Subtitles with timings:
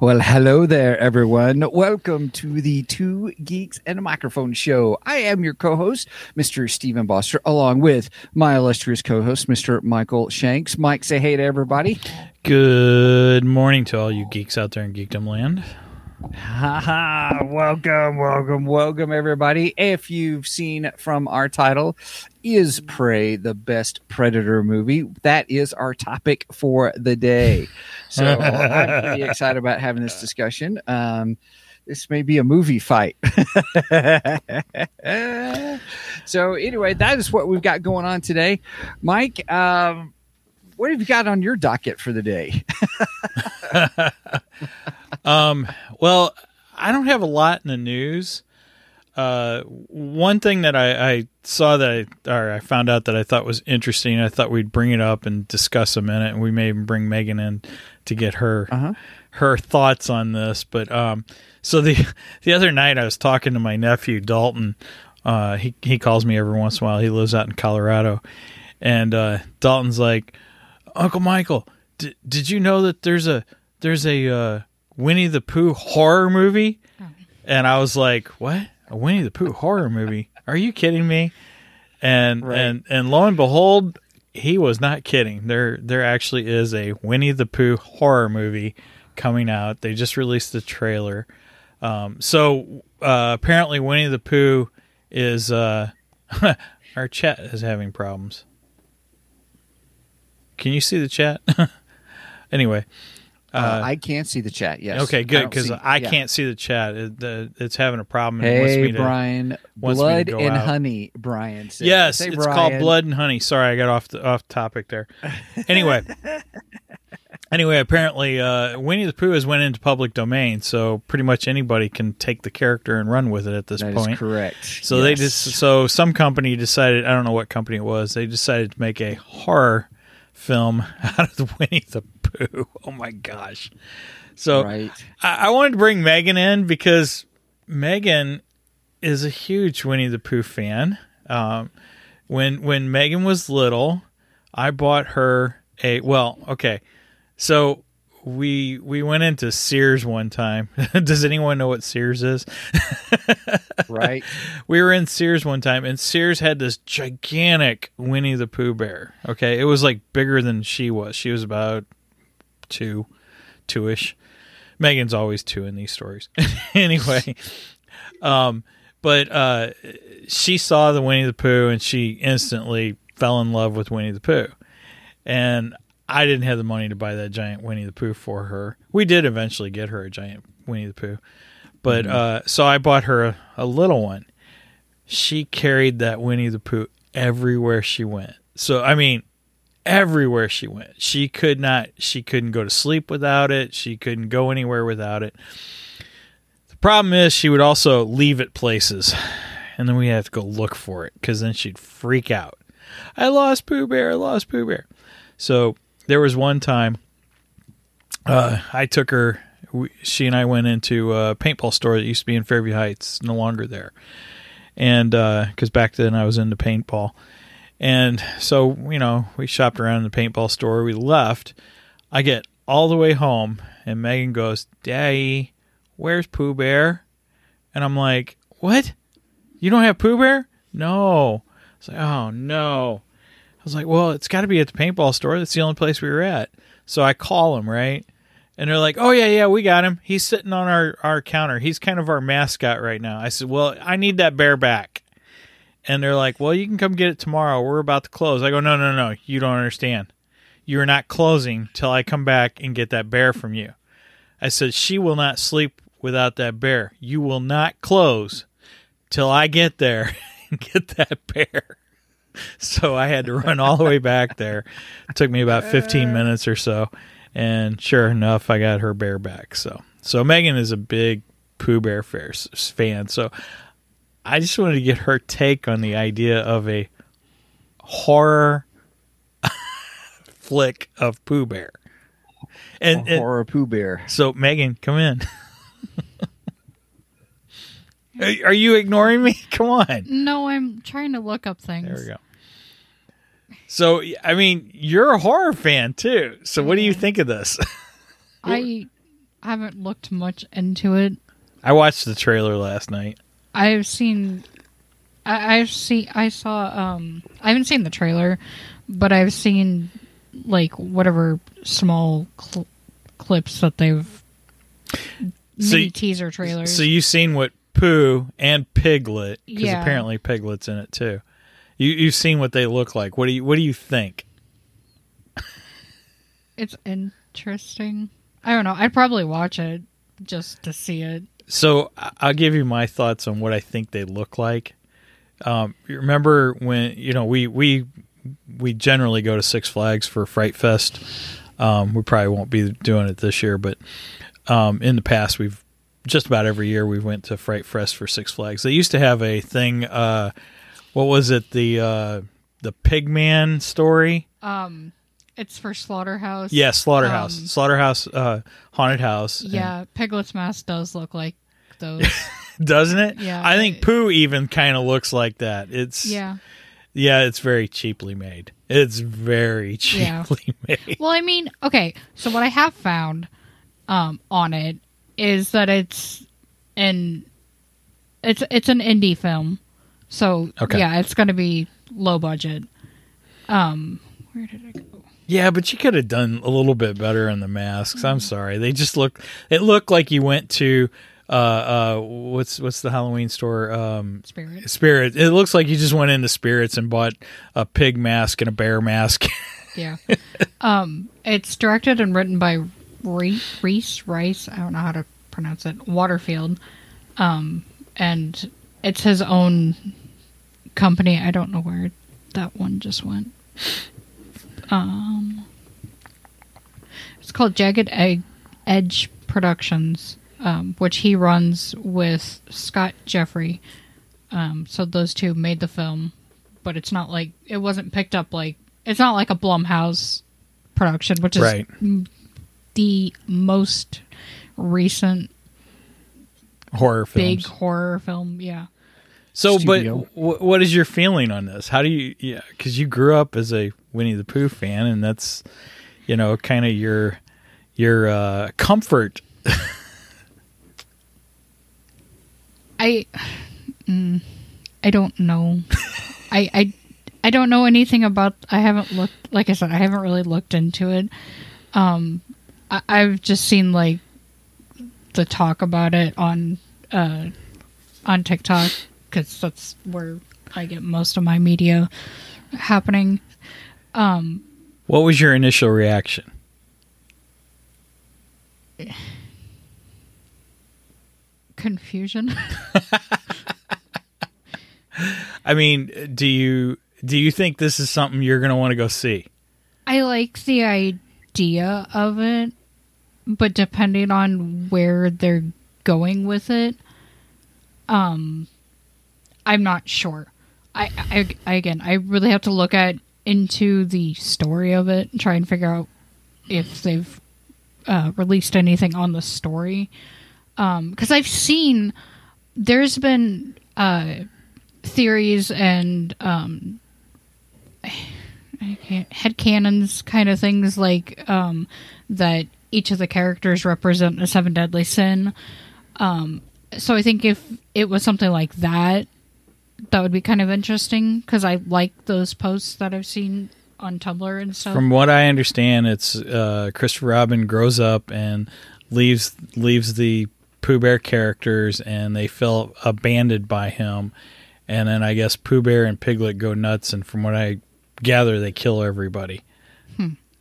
[0.00, 1.68] Well, hello there, everyone.
[1.72, 4.96] Welcome to the Two Geeks and a Microphone show.
[5.02, 6.70] I am your co host, Mr.
[6.70, 9.82] Stephen Boster, along with my illustrious co host, Mr.
[9.82, 10.78] Michael Shanks.
[10.78, 11.98] Mike, say hey to everybody.
[12.44, 15.64] Good morning to all you geeks out there in Geekdom Land.
[16.32, 19.74] Haha, welcome, welcome, welcome, everybody.
[19.76, 21.96] If you've seen from our title,
[22.56, 25.08] is Prey the best Predator movie?
[25.22, 27.68] That is our topic for the day.
[28.08, 30.80] So I'm pretty excited about having this discussion.
[30.86, 31.36] Um,
[31.86, 33.16] this may be a movie fight.
[36.26, 38.60] so anyway, that is what we've got going on today.
[39.00, 40.12] Mike, um,
[40.76, 42.62] what have you got on your docket for the day?
[45.24, 45.66] um,
[45.98, 46.34] well,
[46.76, 48.42] I don't have a lot in the news.
[49.18, 53.24] Uh, one thing that I, I saw that I, or I found out that I
[53.24, 56.52] thought was interesting, I thought we'd bring it up and discuss a minute, and we
[56.52, 57.62] may even bring Megan in
[58.04, 58.92] to get her Uh-huh.
[59.32, 60.62] her thoughts on this.
[60.62, 61.24] But um,
[61.62, 62.06] so the
[62.44, 64.76] the other night I was talking to my nephew Dalton.
[65.24, 67.00] Uh, he he calls me every once in a while.
[67.00, 68.22] He lives out in Colorado,
[68.80, 70.36] and uh, Dalton's like,
[70.94, 71.66] Uncle Michael,
[71.98, 73.44] d- did you know that there's a
[73.80, 74.60] there's a uh,
[74.96, 76.78] Winnie the Pooh horror movie?
[77.44, 78.68] And I was like, what?
[78.90, 80.30] A Winnie the Pooh horror movie?
[80.46, 81.32] Are you kidding me?
[82.00, 82.58] And Right.
[82.58, 83.98] and and lo and behold,
[84.32, 85.46] he was not kidding.
[85.46, 88.74] There there actually is a Winnie the Pooh horror movie
[89.16, 89.80] coming out.
[89.80, 91.26] They just released the trailer.
[91.82, 94.70] Um, so uh, apparently Winnie the Pooh
[95.10, 95.90] is uh,
[96.96, 98.44] our chat is having problems.
[100.56, 101.40] Can you see the chat?
[102.52, 102.84] anyway,
[103.52, 104.80] Uh, I can't see the chat.
[104.82, 105.02] Yes.
[105.04, 106.10] okay, good because see- I, yeah.
[106.10, 106.94] can't see the chat.
[106.94, 108.44] It, the, it's having a problem.
[108.44, 109.58] and it wants Hey, to- Brian.
[109.80, 110.66] wants me to Blood and out.
[110.66, 111.10] honey.
[111.16, 111.70] Brian.
[111.70, 111.86] Says.
[111.86, 113.38] Yes, Hey, it's called Blood and Honey.
[113.38, 115.08] Sorry, I got off the, off topic there.
[115.66, 116.02] Anyway,
[117.52, 121.88] anyway, apparently uh, Winnie the Pooh has went into public domain, so pretty much anybody
[121.88, 124.18] can take the character and run with it at this That point.
[124.18, 124.56] correct.
[124.82, 128.14] So they just so some company decided I don't know what company it was.
[128.14, 129.88] They decided to make a horror
[130.32, 132.02] film out of the Winnie the
[132.32, 132.66] Pooh.
[132.84, 133.70] Oh my gosh!
[134.34, 134.90] So right.
[135.22, 137.26] I, I wanted to bring Megan in because
[137.66, 138.42] Megan
[139.02, 140.98] is a huge Winnie the Pooh fan.
[141.28, 141.70] Um,
[142.26, 144.02] when when Megan was little,
[144.54, 146.80] I bought her a well, okay.
[147.36, 147.84] So
[148.24, 150.68] we we went into Sears one time.
[150.92, 152.44] Does anyone know what Sears is?
[153.88, 154.22] Right.
[154.66, 159.14] we were in Sears one time, and Sears had this gigantic Winnie the Pooh bear.
[159.26, 161.16] Okay, it was like bigger than she was.
[161.16, 161.84] She was about
[162.68, 163.06] two,
[163.66, 164.16] two ish.
[164.78, 166.28] Megan's always two in these stories.
[166.74, 167.34] anyway,
[168.22, 168.62] um,
[169.02, 169.70] but uh,
[170.28, 174.20] she saw the Winnie the Pooh, and she instantly fell in love with Winnie the
[174.20, 174.46] Pooh.
[175.26, 175.74] And
[176.08, 178.78] I didn't have the money to buy that giant Winnie the Pooh for her.
[178.92, 181.18] We did eventually get her a giant Winnie the Pooh.
[181.82, 184.26] But uh, so I bought her a, a little one.
[185.04, 188.34] She carried that Winnie the Pooh everywhere she went.
[188.54, 189.22] So I mean,
[189.86, 191.00] everywhere she went.
[191.00, 191.88] She could not.
[191.98, 193.74] She couldn't go to sleep without it.
[193.74, 195.34] She couldn't go anywhere without it.
[196.68, 199.14] The problem is, she would also leave it places,
[199.76, 202.58] and then we have to go look for it because then she'd freak out.
[203.16, 204.12] I lost Pooh Bear.
[204.12, 204.86] I lost Pooh Bear.
[205.36, 206.98] So there was one time
[208.26, 209.40] uh, I took her.
[209.72, 212.74] We, she and I went into a paintball store that used to be in Fairview
[212.74, 213.92] Heights, no longer there.
[214.76, 217.10] And because back then I was into paintball,
[217.80, 220.84] and so you know we shopped around in the paintball store.
[220.84, 221.54] We left.
[222.10, 225.52] I get all the way home, and Megan goes, "Daddy,
[225.96, 227.04] where's Pooh Bear?"
[227.74, 228.92] And I'm like, "What?
[229.58, 231.42] You don't have Pooh Bear?" No.
[231.78, 233.02] It's like, "Oh no."
[233.58, 235.38] I was like, well, it's got to be at the paintball store.
[235.38, 236.50] That's the only place we were at.
[236.86, 238.06] So I call him, right?
[238.56, 240.00] And they're like, oh, yeah, yeah, we got him.
[240.02, 241.58] He's sitting on our, our counter.
[241.58, 243.18] He's kind of our mascot right now.
[243.18, 244.97] I said, well, I need that bear back.
[245.86, 247.62] And they're like, well, you can come get it tomorrow.
[247.62, 248.42] We're about to close.
[248.42, 249.14] I go, no, no, no.
[249.24, 250.12] You don't understand.
[250.64, 253.72] You are not closing till I come back and get that bear from you.
[254.40, 256.92] I said, she will not sleep without that bear.
[257.00, 258.44] You will not close
[259.10, 260.14] till I get there
[260.50, 261.62] and get that bear.
[262.58, 264.64] So I had to run all the way back there.
[265.08, 266.88] It took me about 15 minutes or so.
[267.34, 269.56] and sure enough, I got her bear back.
[269.56, 271.22] So, so Megan is a big
[271.58, 273.08] Pooh Bear fan.
[273.08, 273.30] So,
[274.28, 276.88] I just wanted to get her take on the idea of a
[277.80, 278.66] horror
[280.38, 281.70] flick of Pooh Bear.
[282.80, 284.02] And, and horror Pooh Bear.
[284.06, 285.22] so, Megan, come in.
[288.20, 289.34] are, are you ignoring me?
[289.50, 290.04] Come on.
[290.06, 291.86] No, I'm trying to look up things.
[291.86, 292.16] There we go.
[293.66, 296.38] So, I mean, you're a horror fan too.
[296.42, 297.58] So, what do you think of this?
[298.44, 298.86] I
[299.42, 301.14] haven't looked much into it.
[301.62, 303.18] I watched the trailer last night.
[303.54, 304.44] I've seen
[305.26, 306.66] I, I've seen I saw
[306.96, 308.38] um I haven't seen the trailer,
[308.88, 309.90] but I've seen
[310.44, 312.66] like whatever small cl-
[313.18, 314.22] clips that they've
[315.58, 316.74] So mini teaser trailers.
[316.76, 319.80] So you've seen what Pooh and Piglet, because Yeah.
[319.80, 321.20] apparently Piglet's in it too.
[321.76, 323.16] You you've seen what they look like.
[323.18, 324.24] What do you what do you think?
[326.56, 328.10] it's interesting.
[328.44, 328.74] I don't know.
[328.76, 329.82] I'd probably watch it
[330.22, 331.22] just to see it.
[331.48, 334.74] So I'll give you my thoughts on what I think they look like.
[335.44, 337.86] Um, remember when you know we we
[338.58, 341.02] we generally go to Six Flags for Fright Fest.
[341.58, 343.78] Um, we probably won't be doing it this year, but
[344.46, 345.64] um, in the past we've
[346.06, 348.62] just about every year we went to Fright Fest for Six Flags.
[348.62, 349.84] They used to have a thing.
[349.84, 350.32] Uh,
[350.92, 351.50] what was it?
[351.50, 352.20] The uh,
[352.62, 354.28] the Pigman story.
[354.42, 354.92] Um
[355.38, 356.52] it's for Slaughterhouse.
[356.52, 357.38] Yeah, Slaughterhouse.
[357.38, 358.42] Um, Slaughterhouse uh,
[358.72, 359.40] haunted house.
[359.40, 361.34] And- Yeah, Piglet's mask does look like
[361.78, 362.06] those.
[362.62, 363.18] doesn't it?
[363.20, 363.40] Yeah.
[363.44, 365.68] I think Pooh even kind of looks like that.
[365.70, 366.36] It's yeah.
[366.92, 368.52] yeah, it's very cheaply made.
[368.68, 370.24] It's very Yeah.
[370.24, 370.96] cheaply made.
[371.00, 371.94] Well, I mean, okay.
[372.16, 373.28] So what I have found
[373.88, 374.76] um, on it
[375.16, 376.24] is that it's
[376.76, 377.24] an
[378.22, 379.58] it's it's an indie film.
[380.08, 380.78] So Okay.
[380.78, 382.64] yeah, it's going to be low budget.
[383.48, 384.00] Um,
[384.32, 385.02] where did I go?
[385.26, 388.04] Yeah, but you could have done a little bit better on the masks.
[388.04, 388.58] I'm sorry.
[388.58, 390.88] They just look it looked like you went to
[391.28, 391.32] uh
[391.96, 394.70] uh what's what's the Halloween store um Spirit.
[394.70, 395.16] Spirit.
[395.16, 397.12] It looks like you just went into Spirits and bought
[397.54, 399.26] a pig mask and a bear mask.
[399.76, 399.96] Yeah.
[400.60, 402.64] um, it's directed and written by
[403.04, 404.48] Re- Reese Rice.
[404.48, 405.86] I don't know how to pronounce it.
[405.86, 406.58] Waterfield.
[407.16, 407.64] Um,
[407.94, 408.50] and
[408.82, 409.76] it's his own
[410.74, 411.20] company.
[411.20, 411.92] I don't know where
[412.34, 413.30] that one just went.
[414.70, 415.44] Um,
[417.20, 418.22] it's called Jagged Egg
[418.66, 423.60] Edge Productions, um, which he runs with Scott Jeffrey.
[424.30, 426.12] Um, so those two made the film,
[426.62, 430.22] but it's not like it wasn't picked up like it's not like a Blumhouse
[430.74, 431.66] production, which is Right.
[432.74, 434.00] the most
[434.56, 435.30] recent
[436.74, 438.40] Horror film big horror film.
[438.40, 438.66] Yeah.
[439.38, 439.98] So, Studio.
[439.98, 441.68] but w- what is your feeling on this?
[441.68, 445.04] How do you, yeah, because you grew up as a Winnie the Pooh fan, and
[445.04, 445.44] that's,
[446.08, 447.20] you know, kind of your
[447.76, 449.20] your uh, comfort.
[452.80, 453.06] I
[453.86, 454.20] mm,
[454.82, 455.60] I don't know.
[456.32, 456.72] I I
[457.22, 458.34] I don't know anything about.
[458.50, 459.32] I haven't looked.
[459.32, 461.10] Like I said, I haven't really looked into it.
[461.74, 462.22] Um,
[462.72, 464.00] I, I've just seen like
[465.14, 466.58] the talk about it on
[466.90, 467.26] uh
[468.04, 468.72] on TikTok
[469.10, 470.18] because that's where
[470.54, 471.88] I get most of my media
[472.52, 473.20] happening.
[473.94, 474.42] Um,
[474.86, 476.30] What was your initial reaction?
[481.56, 482.32] confusion.
[485.44, 488.76] I mean, do you do you think this is something you're going to want to
[488.76, 489.26] go see?
[489.86, 492.52] I like the idea of it,
[493.26, 495.44] but depending on where they're
[495.84, 496.76] going with it,
[497.88, 498.48] um,
[499.48, 500.26] I'm not sure.
[500.74, 505.10] I, I, I again, I really have to look at into the story of it
[505.10, 505.88] and try and figure out
[506.50, 507.20] if they've
[507.86, 509.88] uh, released anything on the story.
[510.54, 511.94] Because I've seen
[512.56, 514.16] there's been uh,
[514.82, 516.78] theories and um,
[517.84, 521.68] I can't, kind of things like um,
[522.10, 525.32] that each of the characters represent a seven deadly sin.
[525.96, 526.42] Um,
[526.76, 527.42] so I think if
[527.74, 529.06] it was something like that,
[529.90, 533.98] that would be kind of interesting because I like those posts that I've seen on
[533.98, 534.74] Tumblr and stuff.
[534.74, 538.50] From what I understand, it's uh, Christopher Robin grows up and
[538.90, 540.26] leaves leaves the
[540.60, 544.12] Pooh Bear characters, and they feel abandoned by him.
[544.66, 547.58] And then I guess Pooh Bear and Piglet go nuts, and from what I
[548.02, 549.42] gather, they kill everybody.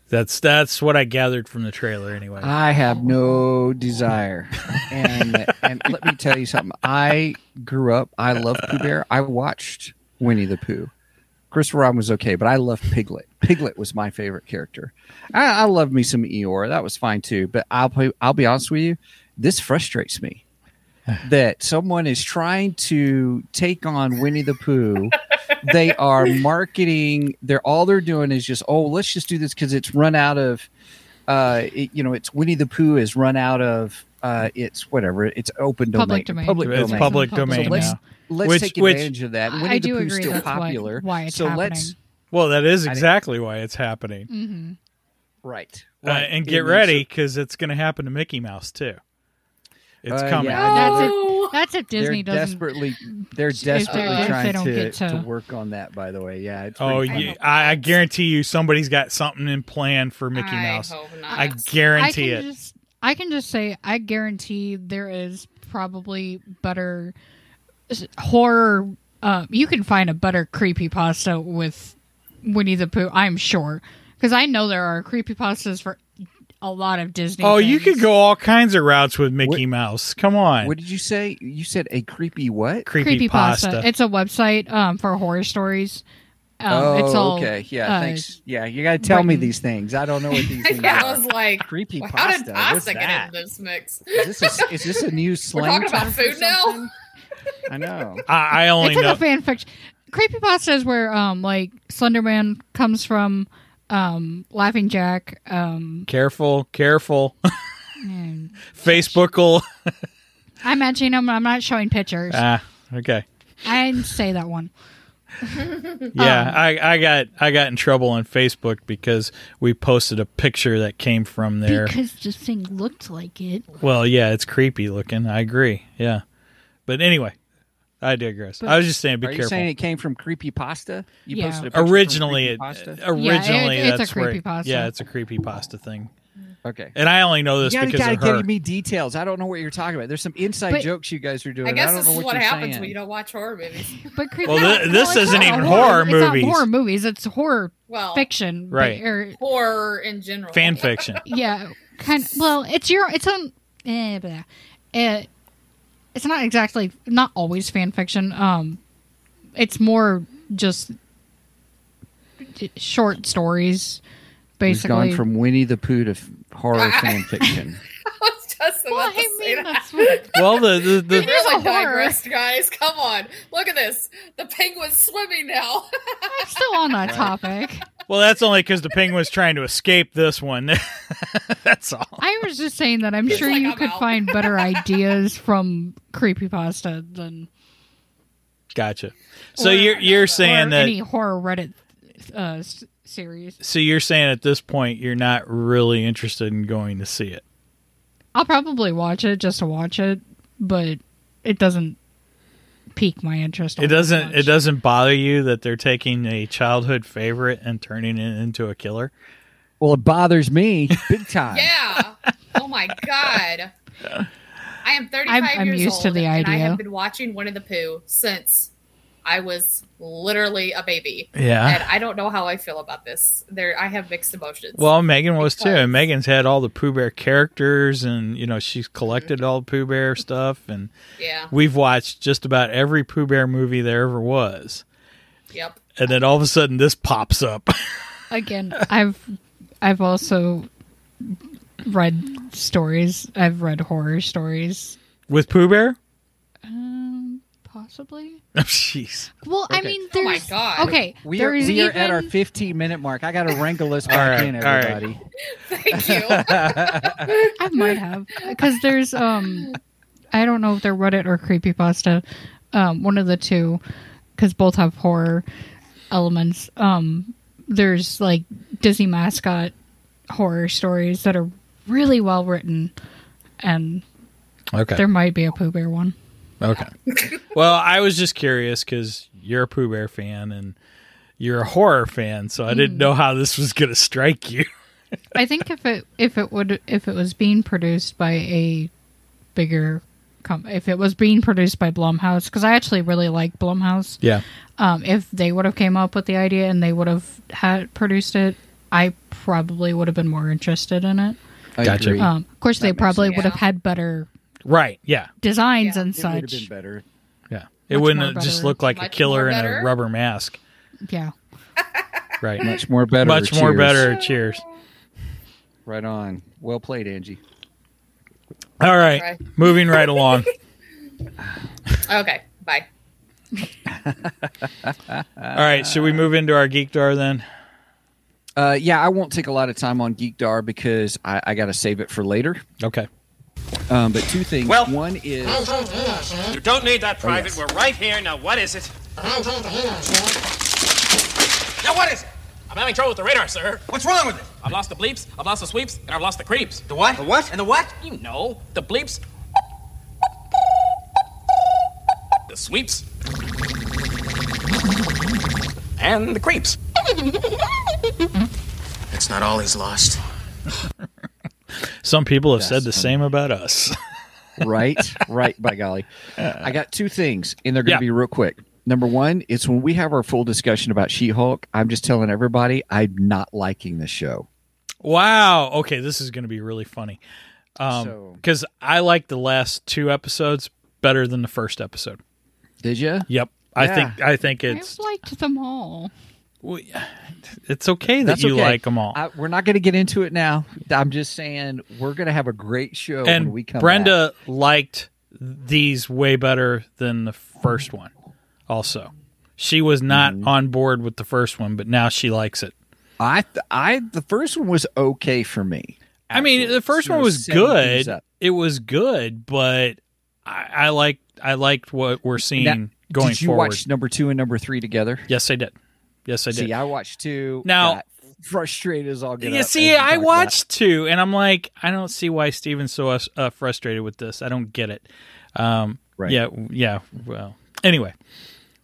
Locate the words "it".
31.73-31.89, 51.45-51.51, 62.37-62.41, 123.39-123.63, 129.69-129.73, 132.49-132.59, 133.83-133.87, 154.93-155.27, 197.29-197.43, 199.23-199.37, 199.99-200.19, 201.43-201.57, 203.79-203.87, 204.35-204.43, 208.19-208.37, 209.93-210.03, 285.85-286.05, 286.37-286.51, 287.07-287.15, 290.89-290.97, 298.35-298.55, 301.19-301.35, 306.15-306.23, 307.89-307.95, 331.99-332.09, 338.75-338.89, 342.23-342.27, 344.37-344.43, 390.23-390.33, 402.63-402.73, 408.41-408.49, 424.91-425.07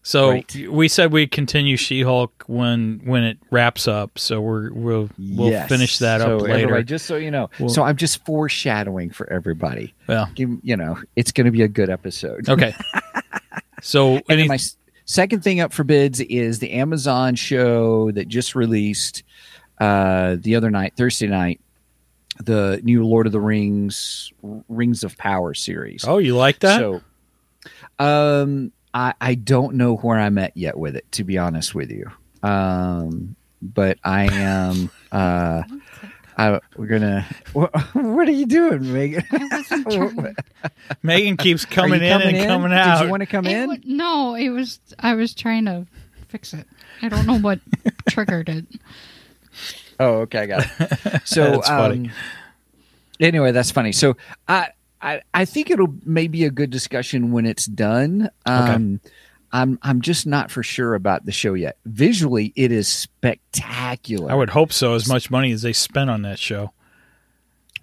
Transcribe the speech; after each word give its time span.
so 0.03 0.29
Right. 0.31 0.55
we 0.69 0.87
said 0.87 1.11
we 1.11 1.25
continue 1.27 1.77
She-Hulk 1.77 2.43
when 2.47 3.01
when 3.05 3.23
it 3.23 3.37
wraps 3.51 3.87
up. 3.87 4.17
So 4.19 4.39
we're 4.41 4.71
we'll 4.71 5.09
we'll 5.19 5.49
Yes. 5.51 5.67
finish 5.69 5.97
that 5.99 6.21
so 6.21 6.37
up 6.37 6.41
later. 6.43 6.81
just 6.83 7.05
so 7.05 7.15
you 7.15 7.29
know. 7.31 7.49
Well- 7.59 7.69
so 7.69 7.81
I'm 7.83 7.95
just 7.97 8.23
foreshadowing 8.25 9.09
for 9.11 9.31
everybody. 9.31 9.93
well, 10.07 10.29
Give- 10.35 10.59
You 10.63 10.77
know, 10.77 10.97
it's 11.15 11.31
going 11.31 11.45
to 11.45 11.51
be 11.51 11.61
a 11.63 11.67
good 11.67 11.89
episode. 11.89 12.47
okay. 12.49 12.73
So 13.81 14.21
any, 14.29 14.47
my 14.47 14.57
second 15.05 15.43
thing 15.43 15.59
up 15.59 15.73
for 15.73 15.83
bids 15.83 16.19
is 16.19 16.59
the 16.59 16.71
Amazon 16.71 17.35
show 17.35 18.11
that 18.11 18.27
just 18.27 18.55
released 18.55 19.23
uh, 19.79 20.37
the 20.39 20.55
other 20.55 20.69
night, 20.69 20.93
Thursday 20.95 21.27
night, 21.27 21.59
the 22.43 22.79
new 22.83 23.05
Lord 23.05 23.25
of 23.25 23.31
the 23.31 23.39
Rings, 23.39 24.31
Rings 24.67 25.03
of 25.03 25.17
Power 25.17 25.53
series. 25.53 26.05
oh, 26.07 26.17
you 26.17 26.35
like 26.35 26.59
that? 26.59 26.79
So, 26.79 27.01
um, 27.99 28.71
I 28.93 29.13
I 29.19 29.35
don't 29.35 29.75
know 29.75 29.95
where 29.97 30.19
I'm 30.19 30.37
at 30.37 30.55
yet 30.55 30.77
with 30.77 30.95
it, 30.95 31.11
to 31.13 31.23
be 31.23 31.37
honest 31.37 31.75
with 31.75 31.91
you. 31.91 32.09
Um, 32.41 33.35
but 33.61 33.97
I 34.03 34.25
am. 34.33 34.89
Uh, 35.11 35.63
I, 36.37 36.59
we're 36.75 36.87
gonna. 36.87 37.25
What, 37.53 37.71
what 37.93 38.27
are 38.27 38.31
you 38.31 38.47
doing, 38.47 38.91
Megan? 38.91 39.23
I 39.31 39.47
wasn't 39.51 39.91
trying. 39.91 40.35
Megan 41.03 41.37
keeps 41.37 41.63
Are 41.65 41.67
coming 41.67 42.01
you 42.01 42.07
in 42.07 42.21
and 42.21 42.47
coming 42.47 42.73
out. 42.73 42.97
Did 42.99 43.05
you 43.05 43.11
want 43.11 43.21
to 43.21 43.27
come 43.27 43.45
It 43.45 43.51
in? 43.57 43.67
wa- 43.69 43.77
no, 43.85 44.35
it 44.35 44.49
was. 44.49 44.79
I 44.99 45.13
was 45.13 45.33
trying 45.35 45.65
to 45.65 45.85
fix 46.29 46.53
it. 46.53 46.65
I 47.01 47.09
don't 47.09 47.25
know 47.27 47.37
what 47.39 47.59
triggered 48.09 48.49
it. 48.49 48.65
Oh, 49.99 50.21
okay, 50.21 50.39
I 50.39 50.45
got 50.47 50.65
it. 50.79 51.21
So, 51.25 51.51
That's 51.51 51.67
funny. 51.67 52.07
um, 52.07 52.11
anyway, 53.19 53.51
that's 53.51 53.69
funny. 53.71 53.91
So, 53.91 54.17
I, 54.47 54.69
I, 55.01 55.21
I 55.33 55.45
think 55.45 55.69
it'll 55.69 55.93
maybe 56.05 56.43
a 56.45 56.49
good 56.49 56.71
discussion 56.71 57.31
when 57.31 57.45
it's 57.45 57.65
done. 57.67 58.29
Um, 58.47 58.99
I'm, 59.53 59.77
I'm 59.83 60.01
just 60.01 60.25
not 60.25 60.49
for 60.51 60.63
sure 60.63 60.95
about 60.95 61.25
the 61.25 61.31
show 61.31 61.53
yet. 61.53 61.77
Visually, 61.85 62.51
it 62.55 62.71
is 62.71 62.87
spectacular. 62.87 64.31
I 64.31 64.35
would 64.35 64.49
hope 64.49 64.73
so. 64.73 64.95
As 64.95 65.07
much 65.07 65.29
money 65.29 65.51
as 65.51 65.61
they 65.61 65.73
spent 65.73 66.09
on 66.09 66.23
that 66.23 66.39
show, 66.39 66.73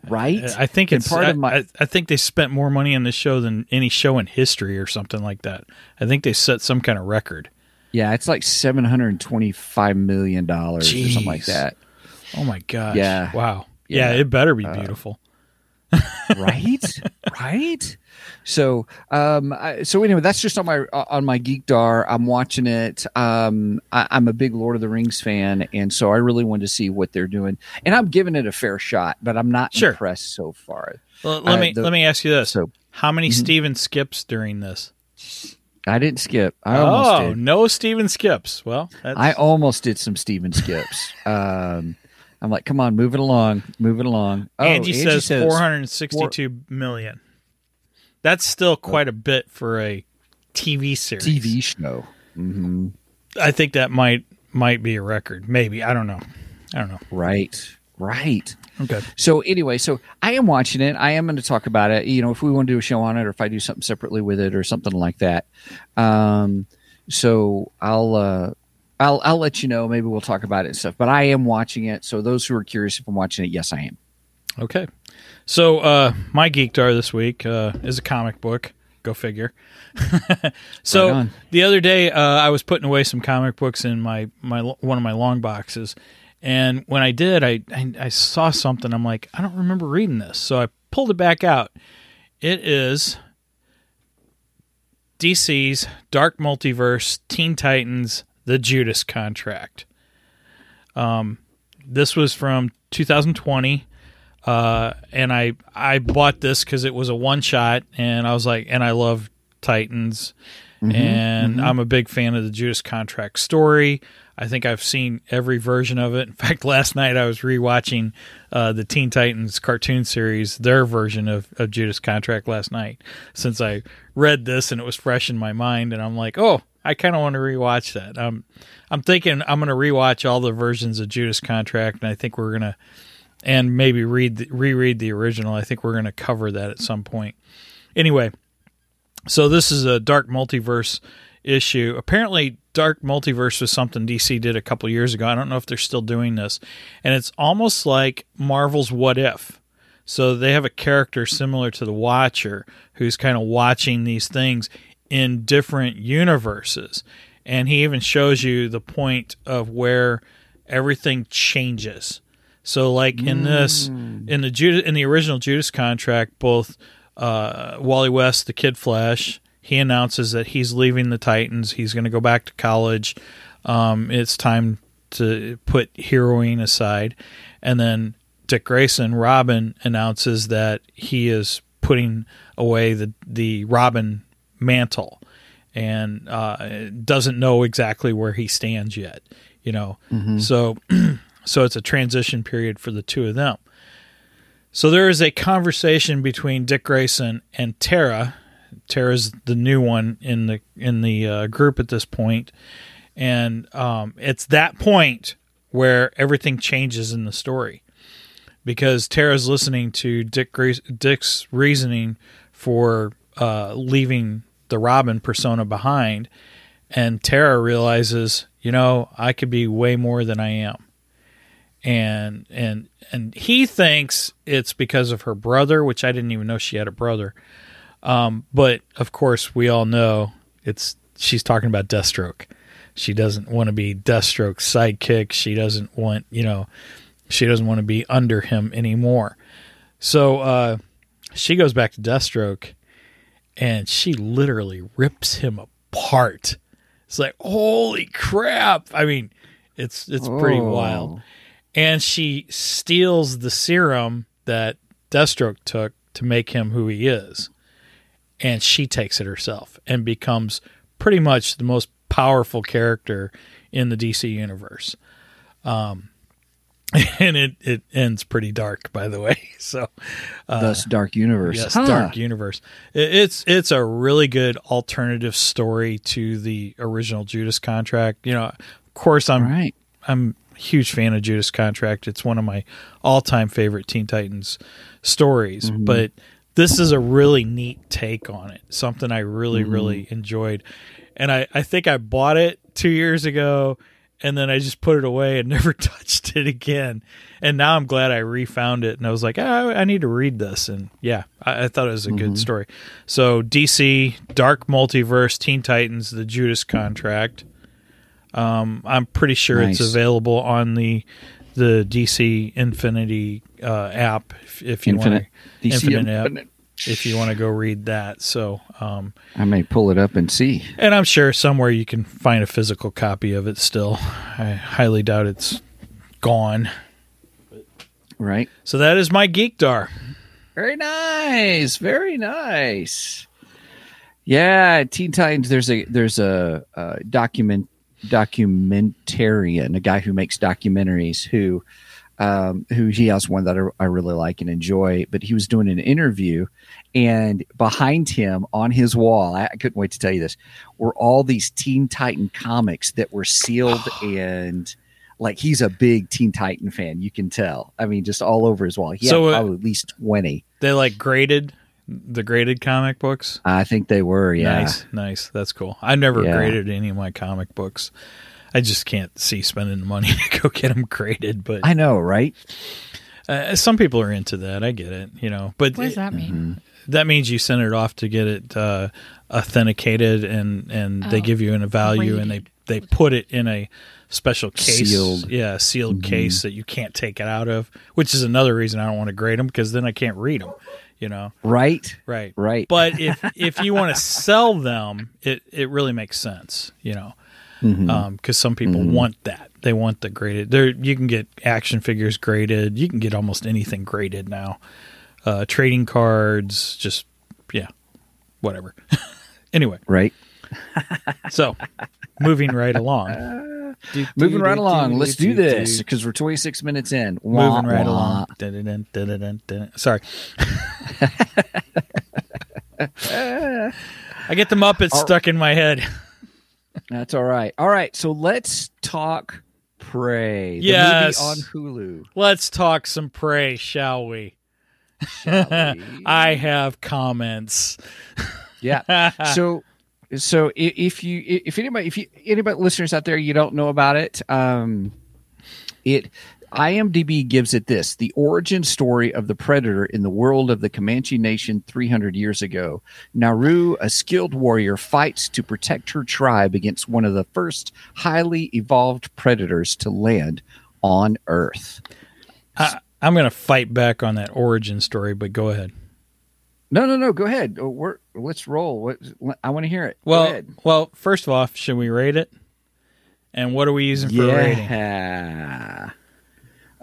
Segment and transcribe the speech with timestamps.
[0.09, 0.43] right?
[0.59, 2.97] I think And it's part I, of my- I, I think they spent more money
[2.97, 5.65] on this show than any show in history or something like that.
[6.01, 7.51] I think they set some kind of record.
[7.93, 11.77] yeah, it's like seven hundred twenty-five million dollars or something like that.
[12.37, 12.97] Oh my gosh!
[12.97, 13.31] Yeah.
[13.33, 13.67] Wow.
[13.89, 14.17] Yeah, Yeah.
[14.17, 15.19] Uh, it better be beautiful.
[16.37, 17.01] right
[17.41, 17.97] right
[18.51, 23.07] so um I, so anyway that's just on my on my geekdar i'm watching it
[23.17, 26.63] um I, i'm a big lord of the rings fan and so i really wanted
[26.63, 29.73] to see what they're doing and i'm giving it a fair shot but i'm not
[29.73, 29.91] Sure.
[29.91, 33.13] impressed so far L- let uh, me the- let me ask you this: so How
[33.13, 33.35] many Mhm.
[33.35, 34.93] Stephen skips during this?
[35.87, 38.65] i didn't skip i almost oh, no Stephen skips.
[38.67, 41.97] Well, that's, i almost did some stephen skips um
[42.43, 46.63] i'm like come on move it along move it along oh Angie, says, hundred sixty-two
[46.69, 47.21] million.
[48.23, 50.05] That's still quite a bit for a
[50.55, 51.27] TV series.
[51.27, 52.05] tv show
[52.35, 52.89] hmm
[53.41, 55.49] I think that might might be a record.
[55.49, 56.21] Maybe I don't know.
[56.75, 56.99] I don't know.
[57.11, 59.01] right right Okay.
[59.17, 60.95] So anyway, so I am watching it.
[60.95, 62.07] I am going to talk about it.
[62.07, 63.61] You know, if we want to do a show on it, or if I do
[63.61, 65.47] something separately with it, or something like that.
[65.97, 66.67] Um,
[67.09, 68.51] so I'll uh,
[68.99, 69.87] I'll I'll let you know.
[69.87, 70.95] Maybe we'll talk about it and stuff.
[70.97, 72.05] But I am watching it.
[72.05, 73.99] So those who are curious if I'm watching it, yes, I am.
[74.59, 74.87] Okay.
[75.47, 78.73] So uh my geekdar this week uh is a comic book.
[79.03, 79.53] Go figure.
[80.83, 84.29] so Right the other day uh I was putting away some comic books in my
[84.43, 85.95] my one of my long boxes
[86.43, 90.19] and when I did I I, I saw something I'm like I don't remember reading
[90.19, 90.39] this.
[90.39, 91.73] So I pulled it back out.
[92.41, 93.19] It is
[95.19, 99.87] DC's Dark Multiverse Teen Titans The Judas Contract.
[100.95, 101.39] Um
[101.87, 103.87] this was from 2020
[104.47, 108.47] uh, and I I bought this because it was a one shot, and I was
[108.47, 110.35] like, and I love Titans,
[110.95, 114.01] and I'm a big fan of the Judas Contract story.
[114.39, 116.29] I think I've seen every version of it.
[116.29, 118.13] In fact, last night I was rewatching
[118.51, 123.03] uh, the Teen Titans cartoon series, their version of, of Judas Contract last night,
[123.35, 123.83] since I
[124.15, 127.15] read this and it was fresh in my mind, and I'm like, oh, I kind
[127.15, 128.17] of want to rewatch that.
[128.17, 128.45] Um,
[128.91, 132.39] I'm thinking I'm going to rewatch all the versions of Judas Contract, and I think
[132.39, 132.77] we're going to,
[133.43, 135.55] and maybe read the, reread the original.
[135.55, 137.35] I think we're going to cover that at some point.
[137.97, 138.31] Anyway,
[139.27, 141.01] so this is a Dark Multiverse
[141.43, 141.95] issue.
[141.97, 145.27] Apparently, Dark Multiverse was something DC did a couple years ago.
[145.27, 146.61] I don't know if they're still doing this,
[147.03, 149.61] and it's almost like Marvel's What If.
[150.05, 154.69] So they have a character similar to the Watcher who's kind of watching these things
[155.09, 157.05] in different universes.
[157.47, 160.21] And he even shows you the point of where
[160.67, 162.21] everything changes.
[162.63, 163.89] So like in this
[164.29, 166.77] in the Judas in the original Judas contract, both
[167.17, 171.73] uh, Wally West, the Kid Flash, he announces that he's leaving the Titans.
[171.73, 173.15] He's going to go back to college.
[173.65, 174.79] Um, it's time
[175.13, 177.17] to put heroing aside.
[177.63, 178.15] And then
[178.47, 182.27] Dick Grayson, Robin, announces that he is putting
[182.59, 184.23] away the the Robin
[184.59, 185.21] mantle
[185.75, 189.23] and uh, doesn't know exactly where he stands yet.
[189.63, 189.99] You know,
[190.41, 190.77] so
[191.45, 193.57] so it's a transition period for the two of them.
[194.73, 198.37] So there is a conversation between Dick Grayson and Terra.
[198.89, 202.53] Terra's the new one in the in the uh, group at this point,
[203.17, 205.35] and um, it's that point
[205.71, 207.83] where everything changes in the story
[208.65, 210.57] because Terra's listening to Dick
[210.97, 212.17] Dick's reasoning
[212.53, 216.29] for uh, leaving the Robin persona behind,
[216.91, 220.90] and Terra realizes, you know, I could be way more than I am
[221.83, 226.59] and and and he thinks it's because of her brother, which I didn't even know
[226.59, 227.35] she had a brother.
[228.03, 230.33] Um, but of course, we all know
[230.65, 232.47] it's she's talking about Deathstroke.
[232.95, 235.33] She doesn't want to be Deathstroke's sidekick.
[235.33, 236.67] She doesn't want you know
[237.29, 239.37] she doesn't want to be under him anymore.
[239.99, 240.77] So uh,
[241.35, 242.73] she goes back to Deathstroke,
[243.57, 246.57] and she literally rips him apart.
[247.07, 248.89] It's like holy crap!
[248.95, 249.31] I mean,
[249.77, 250.71] it's it's pretty Oh.
[250.71, 251.23] wild
[251.75, 254.77] and she steals the serum that
[255.11, 257.51] Deathstroke took to make him who he is.
[258.41, 260.61] And she takes it herself and becomes
[260.99, 263.31] pretty much the most powerful character
[263.71, 264.97] in the DC universe.
[265.65, 266.09] Um,
[267.21, 269.37] and it, it ends pretty dark, by the way.
[269.61, 269.89] So,
[270.49, 271.59] Thus, Dark Universe.
[271.59, 271.87] yes, Huh.
[271.87, 272.63] Dark Universe.
[272.95, 278.27] It, it's it's a really good alternative story to the original Judas contract.
[278.27, 279.75] You know, of course, I'm Right.
[280.09, 282.07] I'm huge fan of Judas Contract.
[282.07, 282.65] It's one of my
[283.03, 284.59] all-time favorite Teen Titans
[285.03, 285.85] stories, mm-hmm.
[285.85, 286.13] but
[286.55, 288.63] this is a really neat take on it.
[288.69, 289.73] Something I really mm-hmm.
[289.73, 290.63] really enjoyed.
[291.17, 293.79] And I I think I bought it 2 years ago
[294.23, 297.03] and then I just put it away and never touched it again.
[297.41, 300.09] And now I'm glad I refound it and I was like, oh, I need to
[300.09, 300.69] read this.
[300.69, 302.35] And yeah, I, I thought it was a good mm-hmm.
[302.35, 302.67] story.
[303.07, 307.45] So DC, Dark Multiverse, Teen Titans, The Judas Contract.
[308.35, 311.05] Um, I'm pretty sure it's available on the
[311.55, 315.27] the DC Infinity uh, app if, if you Infinite.
[315.63, 316.47] want DC Infinite app
[316.87, 318.23] if you want to go read that.
[318.23, 320.65] So, um, I may pull it up and see.
[320.79, 323.99] and I'm sure somewhere you can find a physical copy of it still.
[324.01, 325.61] I highly doubt it's
[326.21, 326.71] gone.
[328.19, 328.49] Right.
[328.65, 329.89] So that is my geekdar.
[330.55, 331.79] Very nice.
[331.79, 333.27] Very nice.
[334.25, 335.49] Yeah, Teen Titans.
[335.49, 337.70] There's a there's a, a document
[338.07, 341.65] documentarian, a guy who makes documentaries who
[342.19, 345.07] um, who he has one that I, I really like and enjoy.
[345.11, 346.47] But he was doing an interview,
[346.95, 350.37] and behind him on his wall, I, I couldn't wait to tell you this,
[350.77, 354.75] were all these Teen Titan comics that were sealed and.
[355.23, 357.75] Like he's a big Teen Titan fan, you can tell.
[357.79, 358.93] I mean, just all over his wall.
[358.93, 360.45] He So, had uh, probably at least twenty.
[360.61, 361.53] They like graded
[361.91, 363.41] the graded comic books.
[363.45, 364.61] I think they were, yeah.
[364.61, 365.31] Nice, nice.
[365.35, 365.77] That's cool.
[365.83, 366.37] I've never Yeah.
[366.37, 367.91] graded any of my comic books.
[368.55, 371.43] I just can't see spending the money to go get them graded.
[371.45, 372.35] But I know, right?
[373.29, 374.63] uh, some people are into that.
[374.65, 375.55] I get it, you know.
[375.59, 376.61] But What does it- that mean?
[376.89, 378.89] that means you send it off to get it uh,
[379.31, 383.49] authenticated, and and they Oh, give you a value, and they they put it in
[383.49, 383.69] a
[384.09, 385.31] special case, Sealed.
[385.31, 387.71] yeah, sealed case that you can't take it out of.
[387.95, 390.41] Which is another reason I don't want to grade them because then I can't read
[390.43, 390.53] them.
[391.01, 391.97] You know, Right?
[392.07, 392.33] right?
[392.37, 392.69] Right.
[392.69, 396.73] But if if you want to sell them, it it really makes sense.
[396.83, 397.15] You know,
[397.63, 398.15] Mm-hmm.
[398.17, 399.51] because some people want that.
[399.63, 400.51] They want the graded.
[400.51, 402.79] There, you can get action figures graded.
[402.79, 404.59] You can get almost anything graded now.
[405.27, 407.05] Uh, trading cards, just
[407.53, 407.67] yeah,
[408.41, 408.75] whatever.
[409.53, 410.15] anyway, Right.
[411.31, 411.57] So,
[412.21, 413.47] moving right along.
[413.95, 414.91] Do, Moving do, right do, along.
[414.91, 417.19] do, Let's do, do this because we're 26 minutes in.
[417.23, 417.91] Wah, Moving right wah.
[417.93, 418.27] along.
[418.37, 419.73] Dun-dun-dun, dun-dun-dun.
[419.77, 420.01] Sorry.
[422.99, 425.87] I get the Muppets stuck in my head.
[426.91, 427.55] That's all right.
[427.59, 427.95] All right.
[427.97, 429.43] So let's talk
[429.79, 430.59] Prey.
[430.61, 431.19] The Yes.
[431.21, 432.05] movie on Hulu.
[432.15, 434.37] Let's talk some prey, shall we?
[435.23, 436.03] shall we?
[436.07, 437.79] I have comments.
[438.61, 439.11] Yeah.
[439.33, 439.63] so
[440.17, 443.97] so if you if anybody if you anybody listeners out there you don't know about
[443.97, 444.93] it, um
[445.85, 446.11] it
[446.53, 450.69] IMDb gives it this the origin story of the predator in the world of the
[450.69, 452.83] Comanche Nation 300 years ago.
[453.15, 458.45] Naru, a skilled warrior, fights to protect her tribe against one of the first highly
[458.53, 460.43] evolved predators to land
[460.83, 461.81] on Earth.
[462.57, 465.73] I, I'm going to fight back on that origin story, but go ahead.
[466.71, 467.13] No, no, no.
[467.13, 467.59] Go ahead.
[467.61, 468.81] Oh, We're, let's roll.
[468.81, 468.99] What,
[469.43, 469.99] I want to hear it.
[470.05, 472.33] Well, well, first of all, should we rate it?
[473.33, 475.91] And what are we using for rating?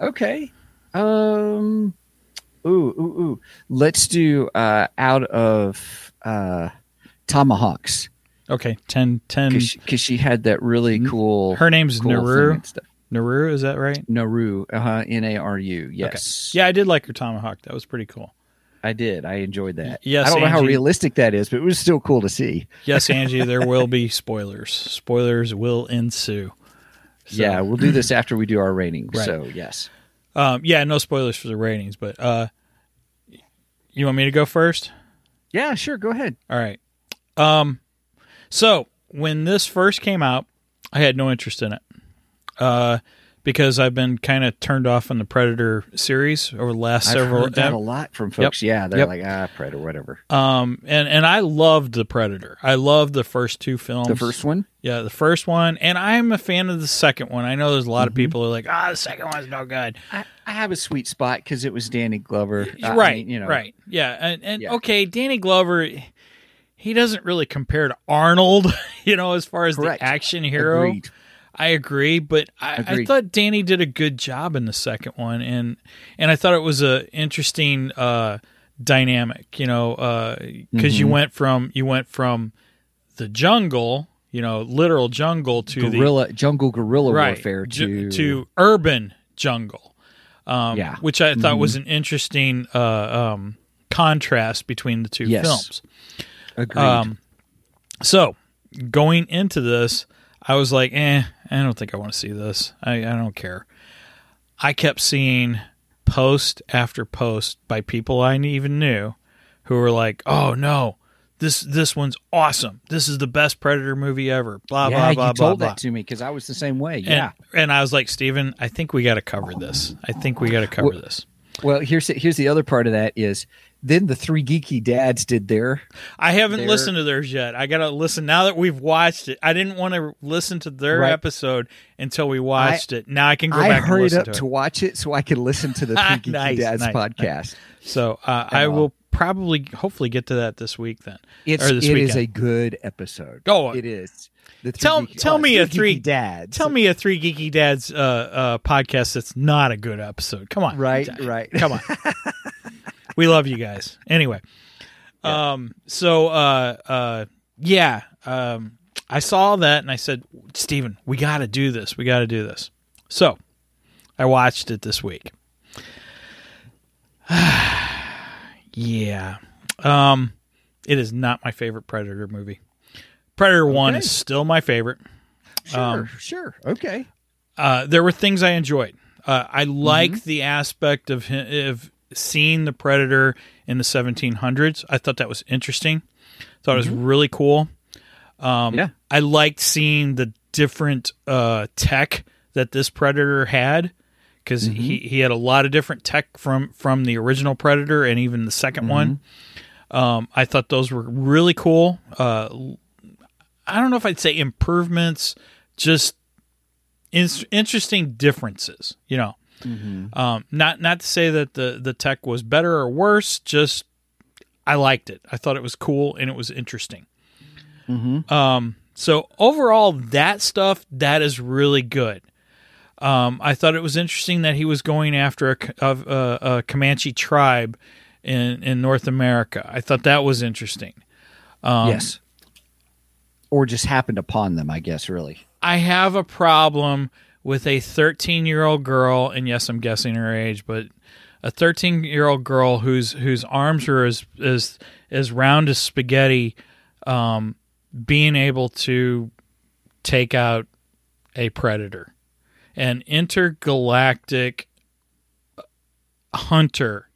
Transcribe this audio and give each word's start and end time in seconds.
Okay. 0.00 0.52
Um. 0.94 1.94
Ooh, 2.66 2.70
ooh, 2.70 3.20
ooh. 3.20 3.40
Let's 3.68 4.08
do 4.08 4.48
uh 4.54 4.88
out 4.98 5.24
of 5.24 6.12
uh 6.22 6.70
tomahawks 7.26 8.08
Okay, 8.50 8.78
10, 8.88 9.20
10. 9.28 9.52
because 9.52 9.68
she, 9.86 9.96
she 9.96 10.16
had 10.16 10.44
that 10.44 10.62
really 10.62 11.00
cool. 11.00 11.56
Her 11.56 11.70
name's 11.70 12.00
cool 12.00 12.12
Naru. 12.12 12.46
thing 12.48 12.54
and 12.56 12.66
stuff. 12.66 12.84
Naru, 13.10 13.52
is 13.52 13.62
that 13.62 13.78
right? 13.78 14.02
Naru. 14.08 14.64
Uh 14.72 14.80
huh. 14.80 15.04
N 15.06 15.24
a 15.24 15.36
r 15.36 15.58
u. 15.58 15.90
Yes. 15.92 16.52
Yeah, 16.54 16.66
I 16.66 16.72
did 16.72 16.86
like 16.86 17.06
her 17.06 17.12
tomahawk. 17.12 17.62
That 17.62 17.74
was 17.74 17.84
pretty 17.84 18.06
cool. 18.06 18.34
I 18.82 18.92
did. 18.92 19.24
I 19.24 19.34
enjoyed 19.36 19.76
that. 19.76 20.00
Yes, 20.04 20.28
I 20.28 20.30
don't 20.30 20.42
know 20.42 20.48
how 20.48 20.60
realistic 20.60 21.14
that 21.14 21.34
is, 21.34 21.48
but 21.48 21.56
it 21.56 21.62
was 21.62 21.78
still 21.78 22.00
cool 22.00 22.20
to 22.20 22.28
see. 22.28 22.66
Yes, 22.84 23.10
Angie, 23.10 23.44
there 23.44 23.66
will 23.66 23.86
be 23.86 24.08
spoilers. 24.08 24.72
Spoilers 24.72 25.54
will 25.54 25.86
ensue. 25.86 26.52
So, 27.26 27.42
yeah, 27.42 27.60
we'll 27.60 27.76
do 27.76 27.90
this 27.92 28.10
after 28.10 28.36
we 28.36 28.46
do 28.46 28.58
our 28.58 28.72
ratings. 28.72 29.10
Right. 29.14 29.24
So 29.24 29.44
yes. 29.44 29.90
Um, 30.34 30.62
yeah, 30.64 30.84
no 30.84 30.98
spoilers 30.98 31.36
for 31.36 31.48
the 31.48 31.56
ratings, 31.56 31.96
but 31.96 32.18
uh, 32.20 32.46
you 33.90 34.06
want 34.06 34.16
me 34.16 34.24
to 34.24 34.30
go 34.30 34.46
first? 34.46 34.92
Yeah. 35.52 35.74
Sure. 35.74 35.98
Go 35.98 36.10
ahead. 36.10 36.36
All 36.48 36.58
right. 36.58 36.80
Um, 37.36 37.80
so 38.48 38.88
when 39.08 39.44
this 39.44 39.66
first 39.66 40.00
came 40.00 40.22
out, 40.22 40.46
I 40.92 41.00
had 41.00 41.16
no 41.16 41.30
interest 41.30 41.62
in 41.62 41.72
it. 41.72 41.82
Uh, 42.58 42.98
because 43.44 43.78
I've 43.78 43.94
been 43.94 44.18
kind 44.18 44.44
of 44.44 44.58
turned 44.60 44.86
off 44.86 45.10
on 45.10 45.18
the 45.18 45.24
Predator 45.24 45.84
series 45.94 46.52
over 46.54 46.72
the 46.72 46.78
last 46.78 47.08
I've 47.08 47.14
several. 47.14 47.42
heard 47.44 47.54
that 47.54 47.72
a 47.72 47.78
lot 47.78 48.14
from 48.14 48.30
folks. 48.30 48.62
Yeah, 48.62 48.88
they're 48.88 49.00
Yep. 49.00 49.08
like 49.08 49.22
ah, 49.24 49.48
Predator, 49.56 49.78
whatever. 49.78 50.18
Um, 50.30 50.82
and 50.84 51.08
and 51.08 51.24
I 51.26 51.40
loved 51.40 51.94
the 51.94 52.04
Predator. 52.04 52.58
I 52.62 52.74
loved 52.74 53.14
the 53.14 53.24
first 53.24 53.60
two 53.60 53.78
films. 53.78 54.08
The 54.08 54.16
first 54.16 54.44
one. 54.44 54.66
yeah, 54.82 55.02
the 55.02 55.10
first 55.10 55.46
one, 55.46 55.76
and 55.78 55.96
I'm 55.98 56.32
a 56.32 56.38
fan 56.38 56.68
of 56.68 56.80
the 56.80 56.86
second 56.86 57.30
one. 57.30 57.44
I 57.44 57.54
know 57.54 57.72
there's 57.72 57.86
a 57.86 57.90
lot 57.90 58.06
of 58.08 58.12
Mm-hmm. 58.14 58.16
people 58.16 58.40
who 58.42 58.48
are 58.48 58.50
like, 58.50 58.66
ah, 58.68 58.88
the 58.90 58.96
second 58.96 59.30
one's 59.32 59.48
no 59.48 59.64
good. 59.64 59.98
I, 60.12 60.24
I 60.46 60.52
have 60.52 60.70
a 60.72 60.76
sweet 60.76 61.06
spot 61.06 61.38
because 61.38 61.64
it 61.64 61.72
was 61.72 61.88
Danny 61.88 62.18
Glover. 62.18 62.66
I 62.82 62.94
right, 62.94 63.16
mean, 63.18 63.28
you 63.28 63.40
know, 63.40 63.46
right, 63.46 63.74
yeah, 63.88 64.16
and 64.20 64.42
and 64.44 64.62
Yeah. 64.62 64.72
okay, 64.74 65.04
Danny 65.04 65.38
Glover, 65.38 65.88
he 66.76 66.92
doesn't 66.92 67.24
really 67.24 67.46
compare 67.46 67.88
to 67.88 67.96
Arnold, 68.06 68.66
you 69.04 69.16
know, 69.16 69.32
as 69.32 69.44
far 69.44 69.66
as 69.66 69.76
Correct. 69.76 70.00
the 70.00 70.06
action 70.06 70.44
hero. 70.44 70.86
Agreed. 70.88 71.10
I 71.58 71.68
agree, 71.68 72.18
but 72.20 72.48
I, 72.60 72.84
I 72.86 73.04
thought 73.04 73.32
Danny 73.32 73.62
did 73.62 73.80
a 73.80 73.86
good 73.86 74.16
job 74.18 74.54
in 74.54 74.64
the 74.66 74.72
second 74.72 75.12
one, 75.16 75.42
and 75.42 75.76
and 76.18 76.30
I 76.30 76.36
thought 76.36 76.54
it 76.54 76.62
was 76.62 76.82
a 76.82 77.08
interesting 77.12 77.90
uh, 77.92 78.38
dynamic, 78.82 79.58
you 79.58 79.66
know, 79.66 79.94
because 80.72 80.98
you 80.98 81.06
Mm-hmm. 81.06 81.12
went 81.12 81.32
from 81.32 81.70
you 81.74 81.84
went 81.84 82.06
from 82.08 82.52
the 83.16 83.28
jungle, 83.28 84.08
you 84.30 84.40
know, 84.40 84.62
literal 84.62 85.08
jungle 85.08 85.62
to 85.64 85.90
Guerrilla 85.90 86.32
jungle 86.32 86.70
guerrilla 86.70 87.12
right 87.12 87.30
warfare 87.34 87.66
to 87.66 88.08
to 88.10 88.46
urban 88.56 89.14
jungle, 89.34 89.96
um, 90.46 90.78
Yeah. 90.78 90.92
Mm-hmm. 90.92 91.04
which 91.04 91.20
I 91.20 91.34
thought 91.34 91.58
was 91.58 91.74
an 91.74 91.86
interesting 91.86 92.66
uh, 92.72 93.32
um, 93.34 93.56
contrast 93.90 94.66
between 94.68 95.02
the 95.02 95.08
two 95.08 95.24
Yes. 95.24 95.42
films. 95.42 95.82
agreed. 96.56 96.82
Um, 96.84 97.18
so 98.02 98.36
going 98.90 99.26
into 99.28 99.60
this, 99.60 100.06
I 100.40 100.54
was 100.54 100.72
like, 100.72 100.92
eh, 100.92 101.22
I 101.50 101.62
don't 101.62 101.76
think 101.78 101.94
I 101.94 101.96
want 101.96 102.12
to 102.12 102.18
see 102.18 102.32
this. 102.32 102.72
I, 102.82 102.96
I 102.98 103.12
don't 103.16 103.34
care. 103.36 103.66
I 104.60 104.72
kept 104.72 105.00
seeing 105.00 105.58
post 106.04 106.62
after 106.72 107.04
post 107.04 107.58
by 107.68 107.80
people 107.80 108.20
I 108.20 108.36
even 108.36 108.78
knew 108.78 109.14
who 109.64 109.76
were 109.76 109.90
like, 109.90 110.22
oh 110.26 110.54
no, 110.54 110.96
this 111.38 111.60
this 111.60 111.94
one's 111.94 112.16
awesome. 112.32 112.80
This 112.88 113.08
is 113.08 113.18
the 113.18 113.26
best 113.26 113.60
Predator 113.60 113.94
movie 113.94 114.30
ever. 114.30 114.60
Blah 114.68 114.88
yeah, 114.88 114.96
blah 114.96 115.14
blah 115.14 115.28
you 115.28 115.34
blah 115.34 115.46
told 115.48 115.58
blah. 115.60 115.68
that 115.68 115.76
to 115.78 115.90
me 115.90 116.00
because 116.00 116.20
I 116.22 116.30
was 116.30 116.46
the 116.46 116.54
same 116.54 116.78
way. 116.78 116.96
and, 116.96 117.06
Yeah. 117.06 117.32
and 117.54 117.72
I 117.72 117.80
was 117.80 117.92
like, 117.92 118.08
Stephen, 118.08 118.54
I 118.58 118.68
think 118.68 118.92
we 118.92 119.02
got 119.02 119.14
to 119.14 119.22
cover 119.22 119.52
this. 119.54 119.94
I 120.04 120.12
think 120.12 120.40
we 120.40 120.50
got 120.50 120.60
to 120.60 120.66
cover 120.66 120.88
Well- 120.88 121.00
this. 121.00 121.26
Well, 121.62 121.80
here's 121.80 122.06
here's 122.06 122.36
the 122.36 122.46
other 122.48 122.62
part 122.62 122.86
of 122.86 122.92
that 122.92 123.12
is 123.16 123.46
then 123.82 124.06
the 124.06 124.16
three 124.16 124.42
geeky 124.44 124.82
dads 124.82 125.24
did 125.24 125.46
their 125.48 125.82
I 126.18 126.32
haven't 126.32 126.60
They're- 126.60 126.68
listened 126.68 126.96
to 126.96 127.04
theirs 127.04 127.32
yet. 127.32 127.54
I 127.54 127.66
got 127.66 127.78
to 127.78 127.90
listen 127.90 128.26
now 128.26 128.44
that 128.44 128.56
we've 128.56 128.78
watched 128.80 129.28
it. 129.28 129.38
I 129.42 129.52
didn't 129.52 129.76
want 129.76 129.94
to 129.94 130.14
listen 130.20 130.58
to 130.60 130.70
their 130.70 131.00
Right. 131.00 131.12
episode 131.12 131.68
until 131.98 132.28
we 132.28 132.40
watched 132.40 132.92
it. 132.92 133.06
Now 133.08 133.28
I 133.28 133.36
can 133.36 133.50
go 133.50 133.58
I 133.58 133.68
back 133.68 133.82
and 133.82 133.86
hurried 133.86 134.02
listen 134.04 134.18
up 134.20 134.24
to 134.26 134.32
to, 134.32 134.46
watch 134.46 134.82
it 134.82 134.96
so 134.98 135.12
I 135.12 135.22
could 135.22 135.38
listen 135.38 135.72
to 135.74 135.86
the 135.86 135.94
three 135.96 136.02
geeky 136.02 136.32
Nice, 136.32 136.58
dads 136.58 136.82
nice, 136.82 136.94
podcast. 136.94 137.54
So 137.80 138.18
uh, 138.26 138.48
I 138.50 138.66
will 138.68 138.92
probably, 139.10 139.66
hopefully, 139.74 140.08
get 140.08 140.26
to 140.26 140.34
that 140.36 140.56
this 140.58 140.78
week. 140.78 141.00
Then 141.04 141.18
It's 141.46 141.64
or 141.70 141.74
this 141.74 141.84
it 141.86 141.92
weekend. 141.94 142.10
is 142.10 142.16
a 142.16 142.26
good 142.26 142.78
episode. 142.82 143.42
Oh, 143.46 143.70
it 143.70 143.84
is. 143.84 144.30
The 144.64 144.72
tell- 144.72 145.02
geeky- 145.02 145.16
tell 145.18 145.34
oh, 145.34 145.38
me 145.38 145.56
a 145.58 145.66
three- 145.68 145.98
dads. 146.00 146.56
Tell 146.56 146.68
me 146.68 146.86
a 146.88 146.94
three 146.94 147.20
geeky 147.20 147.50
dads 147.50 147.92
uh, 147.92 147.96
uh, 147.96 148.58
podcast 148.58 149.14
that's 149.14 149.36
not 149.36 149.70
a 149.70 149.76
good 149.76 150.00
episode. 150.00 150.50
Come 150.50 150.64
on, 150.64 150.76
right, 150.76 151.08
right. 151.22 151.48
Come 151.52 151.72
on. 151.72 151.80
we 153.18 153.26
love 153.28 153.46
you 153.48 153.56
guys. 153.58 153.98
Anyway, 154.08 154.40
um, 155.24 155.72
so 155.86 156.28
uh, 156.28 156.76
uh, 156.86 157.24
yeah, 157.58 158.02
um, 158.24 158.78
I 159.10 159.18
saw 159.18 159.56
that 159.56 159.80
and 159.82 159.90
I 159.90 159.96
said, 159.96 160.22
Stephen, 160.54 160.96
we 161.04 161.16
got 161.16 161.38
to 161.38 161.48
do 161.48 161.72
this. 161.72 161.96
We 161.96 162.04
got 162.04 162.20
to 162.20 162.26
do 162.28 162.46
this. 162.46 162.70
So 163.08 163.36
I 164.18 164.24
watched 164.26 164.70
it 164.70 164.82
this 164.82 165.02
week. 165.02 165.32
yeah, 168.74 169.36
um, 169.80 170.32
it 170.86 170.98
is 170.98 171.12
not 171.12 171.44
my 171.44 171.50
favorite 171.50 171.86
Predator 171.86 172.26
movie. 172.28 172.60
Predator 173.36 173.66
One 173.66 173.94
is 173.94 174.10
still 174.10 174.44
my 174.44 174.60
favorite. 174.60 174.98
Sure, 175.64 175.80
um, 175.80 176.06
sure. 176.18 176.54
Okay. 176.64 177.06
Uh, 177.56 177.86
there 177.86 178.02
were 178.02 178.12
things 178.12 178.42
I 178.42 178.50
enjoyed. 178.52 178.96
Uh, 179.26 179.44
I 179.50 179.64
like 179.64 180.12
Mm-hmm. 180.12 180.28
the 180.28 180.42
aspect 180.42 181.10
of 181.10 181.28
hi- 181.28 181.66
of 181.66 181.90
seeing 182.14 182.64
the 182.64 182.72
predator 182.72 183.34
in 183.66 183.78
the 183.78 183.84
1700s. 183.84 184.84
I 184.88 184.98
thought 184.98 185.16
that 185.18 185.28
was 185.28 185.44
interesting. 185.46 186.02
Thought 186.62 186.74
it 186.74 186.76
was 186.78 186.88
really 186.88 187.28
cool. 187.28 187.68
Um, 188.38 188.48
Mm-hmm. 188.72 188.78
Yeah. 188.78 188.88
I 189.10 189.18
liked 189.20 189.58
seeing 189.60 190.14
the 190.16 190.32
different 190.52 191.12
uh, 191.26 191.66
tech 191.76 192.24
that 192.52 192.72
this 192.72 192.90
predator 192.90 193.46
had 193.46 193.92
because 194.44 194.68
Mm-hmm. 194.68 194.80
he, 194.80 194.98
he 194.98 195.18
had 195.20 195.30
a 195.30 195.36
lot 195.36 195.64
of 195.64 195.70
different 195.70 196.04
tech 196.04 196.36
from 196.38 196.72
from 196.72 197.04
the 197.04 197.18
original 197.18 197.54
predator 197.54 198.04
and 198.04 198.18
even 198.18 198.44
the 198.44 198.50
2nd 198.50 198.72
Mm-hmm. 198.74 198.88
one. 198.88 199.20
Um, 199.90 200.28
I 200.36 200.44
thought 200.44 200.68
those 200.68 200.90
were 200.92 201.02
really 201.02 201.54
cool. 201.54 201.98
Uh, 202.18 202.48
I 203.66 203.80
don't 203.80 203.90
know 203.90 203.96
if 203.96 204.06
I'd 204.06 204.20
say 204.20 204.36
improvements, 204.36 205.34
just 205.76 206.14
in- 207.12 207.28
interesting 207.50 208.12
differences. 208.12 208.96
You 209.08 209.16
know, 209.16 209.36
um, 209.64 210.44
not 210.50 210.80
not 210.80 211.00
to 211.00 211.06
say 211.06 211.30
that 211.30 211.54
the 211.54 211.78
the 211.80 211.92
tech 211.94 212.26
was 212.26 212.42
better 212.42 212.76
or 212.76 212.88
worse. 212.88 213.38
Just 213.38 213.84
I 214.66 214.74
liked 214.74 215.10
it. 215.10 215.20
I 215.32 215.36
thought 215.36 215.56
it 215.56 215.62
was 215.62 215.74
cool 215.76 216.14
and 216.16 216.28
it 216.30 216.36
was 216.36 216.50
interesting. 216.50 217.06
Um, 218.30 218.76
so 218.94 219.28
overall, 219.38 219.92
that 219.92 220.42
stuff 220.42 220.84
that 220.92 221.22
is 221.22 221.40
really 221.40 221.82
good. 221.82 222.20
Um, 222.98 223.40
I 223.42 223.54
thought 223.54 223.74
it 223.74 223.82
was 223.82 223.96
interesting 223.96 224.42
that 224.42 224.56
he 224.56 224.64
was 224.64 224.82
going 224.82 225.16
after 225.16 225.56
a, 225.80 225.86
a, 225.86 226.38
a 226.58 226.62
Comanche 226.64 227.12
tribe 227.12 227.78
in 228.22 228.62
in 228.62 228.80
North 228.80 229.06
America. 229.06 229.68
I 229.72 229.80
thought 229.80 230.02
that 230.02 230.24
was 230.24 230.42
interesting. 230.42 230.94
Um, 231.62 231.88
yes. 231.88 232.20
or 233.50 233.66
just 233.66 233.86
happened 233.86 234.18
upon 234.18 234.56
them. 234.56 234.70
I 234.70 234.80
guess 234.80 235.08
really. 235.08 235.46
I 235.62 235.76
have 235.78 236.14
a 236.14 236.24
problem 236.24 237.10
with 237.48 237.66
a 237.66 237.80
13 237.80 238.44
year 238.44 238.62
old 238.62 238.84
girl, 238.84 239.30
and 239.30 239.48
yes, 239.48 239.70
I'm 239.70 239.80
guessing 239.80 240.16
her 240.16 240.36
age, 240.36 240.66
but 240.66 240.84
a 241.42 241.50
13 241.50 242.04
year 242.04 242.28
old 242.28 242.44
girl 242.44 242.80
whose 242.80 243.12
whose 243.12 243.42
arms 243.42 243.88
are 243.88 244.04
as 244.04 244.26
as 244.38 244.78
as 245.10 245.32
round 245.32 245.70
as 245.70 245.78
spaghetti, 245.78 246.54
um, 247.06 247.56
being 248.04 248.36
able 248.36 248.68
to 248.68 249.30
take 250.02 250.34
out 250.34 250.66
a 251.36 251.48
predator, 251.48 252.12
an 252.76 253.02
intergalactic 253.06 254.68
uh, 255.56 255.62
hunter. 256.34 257.08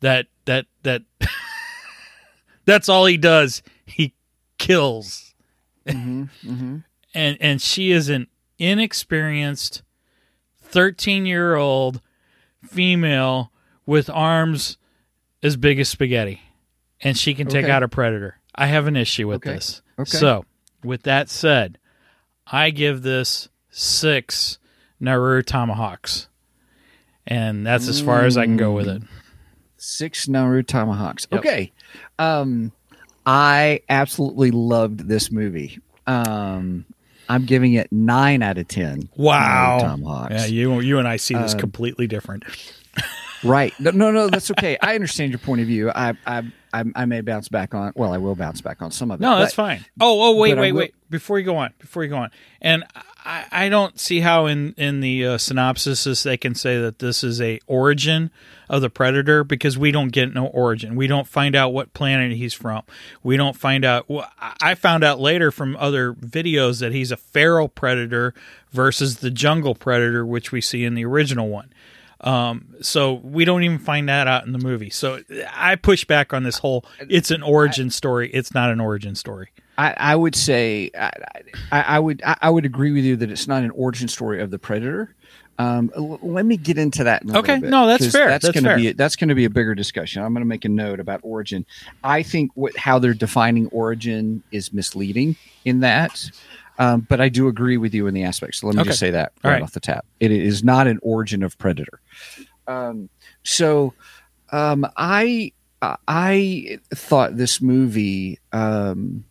That 0.00 0.26
that 0.46 0.66
that 0.82 1.02
that's 2.64 2.88
all 2.88 3.06
he 3.06 3.16
does. 3.16 3.62
He 3.86 4.14
kills 4.58 5.32
mm-hmm, 5.86 6.24
mm-hmm. 6.44 6.78
and 7.14 7.38
and 7.40 7.62
she 7.62 7.92
is 7.92 8.08
an 8.08 8.26
inexperienced 8.70 9.82
13 10.62 11.26
year 11.26 11.54
old 11.54 12.00
female 12.64 13.52
with 13.86 14.08
arms 14.10 14.78
as 15.42 15.56
big 15.56 15.78
as 15.78 15.88
spaghetti 15.88 16.40
and 17.00 17.16
she 17.18 17.34
can 17.34 17.46
take 17.46 17.64
Okay. 17.64 17.70
out 17.72 17.82
a 17.82 17.88
predator 17.88 18.38
i 18.54 18.66
have 18.66 18.86
an 18.86 18.96
issue 18.96 19.28
with 19.28 19.36
Okay. 19.46 19.54
this 19.54 19.82
Okay. 19.98 20.16
so 20.16 20.44
with 20.82 21.02
that 21.02 21.28
said 21.28 21.78
i 22.46 22.70
give 22.70 23.02
this 23.02 23.48
six 23.70 24.58
naru 24.98 25.42
tomahawks 25.42 26.28
and 27.26 27.66
that's 27.66 27.88
as 27.88 28.00
far 28.00 28.24
as 28.24 28.36
i 28.36 28.44
can 28.44 28.56
go 28.56 28.72
with 28.72 28.88
it 28.88 29.02
Six 29.76 30.28
Naru 30.28 30.62
tomahawks. 30.62 31.26
Yep. 31.30 31.40
Okay. 31.40 31.70
Um, 32.18 32.72
I 33.26 33.80
absolutely 33.90 34.50
loved 34.50 35.00
this 35.08 35.30
movie. 35.30 35.78
Um, 36.06 36.86
I'm 37.28 37.44
giving 37.44 37.74
it 37.74 37.90
nine 37.92 38.42
out 38.42 38.58
of 38.58 38.68
ten. 38.68 39.08
wow 39.16 39.78
Naru 39.78 39.90
tomahawks. 39.90 40.32
yeah 40.34 40.46
you 40.46 40.80
you 40.80 40.98
and 40.98 41.08
i 41.08 41.16
see 41.16 41.34
this 41.34 41.54
um, 41.54 41.60
completely 41.60 42.06
different 42.06 42.44
Right. 43.44 43.78
No, 43.78 43.90
no, 43.90 44.10
no, 44.10 44.28
that's 44.28 44.50
okay. 44.52 44.78
I 44.80 44.94
understand 44.94 45.30
your 45.30 45.38
point 45.38 45.60
of 45.60 45.66
view. 45.66 45.90
I, 45.90 46.14
I, 46.26 46.50
I, 46.72 46.84
I 46.96 47.04
may 47.04 47.20
bounce 47.20 47.48
back 47.48 47.74
on. 47.74 47.92
Well, 47.94 48.12
I 48.12 48.16
will 48.16 48.34
bounce 48.34 48.62
back 48.62 48.80
on 48.80 48.90
some 48.90 49.10
of 49.10 49.20
it. 49.20 49.22
No, 49.22 49.38
that's 49.38 49.54
but- 49.54 49.62
fine. 49.62 49.84
Oh, 50.00 50.30
oh, 50.30 50.36
wait, 50.36 50.56
wait, 50.56 50.72
will- 50.72 50.78
wait. 50.80 50.94
Before 51.10 51.38
you 51.38 51.44
go 51.44 51.56
on, 51.58 51.72
before 51.78 52.02
you 52.02 52.08
go 52.08 52.16
on, 52.16 52.30
and 52.62 52.84
I, 53.24 53.68
don't 53.68 53.98
see 53.98 54.20
how 54.20 54.46
in 54.46 54.74
in 54.76 55.00
the 55.00 55.26
uh, 55.26 55.38
synopsis 55.38 56.22
they 56.22 56.36
can 56.36 56.54
say 56.54 56.78
that 56.80 56.98
this 56.98 57.24
is 57.24 57.40
a 57.40 57.58
origin 57.66 58.30
of 58.68 58.82
the 58.82 58.90
predator 58.90 59.44
because 59.44 59.78
we 59.78 59.90
don't 59.90 60.08
get 60.08 60.34
no 60.34 60.46
origin. 60.46 60.94
We 60.94 61.06
don't 61.06 61.26
find 61.26 61.54
out 61.56 61.72
what 61.72 61.94
planet 61.94 62.32
he's 62.32 62.52
from. 62.52 62.82
We 63.22 63.36
don't 63.36 63.56
find 63.56 63.84
out. 63.84 64.08
Well, 64.08 64.30
I 64.38 64.54
I 64.60 64.74
found 64.74 65.04
out 65.04 65.20
later 65.20 65.50
from 65.50 65.76
other 65.76 66.14
videos 66.14 66.80
that 66.80 66.92
he's 66.92 67.12
a 67.12 67.16
feral 67.16 67.68
predator 67.68 68.34
versus 68.72 69.18
the 69.18 69.30
jungle 69.30 69.74
predator, 69.74 70.26
which 70.26 70.52
we 70.52 70.60
see 70.60 70.84
in 70.84 70.94
the 70.94 71.04
original 71.04 71.48
one. 71.48 71.72
Um, 72.20 72.74
so 72.80 73.14
we 73.14 73.44
don't 73.44 73.62
even 73.62 73.78
find 73.78 74.08
that 74.08 74.26
out 74.26 74.46
in 74.46 74.52
the 74.52 74.58
movie. 74.58 74.90
So 74.90 75.20
I 75.52 75.76
push 75.76 76.04
back 76.04 76.32
on 76.32 76.42
this 76.42 76.58
whole. 76.58 76.84
It's 77.08 77.30
an 77.30 77.42
origin 77.42 77.90
story. 77.90 78.30
It's 78.30 78.54
not 78.54 78.70
an 78.70 78.80
origin 78.80 79.14
story. 79.14 79.50
I, 79.76 79.94
I 79.96 80.16
would 80.16 80.34
say 80.34 80.90
I, 80.98 81.10
I, 81.72 81.80
I 81.82 81.98
would 81.98 82.22
I, 82.24 82.50
would 82.50 82.64
agree 82.64 82.92
with 82.92 83.04
you 83.04 83.16
that 83.16 83.30
it's 83.30 83.48
not 83.48 83.62
an 83.64 83.70
origin 83.70 84.08
story 84.08 84.40
of 84.40 84.50
the 84.50 84.58
predator. 84.58 85.14
Um, 85.58 85.90
l- 85.96 86.18
let 86.22 86.44
me 86.46 86.56
get 86.56 86.78
into 86.78 87.04
that. 87.04 87.22
In 87.22 87.30
a 87.30 87.38
Okay, 87.38 87.60
bit, 87.60 87.70
no, 87.70 87.86
that's 87.86 88.10
fair, 88.12 88.28
That's, 88.28 88.46
that's 88.46 88.54
going 88.60 88.64
to 88.64 88.76
be 88.76 88.92
that's 88.92 89.16
going 89.16 89.28
to 89.28 89.34
be 89.34 89.44
a 89.44 89.50
bigger 89.50 89.74
discussion. 89.74 90.22
I'm 90.22 90.32
going 90.32 90.42
to 90.42 90.48
make 90.48 90.64
a 90.64 90.68
note 90.68 91.00
about 91.00 91.20
origin. 91.22 91.64
I 92.02 92.22
think 92.22 92.50
what 92.54 92.76
how 92.76 92.98
they're 92.98 93.14
defining 93.14 93.66
origin 93.68 94.42
is 94.50 94.72
misleading 94.72 95.36
in 95.64 95.80
that. 95.80 96.30
Um, 96.78 97.02
but 97.02 97.20
I 97.20 97.28
do 97.28 97.46
agree 97.46 97.76
with 97.76 97.94
you 97.94 98.08
in 98.08 98.14
the 98.14 98.24
aspect. 98.24 98.56
So 98.56 98.66
let 98.66 98.74
me 98.74 98.80
Okay. 98.82 98.90
just 98.90 98.98
say 98.98 99.12
that 99.12 99.32
right, 99.44 99.52
right. 99.52 99.62
off 99.62 99.72
the 99.72 99.80
tap. 99.80 100.04
It 100.18 100.32
is 100.32 100.64
not 100.64 100.86
an 100.88 100.98
origin 101.02 101.42
of 101.44 101.56
predator. 101.58 102.00
Um, 102.66 103.08
so 103.44 103.94
um, 104.50 104.86
I 104.96 105.52
I 105.82 106.78
thought 106.94 107.36
this 107.36 107.60
movie. 107.60 108.38
Um, 108.52 109.24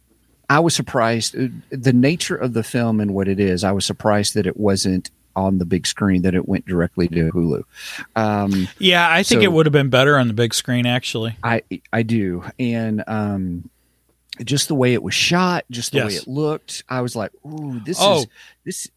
I 0.49 0.59
was 0.59 0.75
surprised 0.75 1.35
uh, 1.37 1.47
the 1.69 1.93
nature 1.93 2.35
of 2.35 2.53
the 2.53 2.63
film 2.63 2.99
and 2.99 3.13
what 3.13 3.27
it 3.27 3.39
is. 3.39 3.63
I 3.63 3.71
was 3.71 3.85
surprised 3.85 4.33
that 4.35 4.45
it 4.45 4.57
wasn't 4.57 5.09
on 5.35 5.57
the 5.57 5.65
big 5.65 5.87
screen; 5.87 6.21
that 6.23 6.35
it 6.35 6.47
went 6.47 6.65
directly 6.65 7.07
to 7.07 7.31
Hulu. 7.31 7.63
Um, 8.15 8.67
Yeah, 8.77 9.09
I 9.09 9.23
think 9.23 9.39
So- 9.39 9.43
it 9.43 9.51
would 9.51 9.65
have 9.65 9.73
been 9.73 9.89
better 9.89 10.17
on 10.17 10.27
the 10.27 10.33
big 10.33 10.53
screen. 10.53 10.85
Actually, 10.85 11.37
I 11.43 11.63
I 11.91 12.03
do, 12.03 12.43
and 12.59 13.03
um, 13.07 13.69
just 14.43 14.67
the 14.67 14.75
way 14.75 14.93
it 14.93 15.01
was 15.01 15.13
shot, 15.13 15.65
just 15.71 15.91
the 15.91 15.99
way 16.05 16.13
it 16.13 16.27
looked, 16.27 16.83
I 16.89 17.01
was 17.01 17.15
like, 17.15 17.31
"Ooh, 17.45 17.79
this 17.85 17.97
Oh, 17.99 18.19
is 18.21 18.27
this 18.65 18.87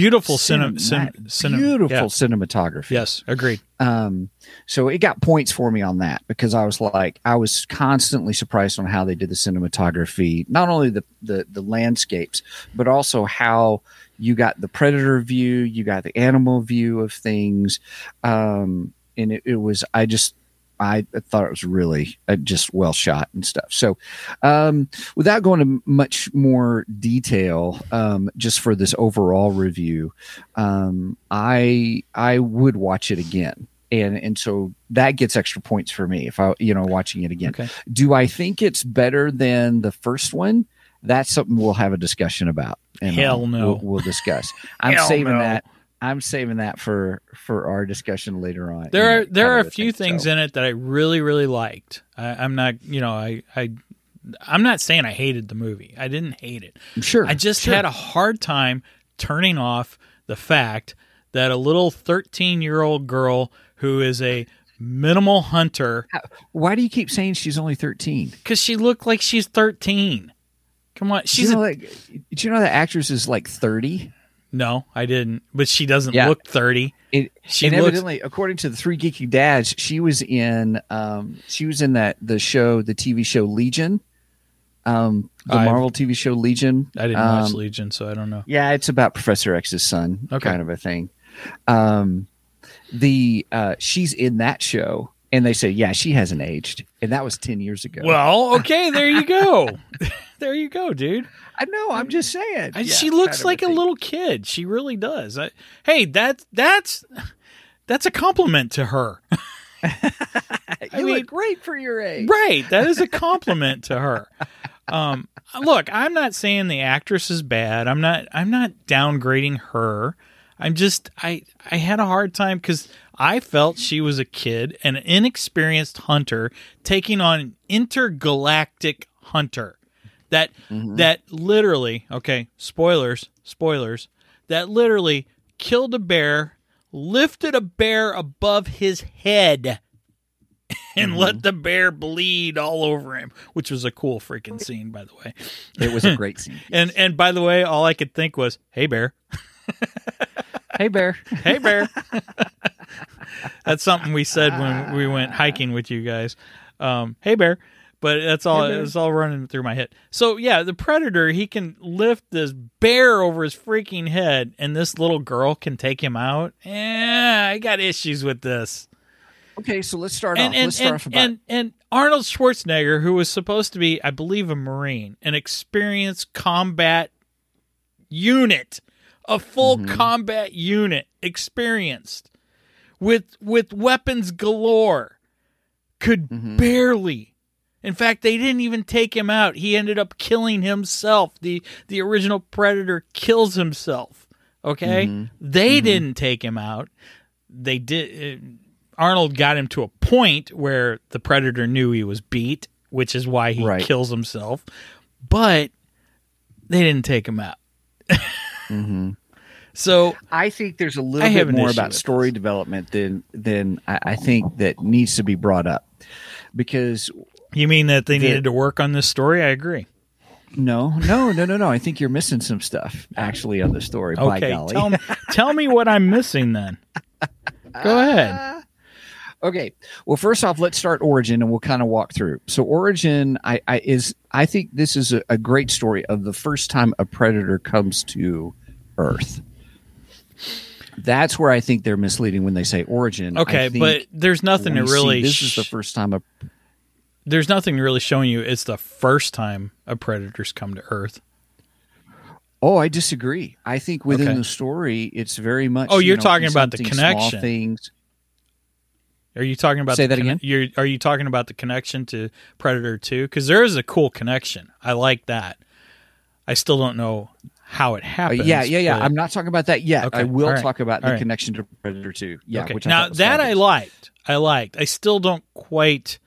beautiful 0.00 0.38
cinema. 0.38 0.78
cinema- 0.78 1.10
Cin- 1.28 1.56
beautiful 1.56 1.96
yeah. 1.96 2.02
cinematography." 2.04 2.90
Yes, 2.90 3.24
agreed. 3.26 3.60
Um, 3.78 4.30
so 4.66 4.88
it 4.88 4.98
got 4.98 5.20
points 5.20 5.52
for 5.52 5.70
me 5.70 5.82
on 5.82 5.98
that 5.98 6.22
because 6.26 6.54
I 6.54 6.64
was 6.64 6.80
like, 6.80 7.20
I 7.24 7.36
was 7.36 7.66
constantly 7.66 8.32
surprised 8.32 8.78
on 8.78 8.86
how 8.86 9.04
they 9.04 9.14
did 9.14 9.28
the 9.28 9.34
cinematography, 9.34 10.48
not 10.48 10.68
only 10.68 10.90
the, 10.90 11.04
the, 11.22 11.46
the 11.50 11.60
landscapes, 11.60 12.42
but 12.74 12.88
also 12.88 13.24
how 13.24 13.82
you 14.18 14.34
got 14.34 14.58
the 14.60 14.68
predator 14.68 15.20
view, 15.20 15.58
you 15.58 15.84
got 15.84 16.04
the 16.04 16.16
animal 16.16 16.62
view 16.62 17.00
of 17.00 17.12
things. 17.12 17.80
Um, 18.24 18.94
and 19.18 19.32
it, 19.32 19.42
it 19.44 19.56
was, 19.56 19.84
I 19.92 20.06
just, 20.06 20.34
I 20.78 21.06
thought 21.28 21.44
it 21.44 21.50
was 21.50 21.64
really 21.64 22.18
uh, 22.28 22.36
just 22.36 22.72
well 22.74 22.92
shot 22.92 23.28
and 23.32 23.44
stuff. 23.44 23.66
So, 23.70 23.98
um, 24.42 24.88
without 25.14 25.42
going 25.42 25.60
to 25.60 25.82
much 25.86 26.32
more 26.34 26.84
detail, 26.98 27.80
um, 27.92 28.30
just 28.36 28.60
for 28.60 28.74
this 28.74 28.94
overall 28.98 29.52
review, 29.52 30.12
um, 30.54 31.16
I 31.30 32.02
I 32.14 32.38
would 32.38 32.76
watch 32.76 33.10
it 33.10 33.18
again, 33.18 33.66
and 33.90 34.18
and 34.18 34.38
so 34.38 34.72
that 34.90 35.12
gets 35.12 35.36
extra 35.36 35.62
points 35.62 35.90
for 35.90 36.06
me 36.06 36.26
if 36.26 36.38
I 36.38 36.54
you 36.58 36.74
know 36.74 36.84
watching 36.84 37.22
it 37.22 37.30
again. 37.30 37.50
Okay. 37.50 37.68
Do 37.92 38.12
I 38.12 38.26
think 38.26 38.62
it's 38.62 38.84
better 38.84 39.30
than 39.30 39.80
the 39.80 39.92
first 39.92 40.34
one? 40.34 40.66
That's 41.02 41.30
something 41.30 41.56
we'll 41.56 41.74
have 41.74 41.92
a 41.92 41.98
discussion 41.98 42.48
about. 42.48 42.78
And 43.00 43.14
Hell 43.14 43.44
uh, 43.44 43.46
no. 43.46 43.66
We'll, 43.66 43.78
we'll 43.82 44.00
discuss. 44.00 44.52
I'm 44.80 44.98
saving 45.06 45.34
no. 45.34 45.38
that. 45.38 45.64
I'm 46.02 46.20
saving 46.20 46.58
that 46.58 46.78
for 46.78 47.22
for 47.34 47.68
our 47.68 47.86
discussion 47.86 48.40
later 48.40 48.70
on. 48.70 48.88
There 48.92 49.20
are 49.20 49.24
there 49.24 49.52
are 49.52 49.58
a 49.60 49.70
few 49.70 49.92
thing. 49.92 50.12
things 50.12 50.24
So- 50.24 50.32
in 50.32 50.38
it 50.38 50.52
that 50.54 50.64
I 50.64 50.68
really 50.68 51.20
really 51.20 51.46
liked. 51.46 52.02
I, 52.16 52.28
I'm 52.28 52.54
not 52.54 52.82
you 52.84 53.00
know 53.00 53.10
I 53.12 53.42
I 53.54 53.70
I'm 54.46 54.62
not 54.62 54.80
saying 54.80 55.04
I 55.04 55.12
hated 55.12 55.48
the 55.48 55.54
movie. 55.54 55.94
I 55.96 56.08
didn't 56.08 56.40
hate 56.40 56.62
it. 56.64 56.76
Sure, 57.02 57.24
I 57.26 57.34
just 57.34 57.62
sure. 57.62 57.74
had 57.74 57.84
a 57.84 57.90
hard 57.90 58.40
time 58.40 58.82
turning 59.18 59.56
off 59.56 59.98
the 60.26 60.36
fact 60.36 60.94
that 61.32 61.50
a 61.50 61.56
little 61.56 61.90
13 61.90 62.60
year 62.60 62.82
old 62.82 63.06
girl 63.06 63.52
who 63.76 64.00
is 64.00 64.20
a 64.22 64.46
minimal 64.78 65.40
hunter 65.42 66.06
Why 66.52 66.74
do 66.74 66.82
you 66.82 66.90
keep 66.90 67.10
saying 67.10 67.34
she's 67.34 67.56
only 67.58 67.74
13? 67.74 68.28
because 68.30 68.58
she 68.60 68.76
looked 68.76 69.06
like 69.06 69.22
she's 69.22 69.46
13. 69.46 70.32
Come 70.96 71.12
on, 71.12 71.22
She's 71.26 71.50
you 71.50 71.56
know, 71.56 71.60
a, 71.62 71.64
like, 71.64 71.80
did 72.30 72.42
you 72.44 72.50
know 72.50 72.60
that 72.60 72.72
actress 72.72 73.10
is 73.10 73.28
like 73.28 73.48
30? 73.48 74.12
No, 74.52 74.84
I 74.94 75.06
didn't, 75.06 75.42
but 75.54 75.68
she 75.68 75.86
doesn't 75.86 76.14
Yeah. 76.14 76.28
look 76.28 76.46
30. 76.46 76.94
It, 77.12 77.32
She 77.46 77.66
and 77.66 77.76
looks- 77.76 77.88
evidently, 77.88 78.20
according 78.20 78.56
to 78.58 78.68
the 78.68 78.76
three 78.76 78.96
geeky 78.98 79.28
dads, 79.28 79.74
she 79.78 80.00
was 80.00 80.22
in 80.22 80.80
um, 80.90 81.38
she 81.48 81.66
was 81.66 81.80
in 81.82 81.92
that 81.94 82.16
the 82.20 82.38
show, 82.38 82.82
the 82.82 82.94
TV 82.94 83.24
show 83.24 83.44
Legion, 83.44 84.00
um, 84.84 85.30
the 85.46 85.54
I've- 85.56 85.64
Marvel 85.70 85.90
TV 85.90 86.14
show 86.16 86.32
Legion. 86.32 86.90
I 86.96 87.02
didn't 87.08 87.18
watch 87.20 87.50
Um, 87.50 87.56
Legion, 87.56 87.90
so 87.90 88.08
I 88.08 88.14
don't 88.14 88.30
know. 88.30 88.42
Yeah, 88.46 88.72
it's 88.72 88.88
about 88.88 89.14
Professor 89.14 89.54
X's 89.54 89.82
son, 89.82 90.28
Okay. 90.32 90.48
kind 90.50 90.60
of 90.62 90.68
a 90.68 90.76
thing. 90.76 91.10
Um, 91.68 92.26
the 92.92 93.46
uh, 93.52 93.76
she's 93.78 94.12
in 94.12 94.38
that 94.38 94.62
show, 94.62 95.10
and 95.32 95.44
they 95.46 95.52
say, 95.52 95.70
yeah, 95.70 95.92
she 95.92 96.12
hasn't 96.12 96.40
aged, 96.42 96.84
and 97.02 97.12
that 97.12 97.24
was 97.24 97.36
ten 97.38 97.60
years 97.60 97.84
ago. 97.84 98.02
Well, 98.04 98.56
okay, 98.56 98.90
there 98.90 99.08
you 99.08 99.24
go. 99.24 99.68
there 100.38 100.54
you 100.54 100.68
go, 100.68 100.92
dude. 100.92 101.26
I 101.58 101.64
know, 101.64 101.90
I'm 101.92 102.08
just 102.08 102.30
saying. 102.32 102.72
And 102.74 102.86
Yeah, 102.86 102.94
she 102.94 103.10
looks 103.10 103.44
like 103.44 103.62
a 103.62 103.68
little 103.68 103.96
kid. 103.96 104.46
She 104.46 104.64
really 104.64 104.96
does. 104.96 105.38
I, 105.38 105.50
hey, 105.84 106.04
that 106.06 106.44
that's 106.52 107.04
that's 107.86 108.06
a 108.06 108.10
compliment 108.10 108.72
to 108.72 108.86
her. 108.86 109.20
You 109.82 110.88
I 110.92 111.02
mean- 111.02 111.16
look 111.16 111.26
great 111.26 111.62
for 111.62 111.76
your 111.76 112.00
age. 112.00 112.28
Right. 112.28 112.68
That 112.70 112.86
is 112.86 113.00
a 113.00 113.06
compliment 113.06 113.84
to 113.84 113.98
her. 113.98 114.28
Um, 114.88 115.26
look, 115.62 115.92
I'm 115.92 116.14
not 116.14 116.32
saying 116.32 116.68
the 116.68 116.80
actress 116.80 117.28
is 117.28 117.42
bad. 117.42 117.88
I'm 117.88 118.00
not. 118.00 118.28
I'm 118.32 118.50
not 118.50 118.70
downgrading 118.86 119.58
her. 119.72 120.16
I'm 120.60 120.74
just. 120.74 121.10
I. 121.20 121.42
I 121.68 121.78
had 121.78 121.98
a 121.98 122.06
hard 122.06 122.34
time 122.34 122.58
because 122.58 122.86
I 123.18 123.40
felt 123.40 123.80
she 123.80 124.00
was 124.00 124.20
a 124.20 124.24
kid, 124.24 124.78
an 124.84 124.94
inexperienced 124.94 125.98
hunter 125.98 126.52
taking 126.84 127.20
on 127.20 127.40
an 127.40 127.56
intergalactic 127.68 129.08
hunter. 129.22 129.75
That 130.30 130.50
that 130.70 131.20
literally. 131.30 132.06
Okay. 132.10 132.48
Spoilers. 132.56 133.30
Spoilers. 133.42 134.08
That 134.48 134.68
literally 134.68 135.26
killed 135.58 135.94
a 135.94 135.98
bear, 135.98 136.56
lifted 136.92 137.54
a 137.54 137.60
bear 137.60 138.12
above 138.12 138.66
his 138.66 139.00
head 139.00 139.80
and 140.96 141.10
Mm-hmm. 141.12 141.18
let 141.20 141.42
the 141.42 141.52
bear 141.52 141.90
bleed 141.92 142.58
all 142.58 142.82
over 142.84 143.14
him, 143.16 143.30
which 143.52 143.70
was 143.70 143.84
a 143.84 143.90
cool 143.90 144.18
freaking 144.18 144.60
scene, 144.60 144.90
by 144.90 145.04
the 145.04 145.14
way. 145.24 145.32
It 145.80 145.92
was 145.92 146.04
a 146.04 146.16
great 146.16 146.40
scene. 146.40 146.60
And 146.72 146.90
and 146.96 147.16
by 147.16 147.32
the 147.32 147.42
way, 147.42 147.62
all 147.62 147.84
I 147.84 147.94
could 147.94 148.14
think 148.14 148.36
was, 148.36 148.58
"Hey 148.70 148.86
bear, 148.86 149.14
hey, 150.78 150.88
Bear. 150.88 151.16
hey 151.44 151.58
bear." 151.58 151.88
that's 153.64 153.82
something 153.82 154.12
we 154.12 154.24
said 154.24 154.58
when 154.58 154.94
we 154.94 155.06
went 155.06 155.32
hiking 155.32 155.72
with 155.72 155.90
you 155.90 156.02
guys. 156.02 156.36
Um, 156.80 157.16
hey 157.20 157.34
bear. 157.34 157.58
But 158.00 158.20
that's 158.22 158.44
all. 158.46 158.68
Bear. 158.68 158.82
it's 158.82 158.94
all 158.94 159.12
running 159.12 159.48
through 159.48 159.62
my 159.62 159.74
head. 159.74 159.88
So 160.10 160.36
yeah, 160.36 160.62
the 160.62 160.74
predator 160.74 161.28
he 161.28 161.46
can 161.46 161.76
lift 161.80 162.24
this 162.30 162.52
bear 162.52 163.22
over 163.22 163.42
his 163.42 163.56
freaking 163.56 164.08
head, 164.08 164.54
and 164.58 164.76
this 164.76 164.98
little 164.98 165.18
girl 165.18 165.54
can 165.54 165.76
take 165.76 166.02
him 166.02 166.16
out. 166.16 166.52
Yeah, 166.62 167.48
I 167.52 167.58
got 167.58 167.80
issues 167.80 168.22
with 168.22 168.42
this. 168.42 168.88
Okay, 169.58 169.80
so 169.80 169.96
let's 169.96 170.14
start 170.14 170.38
and 170.38 170.48
off. 170.48 170.54
and 170.54 170.66
let's 170.66 170.76
start 170.76 170.88
and, 170.88 170.94
off 170.96 171.06
about 171.06 171.20
and 171.24 171.38
and 171.48 171.72
Arnold 171.90 172.24
Schwarzenegger, 172.24 173.02
who 173.02 173.14
was 173.14 173.30
supposed 173.30 173.72
to 173.72 173.78
be, 173.78 174.02
I 174.04 174.10
believe, 174.10 174.50
a 174.50 174.56
Marine, 174.56 175.16
an 175.22 175.34
experienced 175.34 176.34
combat 176.34 177.10
unit, 178.08 178.80
a 179.26 179.38
full 179.38 179.78
Mm-hmm. 179.78 179.94
combat 179.94 180.52
unit, 180.52 181.06
experienced 181.22 182.30
with 183.00 183.36
with 183.40 183.72
weapons 183.72 184.30
galore, 184.32 185.18
could 185.98 186.28
Mm-hmm. 186.28 186.56
barely. 186.58 187.32
In 187.86 187.94
fact, 187.94 188.22
they 188.22 188.36
didn't 188.36 188.60
even 188.60 188.82
take 188.82 189.16
him 189.16 189.30
out. 189.30 189.56
He 189.56 189.76
ended 189.76 189.98
up 189.98 190.18
killing 190.18 190.62
himself. 190.62 191.32
The 191.40 191.62
the 191.86 192.02
original 192.02 192.40
predator 192.40 193.04
kills 193.14 193.54
himself. 193.54 194.26
Okay? 194.64 195.06
Mm-hmm. 195.06 195.24
They 195.40 195.80
didn't 195.80 196.14
take 196.14 196.44
him 196.44 196.58
out. 196.58 196.88
They 197.48 197.78
did 197.78 198.42
uh, 198.42 199.02
Arnold 199.02 199.36
got 199.36 199.56
him 199.56 199.68
to 199.68 199.82
a 199.84 199.88
point 199.88 200.52
where 200.52 200.98
the 201.10 201.20
predator 201.20 201.66
knew 201.66 201.92
he 201.92 202.02
was 202.02 202.20
beat, 202.20 202.66
which 202.90 203.14
is 203.14 203.26
why 203.26 203.52
he 203.52 203.64
Right. 203.64 203.82
kills 203.82 204.10
himself. 204.10 204.64
But 205.28 205.70
they 206.68 206.82
didn't 206.82 207.04
take 207.04 207.28
him 207.28 207.38
out. 207.38 207.56
So 209.74 210.16
I 210.32 210.48
think 210.50 210.78
there's 210.78 210.96
a 210.96 211.02
little 211.02 211.28
have 211.28 211.48
bit 211.48 211.54
more 211.54 211.70
about 211.70 211.88
with 211.88 211.96
story 211.96 212.30
development 212.30 212.90
than 212.90 213.22
than 213.32 213.80
I, 213.86 213.98
I 214.02 214.16
think 214.16 214.56
that 214.56 214.80
needs 214.80 215.16
to 215.16 215.22
be 215.22 215.34
brought 215.34 215.66
up 215.66 215.86
because 216.54 217.10
you 217.60 217.68
mean 217.68 217.86
that 217.88 218.06
they 218.06 218.18
The- 218.18 218.26
needed 218.28 218.44
to 218.44 218.52
work 218.52 218.80
on 218.80 218.92
this 218.92 219.06
story? 219.06 219.42
I 219.42 219.48
agree. 219.48 219.86
no, 220.56 220.90
no, 220.98 221.32
no, 221.32 221.44
no, 221.44 221.56
no. 221.56 221.70
I 221.70 221.78
think 221.78 222.00
you're 222.00 222.08
missing 222.08 222.40
some 222.40 222.60
stuff 222.60 223.06
actually 223.16 223.62
on 223.62 223.72
the 223.72 223.80
story. 223.80 224.16
by 224.16 224.36
Okay, 224.38 224.50
golly. 224.50 224.74
tell 224.74 224.90
me, 224.90 224.98
tell 225.30 225.52
me 225.52 225.68
what 225.68 225.88
I'm 225.88 226.08
missing 226.10 226.52
then. 226.52 226.78
Go 227.82 227.98
uh, 227.98 228.08
ahead. 228.08 228.62
Okay. 229.42 229.72
Well, 230.06 230.16
first 230.16 230.42
off, 230.44 230.58
let's 230.58 230.78
start 230.78 231.02
origin, 231.02 231.42
and 231.42 231.50
we'll 231.50 231.60
kind 231.60 231.82
of 231.82 231.88
walk 231.88 232.14
through. 232.14 232.40
So, 232.46 232.62
origin, 232.62 233.38
I, 233.44 233.60
I 233.68 233.78
is 233.80 234.14
I 234.30 234.46
think 234.46 234.70
this 234.72 234.96
is 234.96 235.12
a, 235.12 235.22
a 235.28 235.36
great 235.36 235.70
story 235.70 236.06
of 236.06 236.24
the 236.24 236.32
first 236.32 236.70
time 236.70 236.94
a 236.98 237.04
predator 237.04 237.58
comes 237.58 238.02
to 238.04 238.54
Earth. 238.96 239.42
That's 240.98 241.38
where 241.38 241.50
I 241.50 241.60
think 241.60 241.84
they're 241.84 241.98
misleading 241.98 242.44
when 242.44 242.54
they 242.54 242.64
say 242.64 242.84
origin. 242.84 243.36
I 243.36 243.42
Okay, 243.42 243.68
but 243.68 244.06
there's 244.12 244.42
nothing 244.42 244.74
to 244.74 244.82
we 244.82 244.86
see 244.86 244.92
really. 244.94 245.22
This 245.22 245.42
is 245.42 245.54
the 245.54 245.64
first 245.64 245.94
time 245.94 246.14
a 246.14 246.22
there's 247.26 247.48
nothing 247.48 247.78
really 247.78 248.00
showing 248.00 248.30
you 248.30 248.40
it's 248.40 248.64
the 248.64 248.78
first 248.78 249.34
time 249.34 249.72
a 249.86 249.96
predator's 249.96 250.52
come 250.52 250.74
to 250.74 250.82
Earth. 250.90 251.20
Oh, 252.62 252.78
I 252.78 252.88
disagree. 252.88 253.56
I 253.66 253.78
think 253.78 254.04
within 254.04 254.28
Okay. 254.28 254.36
the 254.38 254.44
story, 254.44 255.04
it's 255.04 255.36
very 255.36 255.68
much. 255.68 255.88
Oh, 255.92 255.98
you 255.98 256.08
you're 256.08 256.16
know, 256.16 256.22
talking 256.22 256.48
about 256.48 256.70
the 256.70 256.78
connection. 256.78 257.40
things. 257.40 257.90
Are 259.36 259.42
you 259.42 259.54
talking 259.54 259.80
about 259.80 259.96
Say 259.96 260.04
the 260.06 260.16
that 260.16 260.22
again? 260.22 260.40
You're, 260.42 260.68
are 260.78 260.86
you 260.86 260.98
talking 260.98 261.26
about 261.26 261.46
the 261.46 261.54
connection 261.54 262.06
to 262.06 262.30
Predator 262.56 262.96
2? 262.96 263.24
Because 263.24 263.46
there 263.46 263.62
is 263.62 263.76
a 263.76 263.82
cool 263.82 264.08
connection. 264.08 264.72
I 264.82 264.92
like 264.92 265.26
that. 265.26 265.58
I 266.48 266.54
still 266.54 266.78
don't 266.78 266.96
know 266.96 267.28
how 267.62 267.96
it 267.96 268.04
Uh, 268.18 268.30
yeah, 268.30 268.62
yeah, 268.62 268.78
yeah. 268.78 268.98
but- 268.98 269.04
I'm 269.04 269.14
not 269.14 269.32
talking 269.32 269.48
about 269.48 269.66
that 269.66 269.82
yet. 269.82 270.06
Okay, 270.06 270.20
I 270.20 270.24
will 270.24 270.48
right, 270.48 270.62
talk 270.62 270.80
about 270.80 271.02
the 271.02 271.08
right. 271.08 271.18
connection 271.18 271.52
to 271.54 271.64
Predator 271.82 272.12
Two. 272.12 272.38
Yeah, 272.46 272.64
okay. 272.64 272.74
now 272.86 273.08
that 273.10 273.40
I 273.40 273.52
liked. 273.52 274.10
I 274.26 274.36
liked. 274.36 274.76
I 274.78 274.84
still 274.84 275.18
don't 275.18 275.44
quite. 275.52 276.18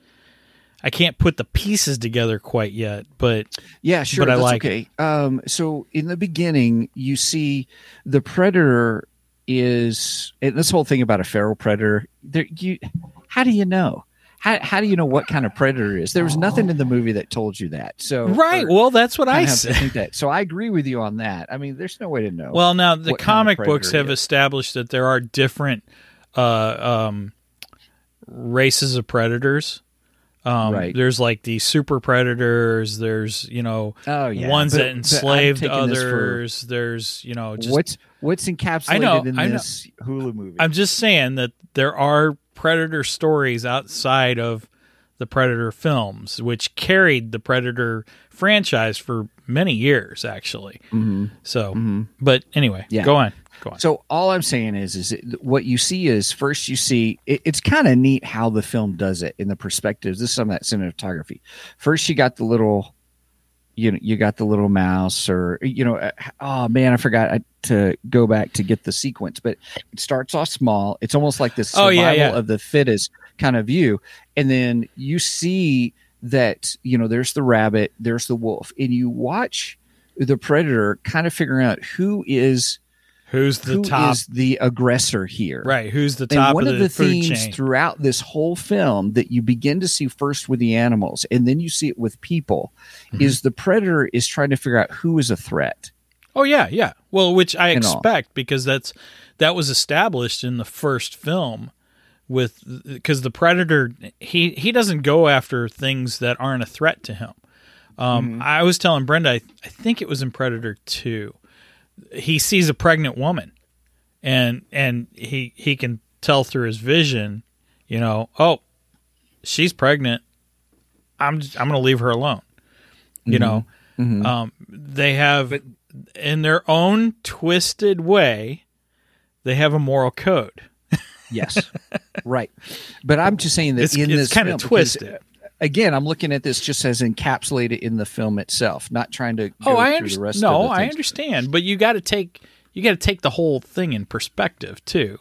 I 0.83 0.89
can't 0.89 1.17
put 1.17 1.37
the 1.37 1.43
pieces 1.43 1.97
together 1.97 2.39
quite 2.39 2.71
yet, 2.71 3.05
but 3.17 3.47
Yeah, 3.81 4.03
sure. 4.03 4.25
but 4.25 4.31
I 4.31 4.35
like 4.35 4.63
okay. 4.63 4.87
Um, 4.97 5.41
so 5.45 5.87
in 5.91 6.07
the 6.07 6.17
beginning, 6.17 6.89
you 6.93 7.15
see 7.15 7.67
the 8.05 8.21
predator 8.21 9.07
is 9.47 10.31
and 10.41 10.55
this 10.55 10.69
whole 10.69 10.85
thing 10.85 11.01
about 11.01 11.19
a 11.19 11.23
feral 11.23 11.55
predator. 11.55 12.05
There, 12.23 12.45
you, 12.57 12.77
how 13.27 13.43
do 13.43 13.51
you 13.51 13.65
know? 13.65 14.05
How, 14.39 14.57
how 14.61 14.79
do 14.79 14.87
you 14.87 14.95
know 14.95 15.05
what 15.05 15.27
kind 15.27 15.45
of 15.45 15.53
predator 15.53 15.97
it 15.97 16.03
is? 16.03 16.13
There 16.13 16.23
was 16.23 16.37
nothing 16.37 16.69
in 16.69 16.77
the 16.77 16.85
movie 16.85 17.11
that 17.13 17.29
told 17.29 17.59
you 17.59 17.69
that. 17.69 17.95
So 18.01 18.25
right. 18.27 18.65
Well, 18.65 18.89
that's 18.89 19.17
what 19.19 19.27
I 19.27 19.45
said. 19.45 19.75
think 19.75 19.93
that. 19.93 20.15
So 20.15 20.29
I 20.29 20.39
agree 20.39 20.69
with 20.69 20.87
you 20.87 21.01
on 21.01 21.17
that. 21.17 21.51
I 21.51 21.57
mean, 21.57 21.77
there's 21.77 21.99
no 21.99 22.07
way 22.07 22.21
to 22.21 22.31
know. 22.31 22.51
Well, 22.53 22.73
now 22.73 22.95
the 22.95 23.11
what 23.11 23.19
kind 23.19 23.49
of 23.49 23.57
comic 23.57 23.67
books 23.67 23.91
have 23.91 24.09
established 24.09 24.75
that 24.75 24.91
there 24.91 25.07
are 25.07 25.19
different 25.19 25.83
uh, 26.37 27.09
um, 27.09 27.33
races 28.27 28.95
of 28.95 29.07
predators. 29.07 29.81
Um, 30.45 30.73
Right. 30.73 30.95
There's 30.95 31.19
like 31.19 31.43
the 31.43 31.59
super 31.59 31.99
predators. 31.99 32.97
There's 32.97 33.47
you 33.49 33.61
know 33.63 33.95
oh 34.07 34.29
yeah, 34.29 34.47
ones 34.47 34.73
But- 34.73 34.77
that 34.77 34.83
but 34.85 34.91
I'm 34.91 34.97
enslaved 34.97 35.59
taking 35.59 35.87
this 35.89 36.01
for- 36.01 36.07
others. 36.07 36.61
There's 36.61 37.23
you 37.25 37.33
know 37.35 37.57
just 37.57 37.69
what's 37.73 37.97
what's 38.21 38.45
encapsulated 38.47 38.89
I 38.93 38.97
know, 38.99 39.21
in 39.23 39.37
I 39.39 39.45
know. 39.47 39.51
this 39.53 39.87
Hulu 40.03 40.33
movie? 40.33 40.55
I'm 40.59 40.71
just 40.71 40.95
saying 40.97 41.35
that 41.35 41.51
there 41.73 41.95
are 41.95 42.37
predator 42.55 43.03
stories 43.03 43.65
outside 43.65 44.39
of 44.39 44.67
the 45.17 45.25
predator 45.27 45.71
films, 45.71 46.41
which 46.41 46.75
carried 46.75 47.31
the 47.33 47.39
predator 47.39 48.05
franchise 48.29 48.97
for 48.97 49.27
many 49.47 49.73
years, 49.73 50.23
actually. 50.23 50.79
Mm-hmm. 50.93 51.25
So, 51.43 52.05
but 52.21 52.45
anyway, 52.53 52.85
Yeah. 52.89 53.03
go 53.03 53.15
on. 53.17 53.33
So 53.79 54.03
all 54.09 54.31
I'm 54.31 54.41
saying 54.41 54.75
is, 54.75 54.95
is 54.95 55.11
it, 55.11 55.43
what 55.43 55.65
you 55.65 55.77
see 55.77 56.07
is 56.07 56.31
first 56.31 56.67
you 56.67 56.75
see 56.75 57.19
it, 57.25 57.41
it's 57.45 57.59
kind 57.61 57.87
of 57.87 57.97
neat 57.97 58.23
how 58.23 58.49
the 58.49 58.61
film 58.61 58.95
does 58.97 59.21
it 59.23 59.35
in 59.37 59.47
the 59.47 59.55
perspectives. 59.55 60.19
This 60.19 60.29
is 60.29 60.35
some 60.35 60.49
of 60.49 60.55
that 60.55 60.63
cinematography. 60.63 61.41
First, 61.77 62.07
you 62.09 62.15
got 62.15 62.35
the 62.37 62.45
little, 62.45 62.93
you 63.75 63.91
know, 63.91 63.99
you 64.01 64.17
got 64.17 64.37
the 64.37 64.45
little 64.45 64.69
mouse, 64.69 65.29
or 65.29 65.59
you 65.61 65.85
know, 65.85 65.95
uh, 65.95 66.11
oh 66.41 66.67
man, 66.67 66.93
I 66.93 66.97
forgot 66.97 67.31
uh, 67.31 67.39
to 67.63 67.95
go 68.09 68.27
back 68.27 68.53
to 68.53 68.63
get 68.63 68.83
the 68.83 68.91
sequence. 68.91 69.39
But 69.39 69.57
it 69.91 69.99
starts 69.99 70.33
off 70.35 70.49
small. 70.49 70.97
It's 71.01 71.15
almost 71.15 71.39
like 71.39 71.55
this 71.55 71.73
Oh, 71.75 71.89
survival 71.89 71.95
yeah, 71.95 72.11
yeah. 72.13 72.29
of 72.31 72.47
the 72.47 72.59
fittest 72.59 73.11
kind 73.37 73.55
of 73.55 73.67
view, 73.67 74.01
and 74.35 74.49
then 74.49 74.87
you 74.95 75.19
see 75.19 75.93
that 76.21 76.75
you 76.83 76.97
know 76.97 77.07
there's 77.07 77.33
the 77.33 77.43
rabbit, 77.43 77.93
there's 77.99 78.27
the 78.27 78.35
wolf, 78.35 78.71
and 78.77 78.93
you 78.93 79.09
watch 79.09 79.77
the 80.17 80.37
predator 80.37 80.99
kind 81.03 81.25
of 81.25 81.33
figuring 81.33 81.65
out 81.65 81.81
who 81.81 82.25
is 82.27 82.79
Who's 83.31 83.59
the 83.59 83.73
who 83.73 83.81
top? 83.83 84.13
is 84.13 84.25
the 84.27 84.57
aggressor 84.61 85.25
here? 85.25 85.61
right? 85.65 85.91
Who's 85.91 86.15
the 86.15 86.25
top? 86.27 86.47
And 86.47 86.55
one 86.55 86.67
of 86.67 86.73
of 86.73 86.79
the, 86.79 86.83
the, 86.85 86.89
food 86.89 87.11
themes 87.11 87.27
chain? 87.43 87.51
throughout 87.53 88.01
this 88.01 88.21
whole 88.21 88.55
film 88.55 89.13
that 89.13 89.31
you 89.31 89.41
begin 89.41 89.79
to 89.81 89.87
see 89.87 90.07
first 90.07 90.49
with 90.49 90.59
the 90.59 90.75
animals 90.75 91.25
and 91.29 91.47
then 91.47 91.59
you 91.59 91.69
see 91.69 91.87
it 91.89 91.97
with 91.97 92.19
people 92.21 92.73
Mm-hmm. 93.13 93.21
is 93.23 93.41
the 93.41 93.51
predator 93.51 94.07
is 94.13 94.27
trying 94.27 94.49
to 94.51 94.55
figure 94.55 94.77
out 94.77 94.91
who 94.91 95.17
is 95.19 95.29
a 95.31 95.37
threat. 95.37 95.91
Oh 96.35 96.43
yeah, 96.43 96.67
yeah. 96.71 96.93
Well, 97.11 97.33
which 97.35 97.55
I 97.55 97.69
And 97.69 97.83
all. 97.85 97.93
expect 97.93 98.33
because 98.33 98.63
that's 98.65 98.93
that 99.39 99.55
was 99.55 99.69
established 99.69 100.43
in 100.43 100.57
the 100.57 100.65
first 100.65 101.15
film 101.15 101.71
with 102.27 102.63
because 102.85 103.21
the 103.23 103.31
predator 103.31 103.91
he 104.19 104.51
he 104.51 104.71
doesn't 104.71 105.01
go 105.01 105.27
after 105.27 105.67
things 105.67 106.19
that 106.19 106.37
aren't 106.39 106.61
a 106.63 106.67
threat 106.67 107.03
to 107.03 107.13
him. 107.13 107.33
Um, 107.97 108.29
Mm-hmm. 108.33 108.41
I 108.43 108.63
was 108.63 108.77
telling 108.77 109.05
Brenda, 109.05 109.31
I, 109.31 109.41
I 109.63 109.67
think 109.69 110.01
it 110.01 110.07
was 110.07 110.21
in 110.21 110.31
Predator 110.31 110.77
Two. 110.85 111.33
He 112.13 112.39
sees 112.39 112.69
a 112.69 112.73
pregnant 112.73 113.17
woman, 113.17 113.51
and 114.23 114.63
and 114.71 115.07
he 115.13 115.53
he 115.55 115.75
can 115.75 115.99
tell 116.21 116.43
through 116.43 116.67
his 116.67 116.77
vision, 116.77 117.43
you 117.87 117.99
know, 117.99 118.29
oh, 118.37 118.59
she's 119.43 119.73
pregnant. 119.73 120.21
I'm 121.19 121.39
just, 121.39 121.59
I'm 121.59 121.67
going 121.67 121.79
to 121.79 121.85
leave 121.85 121.99
her 121.99 122.09
alone. 122.09 122.41
You 123.25 123.37
know, 123.39 123.65
um, 124.25 124.51
they 124.67 125.13
have 125.15 125.53
in 126.15 126.41
their 126.41 126.69
own 126.69 127.13
twisted 127.23 127.99
way, 127.99 128.63
they 129.43 129.55
have 129.55 129.73
a 129.73 129.79
moral 129.79 130.11
code. 130.11 130.61
Yes. 131.31 131.69
right. 132.25 132.49
But 133.03 133.19
I'm 133.19 133.37
just 133.37 133.53
saying 133.53 133.75
that 133.75 133.83
It's, 133.83 133.95
in 133.95 134.09
it's 134.09 134.13
this 134.13 134.33
kind 134.33 134.47
film, 134.47 134.55
of 134.55 134.61
because, 134.61 134.93
twisted. 134.93 135.19
Again, 135.61 135.93
I'm 135.93 136.05
looking 136.05 136.31
at 136.31 136.43
this 136.43 136.59
just 136.61 136.85
as 136.85 137.01
encapsulated 137.01 137.79
in 137.79 137.97
the 137.97 138.05
film 138.05 138.39
itself, 138.39 138.89
not 138.91 139.11
trying 139.11 139.37
to 139.37 139.51
oh, 139.61 139.65
go 139.65 139.71
Oh, 139.71 139.75
I 139.77 139.93
understand. 139.93 140.41
No, 140.41 140.67
I 140.67 140.85
understand, 140.85 141.51
but 141.51 141.63
you 141.63 141.75
got 141.75 141.93
to 141.93 142.01
take 142.01 142.41
you 142.73 142.81
got 142.83 142.91
to 142.91 142.97
take 142.97 143.21
the 143.21 143.31
whole 143.31 143.59
thing 143.59 143.93
in 143.93 144.05
perspective 144.05 144.83
too. 144.85 145.19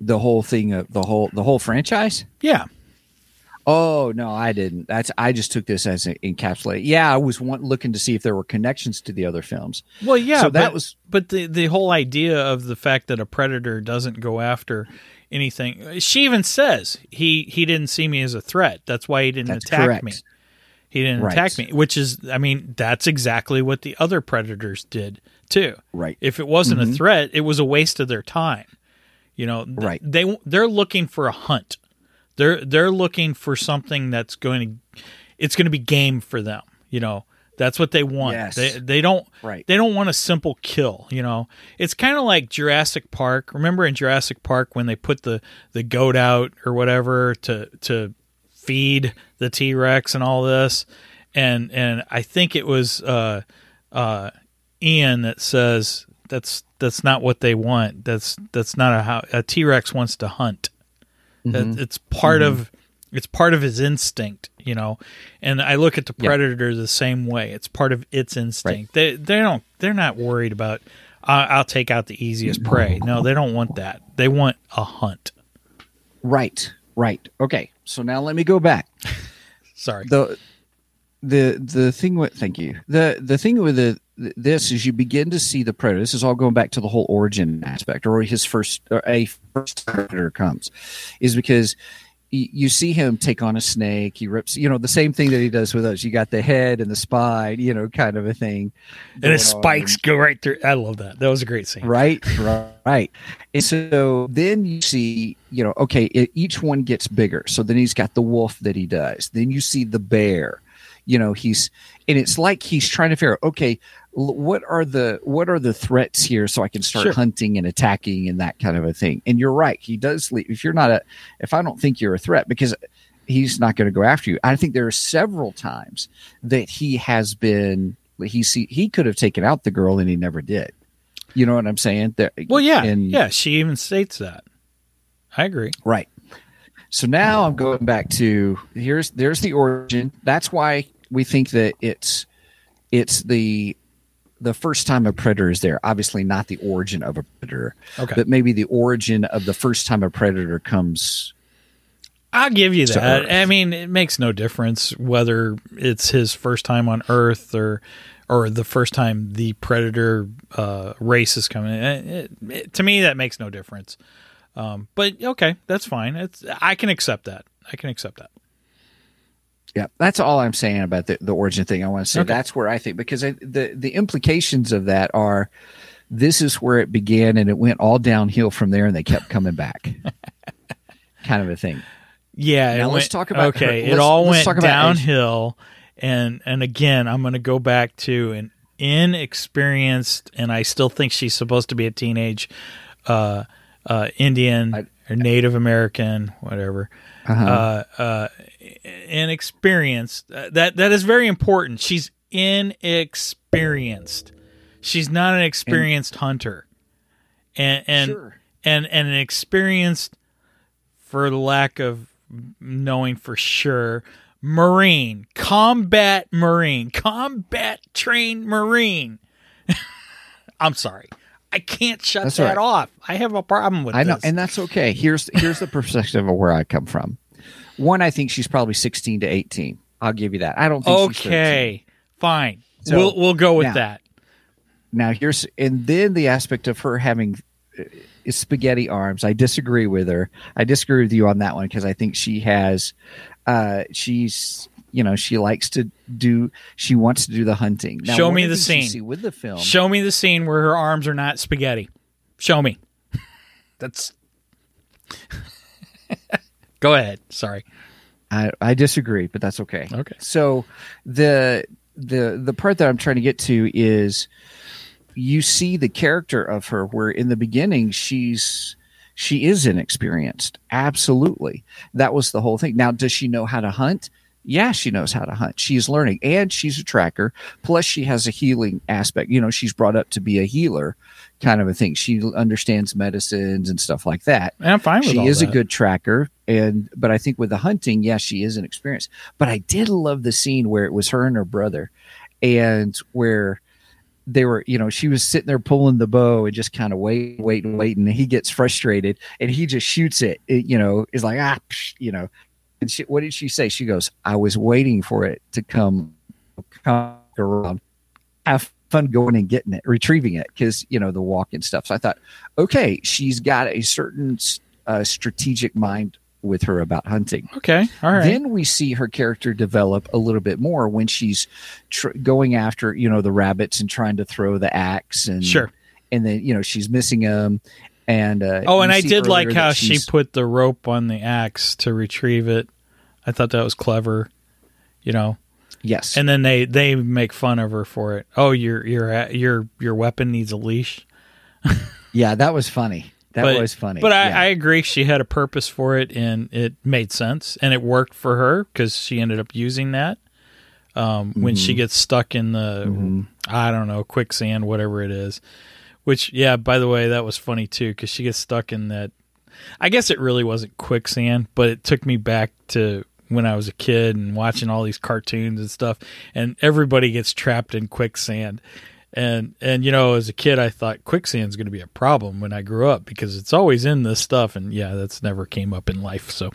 the 0.00 0.18
whole 0.18 0.42
thing 0.42 0.72
of 0.72 0.90
the 0.92 1.02
whole 1.02 1.30
the 1.32 1.42
whole 1.42 1.58
franchise. 1.58 2.24
Yeah, 2.40 2.64
Oh 3.66 4.12
no, 4.14 4.30
I 4.30 4.52
didn't. 4.52 4.88
That's 4.88 5.10
I 5.18 5.32
just 5.32 5.52
took 5.52 5.66
this 5.66 5.86
as 5.86 6.06
an 6.06 6.16
encapsulate. 6.22 6.80
Yeah, 6.84 7.12
I 7.12 7.18
was 7.18 7.40
want, 7.40 7.62
looking 7.62 7.92
to 7.92 7.98
see 7.98 8.14
if 8.14 8.22
there 8.22 8.34
were 8.34 8.44
connections 8.44 9.00
to 9.02 9.12
the 9.12 9.26
other 9.26 9.42
films. 9.42 9.82
Well, 10.04 10.16
yeah, 10.16 10.40
So 10.42 10.50
that 10.50 10.66
but, 10.68 10.72
was- 10.72 10.96
But 11.08 11.28
the 11.28 11.46
the 11.46 11.66
whole 11.66 11.90
idea 11.90 12.38
of 12.38 12.64
the 12.64 12.76
fact 12.76 13.08
that 13.08 13.20
a 13.20 13.26
predator 13.26 13.80
doesn't 13.80 14.20
go 14.20 14.40
after 14.40 14.88
anything. 15.32 15.98
She 16.00 16.24
even 16.24 16.42
says 16.42 16.98
he 17.10 17.44
he 17.44 17.64
didn't 17.64 17.88
see 17.88 18.08
me 18.08 18.22
as 18.22 18.34
a 18.34 18.40
threat. 18.40 18.80
That's 18.86 19.08
why 19.08 19.24
he 19.24 19.32
didn't 19.32 19.48
That's 19.48 19.64
attack 19.66 19.86
correct. 19.86 20.04
me. 20.04 20.12
He 20.88 21.02
didn't 21.02 21.22
Right. 21.22 21.32
attack 21.32 21.56
me, 21.56 21.68
which 21.72 21.96
is, 21.96 22.18
I 22.30 22.38
mean, 22.38 22.74
that's 22.76 23.06
exactly 23.06 23.62
what 23.62 23.82
the 23.82 23.96
other 24.00 24.20
predators 24.20 24.84
did 24.84 25.20
too. 25.48 25.76
Right. 25.92 26.18
If 26.20 26.40
it 26.40 26.48
wasn't 26.48 26.80
Mhm. 26.80 26.90
a 26.90 26.94
threat, 26.94 27.30
it 27.32 27.42
was 27.42 27.58
a 27.60 27.64
waste 27.64 28.00
of 28.00 28.08
their 28.08 28.22
time. 28.22 28.64
You 29.36 29.46
know, 29.46 29.64
th- 29.64 29.76
Right. 29.78 30.00
They 30.04 30.36
they're 30.44 30.66
looking 30.68 31.06
for 31.06 31.26
a 31.28 31.32
hunt. 31.32 31.76
They're 32.36 32.64
they're 32.64 32.90
looking 32.90 33.34
for 33.34 33.54
something 33.54 34.10
that's 34.10 34.34
going 34.34 34.80
to, 34.94 35.02
it's 35.38 35.54
going 35.56 35.66
to 35.66 35.70
be 35.70 35.78
game 35.78 36.20
for 36.20 36.42
them. 36.42 36.62
You 36.90 36.98
know, 37.00 37.24
that's 37.60 37.78
what 37.78 37.90
they 37.90 38.02
want. 38.02 38.36
Yes. 38.36 38.54
They 38.56 38.70
they 38.78 39.00
don't 39.02 39.28
Right. 39.42 39.66
they 39.66 39.76
don't 39.76 39.94
want 39.94 40.08
a 40.08 40.14
simple 40.14 40.58
kill. 40.62 41.06
You 41.10 41.22
know, 41.22 41.46
it's 41.78 41.92
kind 41.92 42.16
of 42.16 42.24
like 42.24 42.48
Jurassic 42.48 43.10
Park. 43.10 43.52
Remember 43.52 43.84
in 43.84 43.94
Jurassic 43.94 44.42
Park 44.42 44.74
when 44.74 44.86
they 44.86 44.96
put 44.96 45.22
the 45.24 45.42
the 45.72 45.82
goat 45.82 46.16
out 46.16 46.52
or 46.64 46.72
whatever 46.72 47.34
to 47.42 47.68
to 47.82 48.14
feed 48.50 49.12
the 49.38 49.50
T 49.50 49.74
Rex 49.74 50.14
and 50.14 50.24
all 50.24 50.42
this, 50.42 50.86
and 51.34 51.70
and 51.72 52.02
I 52.10 52.22
think 52.22 52.56
it 52.56 52.66
was 52.66 53.02
uh, 53.02 53.42
uh, 53.92 54.30
Ian 54.82 55.20
that 55.22 55.40
says 55.40 56.06
that's 56.30 56.64
that's 56.78 57.04
not 57.04 57.20
what 57.20 57.40
they 57.40 57.54
want. 57.54 58.06
That's 58.06 58.36
that's 58.52 58.74
not 58.76 58.98
a 58.98 59.02
how 59.02 59.22
a 59.34 59.42
T 59.42 59.64
Rex 59.64 59.92
wants 59.92 60.16
to 60.16 60.28
hunt. 60.28 60.70
That 61.44 61.66
Mhm. 61.66 61.78
it's 61.78 61.98
part 61.98 62.40
Mhm. 62.40 62.46
of 62.46 62.70
it's 63.12 63.26
part 63.26 63.54
of 63.54 63.62
his 63.62 63.80
instinct, 63.80 64.50
you 64.58 64.74
know. 64.74 64.98
And 65.42 65.60
I 65.60 65.74
look 65.76 65.98
at 65.98 66.06
the 66.06 66.14
Yeah. 66.18 66.28
predator 66.28 66.74
the 66.74 66.86
same 66.88 67.26
way. 67.26 67.50
It's 67.52 67.68
part 67.68 67.92
of 67.92 68.04
its 68.12 68.36
instinct. 68.36 68.92
They 68.94 69.16
they 69.16 69.38
don't 69.38 69.62
they're 69.78 69.94
not 69.94 70.16
worried 70.16 70.52
about 70.52 70.80
uh, 71.24 71.46
I'll 71.50 71.64
take 71.64 71.90
out 71.90 72.06
the 72.06 72.24
easiest 72.24 72.62
prey. 72.62 72.98
No, 73.02 73.22
they 73.22 73.34
don't 73.34 73.52
want 73.54 73.74
that. 73.76 74.00
They 74.16 74.28
want 74.28 74.56
a 74.76 74.84
hunt. 74.84 75.32
Right, 76.22 76.72
right. 76.96 77.26
Okay, 77.40 77.70
so 77.84 78.02
now 78.02 78.20
let 78.20 78.36
me 78.36 78.44
go 78.44 78.60
back. 78.60 78.86
Sorry. 79.74 80.04
the 80.08 80.38
the 81.22 81.58
the 81.62 81.92
thing 81.92 82.14
with 82.14 82.32
thank 82.32 82.58
you 82.58 82.80
the 82.88 83.18
the 83.20 83.36
thing 83.36 83.58
with 83.60 83.76
the 83.76 83.98
this 84.16 84.70
is 84.70 84.84
you 84.84 84.92
begin 84.92 85.30
to 85.30 85.38
see 85.40 85.62
the 85.62 85.72
predator. 85.72 86.00
This 86.00 86.12
is 86.14 86.22
all 86.22 86.34
going 86.34 86.52
back 86.54 86.70
to 86.72 86.80
the 86.80 86.88
whole 86.88 87.06
origin 87.08 87.64
aspect, 87.64 88.06
or 88.06 88.20
his 88.22 88.44
first 88.44 88.82
or 88.90 89.02
a 89.06 89.24
first 89.54 89.86
predator 89.86 90.30
comes, 90.30 90.70
is 91.20 91.34
because 91.34 91.74
you 92.30 92.68
see 92.68 92.92
him 92.92 93.16
take 93.16 93.42
on 93.42 93.56
a 93.56 93.60
snake. 93.60 94.16
He 94.16 94.28
rips, 94.28 94.56
you 94.56 94.68
know, 94.68 94.78
the 94.78 94.88
same 94.88 95.12
thing 95.12 95.30
that 95.30 95.40
he 95.40 95.50
does 95.50 95.74
with 95.74 95.84
us. 95.84 96.04
You 96.04 96.12
got 96.12 96.30
the 96.30 96.40
head 96.40 96.80
and 96.80 96.88
the 96.88 96.94
spine, 96.96 97.58
you 97.58 97.74
know, 97.74 97.88
kind 97.88 98.16
of 98.16 98.26
a 98.26 98.34
thing. 98.34 98.70
and 99.14 99.32
his 99.32 99.52
going 99.52 99.56
on. 99.56 99.62
spikes 99.62 99.96
go 99.96 100.14
right 100.14 100.40
through. 100.40 100.58
I 100.62 100.74
love 100.74 100.98
that. 100.98 101.18
That 101.18 101.28
was 101.28 101.42
a 101.42 101.46
great 101.46 101.66
scene. 101.66 101.84
Right, 101.84 102.24
right, 102.38 102.72
right. 102.86 103.10
And 103.52 103.64
so 103.64 104.28
then 104.30 104.64
you 104.64 104.80
see, 104.80 105.36
you 105.50 105.64
know, 105.64 105.74
okay, 105.76 106.04
it, 106.06 106.30
each 106.34 106.62
one 106.62 106.82
gets 106.82 107.08
bigger. 107.08 107.42
So 107.48 107.64
then 107.64 107.76
he's 107.76 107.94
got 107.94 108.14
the 108.14 108.22
wolf 108.22 108.60
that 108.60 108.76
he 108.76 108.86
does. 108.86 109.30
Then 109.30 109.50
you 109.50 109.60
see 109.60 109.82
the 109.82 109.98
bear. 109.98 110.62
You 111.06 111.18
know, 111.18 111.32
he's 111.32 111.70
and 112.06 112.16
it's 112.16 112.38
like 112.38 112.62
he's 112.62 112.88
trying 112.88 113.10
to 113.10 113.16
figure 113.16 113.32
out, 113.32 113.42
okay, 113.42 113.80
what 114.12 114.62
are 114.68 114.84
the 114.84 115.20
what 115.22 115.48
are 115.48 115.58
the 115.60 115.72
threats 115.72 116.22
here 116.24 116.48
so 116.48 116.62
I 116.62 116.68
can 116.68 116.82
start 116.82 117.04
Sure. 117.04 117.12
hunting 117.12 117.56
and 117.58 117.66
attacking 117.66 118.28
and 118.28 118.40
that 118.40 118.58
kind 118.58 118.76
of 118.76 118.84
a 118.84 118.92
thing. 118.92 119.22
And 119.26 119.38
you're 119.38 119.52
right, 119.52 119.78
he 119.80 119.96
does 119.96 120.32
leave. 120.32 120.46
If 120.50 120.64
you're 120.64 120.72
not 120.72 120.90
a 120.90 121.02
if 121.38 121.54
I 121.54 121.62
don't 121.62 121.80
think 121.80 122.00
you're 122.00 122.14
a 122.14 122.18
threat 122.18 122.48
because 122.48 122.74
he's 123.26 123.60
not 123.60 123.76
going 123.76 123.86
to 123.86 123.92
go 123.92 124.02
after 124.02 124.30
you. 124.30 124.38
I 124.42 124.56
think 124.56 124.74
there 124.74 124.86
are 124.86 124.90
several 124.90 125.52
times 125.52 126.08
that 126.42 126.68
he 126.68 126.96
has 126.96 127.34
been 127.34 127.96
he 128.24 128.42
see 128.42 128.66
he 128.68 128.88
could 128.88 129.06
have 129.06 129.16
taken 129.16 129.44
out 129.44 129.62
the 129.64 129.70
girl 129.70 129.98
and 130.00 130.08
he 130.10 130.16
never 130.16 130.42
did. 130.42 130.72
You 131.34 131.46
know 131.46 131.54
what 131.54 131.66
I'm 131.68 131.76
saying? 131.76 132.14
There, 132.16 132.32
Well, 132.48 132.60
yeah, 132.60 132.82
and- 132.82 133.08
yeah. 133.10 133.28
She 133.28 133.52
even 133.60 133.76
states 133.76 134.18
that. 134.18 134.42
I 135.36 135.44
agree. 135.44 135.70
right. 135.84 136.08
So 136.92 137.06
now 137.06 137.44
I'm 137.46 137.54
going 137.54 137.84
back 137.84 138.08
to 138.10 138.58
here's 138.74 139.10
there's 139.12 139.40
the 139.40 139.52
origin. 139.52 140.10
That's 140.24 140.50
why 140.50 140.88
we 141.12 141.22
think 141.22 141.50
that 141.50 141.74
it's 141.80 142.26
it's 142.90 143.22
the 143.22 143.76
the 144.40 144.54
first 144.54 144.86
time 144.86 145.06
a 145.06 145.12
predator 145.12 145.50
is 145.50 145.60
there. 145.60 145.78
Obviously, 145.84 146.24
not 146.24 146.46
the 146.48 146.56
origin 146.58 147.02
of 147.02 147.18
a 147.18 147.22
predator, 147.22 147.74
Okay. 147.98 148.14
but 148.16 148.28
maybe 148.28 148.52
the 148.52 148.64
origin 148.64 149.24
of 149.26 149.44
the 149.44 149.54
first 149.54 149.86
time 149.86 150.02
a 150.02 150.10
predator 150.10 150.58
comes. 150.58 151.32
I'll 152.32 152.50
give 152.50 152.74
you 152.74 152.86
that. 152.86 153.22
Earth. 153.24 153.30
I 153.30 153.44
mean, 153.46 153.72
it 153.72 153.88
makes 153.90 154.18
no 154.18 154.30
difference 154.32 154.96
whether 154.98 155.56
it's 155.76 156.10
his 156.10 156.32
first 156.34 156.64
time 156.64 156.88
on 156.88 157.02
Earth 157.08 157.54
or 157.54 157.82
or 158.28 158.48
the 158.48 158.62
first 158.62 158.94
time 158.94 159.32
the 159.32 159.54
predator 159.54 160.28
uh, 160.56 160.92
race 161.00 161.36
is 161.36 161.48
coming. 161.48 161.72
It, 161.74 162.06
it, 162.06 162.30
it- 162.50 162.72
to 162.74 162.82
me, 162.84 163.00
that 163.02 163.16
makes 163.16 163.40
no 163.40 163.50
difference. 163.50 163.96
Um, 164.56 164.86
but 164.94 165.20
okay, 165.22 165.56
that's 165.66 165.86
fine. 165.86 166.14
It's 166.16 166.44
I 166.60 166.76
can 166.76 166.88
accept 166.88 167.24
that. 167.24 167.44
I 167.72 167.76
can 167.76 167.90
accept 167.90 168.18
that. 168.18 168.30
Yeah, 169.76 169.86
that's 169.98 170.18
all 170.20 170.40
I'm 170.40 170.52
saying 170.52 170.82
about 170.82 171.06
the, 171.06 171.18
the 171.20 171.34
origin 171.34 171.64
thing. 171.64 171.84
I 171.84 171.88
want 171.88 172.04
to 172.06 172.10
say 172.10 172.20
Okay. 172.20 172.26
that's 172.28 172.54
where 172.56 172.68
I 172.68 172.78
think 172.78 172.96
because 172.96 173.22
I, 173.22 173.32
the 173.40 173.72
the 173.74 173.94
implications 173.94 174.72
of 174.72 174.86
that 174.86 175.10
are 175.14 175.48
this 176.10 176.40
is 176.40 176.56
where 176.56 176.78
it 176.80 176.90
began 176.90 177.36
and 177.36 177.48
it 177.48 177.56
went 177.56 177.78
all 177.78 177.98
downhill 178.00 178.50
from 178.50 178.70
there 178.70 178.86
and 178.86 178.96
they 178.96 179.04
kept 179.04 179.28
coming 179.28 179.54
back, 179.54 179.90
kind 181.24 181.42
of 181.42 181.48
a 181.50 181.56
thing. 181.56 181.80
Yeah. 182.34 182.78
Now 182.78 182.90
let's 182.90 183.04
went- 183.04 183.10
talk 183.12 183.30
about 183.30 183.56
her- 183.58 183.64
Okay, 183.66 183.84
it 183.84 183.98
all 184.00 184.24
let's 184.24 184.44
went 184.44 184.44
talk 184.44 184.58
about 184.58 184.90
Asia. 184.96 185.06
downhill, 185.06 185.58
and 185.98 186.40
and 186.44 186.62
again, 186.64 187.06
I'm 187.06 187.22
going 187.22 187.34
to 187.34 187.38
go 187.38 187.58
back 187.60 187.94
to 187.98 188.32
an 188.32 188.50
inexperienced, 188.78 190.30
and 190.34 190.50
I 190.52 190.62
still 190.62 190.88
think 190.88 191.12
she's 191.12 191.34
supposed 191.34 191.68
to 191.68 191.74
be 191.74 191.86
a 191.86 191.90
teenage 191.90 192.48
uh, 193.06 193.44
uh, 193.86 194.08
Indian 194.16 194.74
or 194.74 194.88
Native 195.16 195.54
American, 195.54 196.32
whatever. 196.40 196.90
Uh-huh. 197.26 197.84
Uh, 197.98 198.02
uh, 198.02 198.28
inexperienced. 199.08 200.30
Uh, 200.32 200.50
that 200.52 200.76
that 200.76 200.92
is 200.92 201.02
very 201.02 201.26
important. 201.26 201.80
She's 201.80 202.10
inexperienced. 202.30 204.32
She's 204.80 205.10
not 205.10 205.34
an 205.34 205.42
experienced 205.42 206.16
hunter, 206.16 206.66
and 207.56 207.84
and 207.86 208.10
Sure. 208.10 208.36
and 208.64 208.86
and 208.86 209.08
an 209.08 209.14
experienced, 209.14 210.16
for 210.98 211.28
the 211.30 211.38
lack 211.38 211.78
of 211.78 212.08
knowing 212.60 213.16
for 213.16 213.36
sure, 213.36 214.02
Marine, 214.40 215.26
combat 215.34 216.28
Marine, 216.32 216.90
combat 216.90 217.80
trained 217.92 218.46
Marine. 218.46 219.18
I'm 220.60 220.74
sorry. 220.74 221.08
I 221.52 221.58
can't 221.58 222.00
shut 222.04 222.24
That's 222.24 222.36
that 222.36 222.56
right. 222.56 222.58
off. 222.58 222.90
I 223.08 223.14
have 223.16 223.34
a 223.34 223.42
problem 223.42 223.84
with 223.84 223.94
I 223.96 224.04
know, 224.04 224.14
this. 224.14 224.24
and 224.24 224.38
that's 224.38 224.58
okay. 224.58 224.92
Here's 224.92 225.28
here's 225.34 225.58
the 225.58 225.66
perspective 225.66 226.26
of 226.28 226.34
where 226.36 226.52
I 226.52 226.64
come 226.64 226.86
from. 226.86 227.18
One, 227.76 228.02
I 228.02 228.10
think 228.10 228.30
she's 228.30 228.46
probably 228.46 228.74
16 228.74 229.20
to 229.20 229.26
18. 229.26 229.78
I'll 230.00 230.12
give 230.12 230.32
you 230.34 230.40
that. 230.40 230.58
I 230.58 230.68
don't 230.68 230.82
think 230.84 231.14
she's 231.14 231.26
okay, 231.26 231.84
fine. 232.18 232.62
So, 232.82 232.96
we'll 232.96 233.16
we'll 233.16 233.34
go 233.34 233.54
with 233.54 233.66
now- 233.68 233.74
that. 233.74 234.00
Now 234.92 235.12
here's 235.12 235.46
and 235.56 235.86
then 235.86 236.14
the 236.14 236.28
aspect 236.28 236.66
of 236.68 236.78
her 236.80 236.98
having 236.98 237.36
uh, 237.78 237.84
spaghetti 238.30 238.88
arms. 238.88 239.22
I 239.24 239.32
disagree 239.32 239.86
with 239.86 240.08
her. 240.08 240.30
I 240.56 240.64
disagree 240.64 241.02
with 241.04 241.12
you 241.12 241.28
on 241.28 241.38
that 241.38 241.54
one 241.54 241.66
because 241.68 241.84
I 241.84 241.92
think 241.92 242.14
she 242.16 242.40
has 242.40 242.92
uh 243.46 243.84
she's 243.92 244.68
you 244.92 245.04
know 245.04 245.16
she 245.16 245.38
likes 245.38 245.70
to 245.70 245.90
do 246.16 246.50
she 246.76 246.94
wants 246.94 247.26
to 247.26 247.32
do 247.32 247.44
the 247.44 247.54
hunting. 247.54 248.00
Now, 248.02 248.16
Show 248.16 248.30
me 248.30 248.46
the 248.46 248.56
scene. 248.56 248.88
see 248.88 249.00
with 249.00 249.22
the 249.22 249.32
film. 249.32 249.58
Show 249.58 249.88
me 249.88 250.00
the 250.00 250.12
scene 250.12 250.46
where 250.46 250.60
her 250.62 250.76
arms 250.76 251.06
are 251.08 251.14
not 251.14 251.38
spaghetti. 251.38 251.88
Show 252.38 252.60
me. 252.62 252.78
That's. 253.78 254.12
go 256.80 256.94
ahead. 256.94 257.20
Sorry. 257.30 257.64
I, 258.30 258.50
I 258.60 258.74
disagree, 258.74 259.26
but 259.26 259.40
that's 259.40 259.58
okay. 259.60 259.88
Okay. 259.92 260.14
So 260.18 260.64
the 261.04 261.64
the 261.96 262.40
the 262.42 262.54
part 262.54 262.78
that 262.78 262.88
I'm 262.88 262.96
trying 262.96 263.16
to 263.16 263.22
get 263.22 263.38
to 263.40 263.70
is 263.74 264.28
you 265.16 265.42
see 265.42 265.76
the 265.76 265.88
character 265.88 266.42
of 266.42 266.68
her 266.68 266.86
where 266.86 267.10
in 267.10 267.28
the 267.28 267.36
beginning 267.36 267.90
she's 267.90 268.76
she 269.14 269.44
is 269.44 269.66
inexperienced. 269.66 270.58
Absolutely. 270.70 271.64
That 271.92 272.14
was 272.14 272.30
the 272.30 272.40
whole 272.40 272.56
thing. 272.56 272.76
Now, 272.76 272.90
does 272.90 273.12
she 273.12 273.28
know 273.28 273.44
how 273.46 273.60
to 273.60 273.70
hunt? 273.70 274.08
Yeah, 274.44 274.72
she 274.72 274.90
knows 274.90 275.12
how 275.12 275.24
to 275.24 275.34
hunt. 275.34 275.60
She's 275.60 275.88
learning 275.88 276.18
and 276.22 276.52
she's 276.52 276.78
a 276.78 276.84
tracker. 276.84 277.32
Plus, 277.62 277.84
she 277.84 278.04
has 278.04 278.26
a 278.26 278.30
healing 278.30 278.80
aspect. 278.88 279.30
You 279.30 279.40
know, 279.40 279.50
she's 279.50 279.72
brought 279.72 279.96
up 279.96 280.08
to 280.10 280.20
be 280.20 280.38
a 280.38 280.44
healer 280.44 280.96
kind 281.40 281.60
of 281.60 281.68
a 281.68 281.74
thing. 281.74 281.94
She 281.94 282.22
understands 282.34 282.96
medicines 282.96 283.68
and 283.68 283.80
stuff 283.80 284.06
like 284.06 284.24
that 284.24 284.54
I'm 284.60 284.80
fine 284.80 285.00
with 285.00 285.10
she 285.10 285.26
is 285.26 285.42
a 285.42 285.46
good 285.46 285.68
tracker 285.68 286.28
and 286.50 286.88
but 286.96 287.10
i 287.10 287.18
think 287.18 287.38
with 287.38 287.50
the 287.50 287.56
hunting 287.56 288.02
yeah 288.02 288.16
she 288.16 288.42
is 288.42 288.56
an 288.56 288.64
experience 288.64 289.08
but 289.38 289.48
i 289.48 289.58
did 289.58 289.88
love 289.88 290.22
the 290.22 290.32
scene 290.32 290.68
where 290.68 290.84
it 290.84 290.92
was 290.92 291.08
her 291.10 291.26
and 291.26 291.36
her 291.36 291.44
brother 291.44 291.90
and 292.42 292.98
where 293.12 293.60
they 294.26 294.44
were 294.44 294.64
you 294.66 294.78
know 294.78 294.90
she 294.90 295.08
was 295.08 295.22
sitting 295.22 295.46
there 295.46 295.58
pulling 295.58 295.98
the 295.98 296.06
bow 296.06 296.44
and 296.44 296.54
just 296.54 296.72
kind 296.72 296.92
of 296.92 296.98
wait 296.98 297.40
waiting 297.40 297.76
waiting 297.76 298.06
and 298.06 298.16
he 298.16 298.26
gets 298.26 298.50
frustrated 298.50 299.18
and 299.38 299.50
he 299.50 299.66
just 299.66 299.86
shoots 299.86 300.22
it, 300.22 300.40
it 300.48 300.66
you 300.66 300.78
know 300.78 301.06
is 301.12 301.24
like 301.24 301.38
ah 301.40 301.58
psh, 301.68 301.94
you 301.98 302.12
know 302.12 302.28
and 302.80 302.90
she, 302.90 303.02
what 303.04 303.20
did 303.20 303.34
she 303.34 303.48
say? 303.48 303.68
She 303.68 303.84
goes, 303.84 304.10
"I 304.24 304.36
was 304.36 304.56
waiting 304.56 305.02
for 305.02 305.24
it 305.24 305.42
to 305.52 305.62
come, 305.62 306.14
come 306.84 307.16
around. 307.38 307.80
Have 308.46 308.72
fun 308.90 309.06
going 309.06 309.36
and 309.36 309.48
getting 309.48 309.72
it, 309.72 309.82
retrieving 309.84 310.34
it, 310.34 310.46
because 310.48 310.86
you 310.88 310.98
know 310.98 311.10
the 311.10 311.22
walk 311.22 311.48
and 311.52 311.64
stuff." 311.64 311.86
So 311.86 311.94
I 311.94 311.98
thought, 311.98 312.18
okay, 312.58 313.00
she's 313.02 313.40
got 313.40 313.68
a 313.68 313.80
certain 313.82 314.38
uh, 314.86 315.04
strategic 315.04 315.74
mind 315.76 316.18
with 316.42 316.62
her 316.62 316.80
about 316.80 317.06
hunting. 317.06 317.46
Okay. 317.58 317.86
All 318.02 318.12
right. 318.12 318.24
Then 318.24 318.48
we 318.48 318.64
see 318.64 318.94
her 318.94 319.08
character 319.08 319.52
develop 319.52 320.08
a 320.14 320.16
little 320.16 320.40
bit 320.40 320.58
more 320.58 320.88
when 320.88 321.06
she's 321.06 321.46
tr- 321.90 322.16
going 322.22 322.54
after 322.54 322.94
you 322.94 323.10
know 323.10 323.20
the 323.20 323.32
rabbits 323.32 323.78
and 323.80 323.90
trying 323.90 324.16
to 324.16 324.24
throw 324.24 324.56
the 324.56 324.74
axe 324.74 325.28
and 325.28 325.44
Sure. 325.44 325.70
and 326.10 326.24
then 326.24 326.40
you 326.42 326.54
know 326.54 326.62
she's 326.62 326.88
missing 326.88 327.20
them. 327.20 327.60
And 328.10 328.42
uh, 328.42 328.62
oh, 328.66 328.80
and 328.80 328.90
I 328.90 329.02
did 329.02 329.28
like 329.28 329.52
how 329.52 329.72
she 329.72 329.98
put 330.04 330.32
the 330.32 330.44
rope 330.44 330.88
on 330.88 331.06
the 331.06 331.20
axe 331.20 331.76
to 331.76 331.94
retrieve 331.94 332.48
it. 332.48 332.68
I 333.24 333.30
thought 333.30 333.50
that 333.50 333.62
was 333.62 333.74
clever. 333.74 334.28
You 335.02 335.12
know, 335.12 335.36
yes, 335.82 336.16
and 336.16 336.28
then 336.28 336.42
they 336.42 336.64
they 336.64 336.96
make 336.96 337.32
fun 337.32 337.60
of 337.60 337.70
her 337.70 337.84
for 337.84 338.18
it. 338.18 338.26
Oh, 338.36 338.50
your 338.50 338.84
your 338.84 339.30
your 339.30 339.68
your 339.78 339.94
weapon 339.94 340.32
needs 340.32 340.50
a 340.50 340.56
leash. 340.56 341.06
yeah, 342.12 342.34
that 342.34 342.52
was 342.52 342.68
funny. 342.68 343.12
That 343.34 343.42
but, 343.42 343.60
was 343.60 343.74
funny. 343.74 344.00
But 344.00 344.10
I, 344.10 344.28
yeah. 344.28 344.40
I 344.40 344.44
agree. 344.46 344.82
She 344.82 345.04
had 345.04 345.20
a 345.20 345.24
purpose 345.24 345.68
for 345.68 345.96
it, 345.96 346.10
and 346.16 346.48
it 346.52 346.74
made 346.84 347.12
sense, 347.12 347.56
and 347.62 347.72
it 347.72 347.80
worked 347.80 348.14
for 348.14 348.36
her 348.36 348.64
because 348.64 348.96
she 348.96 349.20
ended 349.20 349.38
up 349.38 349.54
using 349.54 349.92
that 349.92 350.18
um, 350.96 351.32
when 351.34 351.54
Mm-hmm. 351.54 351.64
she 351.64 351.74
gets 351.74 351.94
stuck 351.96 352.34
in 352.34 352.50
the 352.50 353.24
I 353.46 353.70
don't 353.70 353.86
know 353.86 354.02
quicksand, 354.02 354.66
whatever 354.66 355.00
it 355.00 355.12
is. 355.12 355.40
Which, 356.10 356.32
yeah, 356.32 356.56
by 356.56 356.80
the 356.80 356.88
way, 356.88 357.06
that 357.06 357.24
was 357.24 357.36
funny 357.36 357.68
too 357.68 357.90
because 357.90 358.10
she 358.10 358.24
gets 358.24 358.36
stuck 358.36 358.72
in 358.72 358.88
that. 358.88 359.12
I 359.80 359.90
guess 359.90 360.10
it 360.10 360.18
really 360.18 360.42
wasn't 360.42 360.76
quicksand, 360.76 361.46
but 361.54 361.68
it 361.68 361.84
took 361.84 362.04
me 362.04 362.16
back 362.16 362.50
to 362.68 363.04
when 363.28 363.46
I 363.46 363.54
was 363.54 363.68
a 363.68 363.72
kid 363.72 364.16
and 364.16 364.34
watching 364.34 364.68
all 364.68 364.82
these 364.82 364.98
cartoons 364.98 365.60
and 365.60 365.70
stuff, 365.70 365.98
and 366.34 366.56
everybody 366.60 367.12
gets 367.12 367.32
trapped 367.32 367.76
in 367.76 367.86
quicksand. 367.86 368.60
And 369.14 369.54
and 369.60 369.84
you 369.84 369.92
know, 369.92 370.14
as 370.14 370.28
a 370.28 370.32
kid, 370.32 370.58
I 370.58 370.68
thought 370.68 371.04
quicksand's 371.04 371.54
going 371.54 371.68
to 371.68 371.70
be 371.70 371.80
a 371.80 371.86
problem 371.86 372.40
when 372.40 372.52
I 372.52 372.62
grew 372.62 372.88
up 372.90 373.04
because 373.04 373.36
it's 373.36 373.52
always 373.52 373.84
in 373.84 374.02
this 374.02 374.18
stuff, 374.18 374.56
and 374.56 374.74
yeah, 374.74 374.96
that's 374.96 375.22
never 375.22 375.46
came 375.46 375.72
up 375.72 375.88
in 375.88 376.02
life. 376.02 376.32
So 376.32 376.50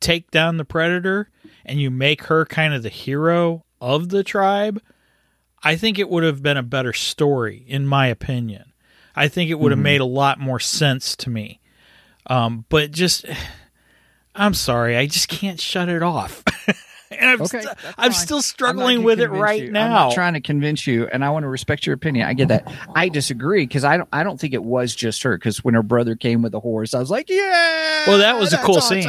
take 0.00 0.30
down 0.30 0.56
the 0.56 0.64
predator 0.64 1.30
and 1.64 1.80
you 1.80 1.90
make 1.90 2.24
her 2.24 2.44
kind 2.44 2.74
of 2.74 2.82
the 2.82 2.88
hero 2.88 3.64
of 3.80 4.10
the 4.10 4.22
tribe, 4.22 4.82
I 5.62 5.76
think 5.76 5.98
it 5.98 6.08
would 6.08 6.22
have 6.24 6.42
been 6.42 6.56
a 6.56 6.62
better 6.62 6.92
story 6.92 7.64
in 7.66 7.86
my 7.86 8.06
opinion. 8.06 8.72
I 9.16 9.28
think 9.28 9.50
it 9.50 9.58
would 9.58 9.72
have 9.72 9.80
made 9.80 10.00
a 10.00 10.04
lot 10.06 10.38
more 10.38 10.60
sense 10.60 11.16
to 11.16 11.30
me. 11.30 11.60
Um, 12.28 12.64
but 12.68 12.90
just 12.92 13.24
I'm 14.34 14.54
sorry, 14.54 14.96
I 14.96 15.06
just 15.06 15.28
can't 15.28 15.60
shut 15.60 15.88
it 15.88 16.02
off. 16.02 16.44
and 17.10 17.30
I'm, 17.30 17.42
Okay, 17.42 17.62
st- 17.62 17.76
I'm 17.96 18.12
still 18.12 18.40
struggling 18.42 19.02
with 19.02 19.18
it 19.20 19.28
right 19.30 19.60
you. 19.62 19.66
I'm 19.68 19.72
now. 19.72 20.10
trying 20.12 20.34
to 20.34 20.40
convince 20.40 20.86
you, 20.86 21.08
and 21.08 21.24
I 21.24 21.30
want 21.30 21.42
to 21.42 21.48
respect 21.48 21.86
your 21.86 21.94
opinion. 21.94 22.28
I 22.28 22.34
get 22.34 22.48
that. 22.48 22.70
I 22.94 23.08
disagree 23.08 23.66
because 23.66 23.82
I 23.82 23.96
don't. 23.96 24.08
I 24.12 24.22
don't 24.22 24.38
think 24.38 24.54
it 24.54 24.62
was 24.62 24.94
just 24.94 25.22
her. 25.24 25.36
Because 25.36 25.64
when 25.64 25.74
her 25.74 25.82
brother 25.82 26.14
came 26.14 26.42
with 26.42 26.52
the 26.52 26.60
horse, 26.60 26.94
I 26.94 27.00
was 27.00 27.10
like, 27.10 27.28
yeah. 27.28 28.04
well, 28.06 28.18
that 28.18 28.38
was 28.38 28.52
a 28.52 28.58
cool 28.58 28.80
scene 28.80 29.02
too. 29.02 29.08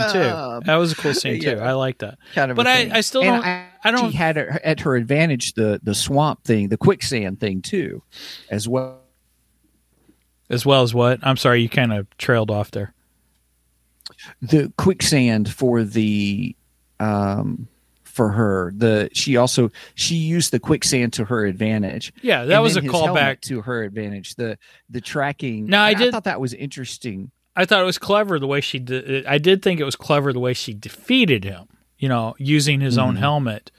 That 0.65 0.77
was 0.79 0.93
a 0.93 0.95
cool 0.95 1.13
scene 1.13 1.39
too. 1.41 1.57
Yeah. 1.57 1.69
I 1.69 1.73
like 1.73 1.99
that. 1.99 2.17
Kind 2.33 2.49
of, 2.49 2.57
But 2.57 2.65
I. 2.65 2.89
I 2.91 3.01
still 3.01 3.21
And 3.21 3.35
don't- 3.35 3.45
I, 3.45 3.68
I 3.83 3.91
don't- 3.91 4.11
She 4.11 4.17
had 4.17 4.37
at 4.37 4.61
at 4.63 4.79
her 4.81 4.95
advantage 4.95 5.53
the 5.53 5.79
the 5.83 5.95
swamp 5.95 6.43
thing, 6.43 6.69
the 6.69 6.77
quicksand 6.77 7.39
thing 7.39 7.61
too, 7.61 8.03
as 8.49 8.67
well. 8.67 8.99
As 10.49 10.65
well 10.65 10.81
as 10.81 10.93
what? 10.93 11.19
I'm 11.21 11.37
sorry, 11.37 11.61
you 11.61 11.69
kind 11.69 11.93
of 11.93 12.07
trailed 12.17 12.49
off 12.51 12.71
there. 12.71 12.93
the 14.41 14.73
quicksand 14.77 15.49
for 15.53 15.83
the 15.83 16.55
um 16.99 17.67
for 18.03 18.29
her 18.29 18.73
the 18.75 19.07
she 19.13 19.37
also 19.37 19.69
she 19.95 20.15
used 20.15 20.51
the 20.51 20.59
quicksand 20.59 21.13
to 21.13 21.23
her 21.25 21.45
advantage 21.45 22.11
Yeah, 22.21 22.43
that 22.45 22.59
was 22.59 22.75
a 22.75 22.81
then 22.81 22.89
his 22.91 22.99
helmet 22.99 23.21
callback. 23.23 23.41
to 23.41 23.61
her 23.61 23.83
advantage 23.83 24.35
the 24.35 24.57
the 24.89 24.99
tracking 24.99 25.67
No, 25.67 25.79
I 25.79 25.93
did- 25.93 26.11
thought 26.11 26.23
that 26.25 26.41
was 26.41 26.53
interesting 26.53 27.31
I 27.55 27.65
thought 27.65 27.81
it 27.81 27.85
was 27.85 27.97
clever 27.97 28.39
the 28.39 28.47
way 28.47 28.61
she 28.61 28.79
did. 28.79 29.25
I 29.25 29.37
did 29.37 29.61
think 29.61 29.79
it 29.79 29.83
was 29.83 29.95
clever 29.97 30.31
the 30.33 30.39
way 30.39 30.53
she 30.53 30.73
defeated 30.73 31.43
him. 31.43 31.67
You 31.99 32.09
know, 32.09 32.35
using 32.39 32.79
his 32.81 32.97
own 32.97 33.17
helmet 33.17 33.71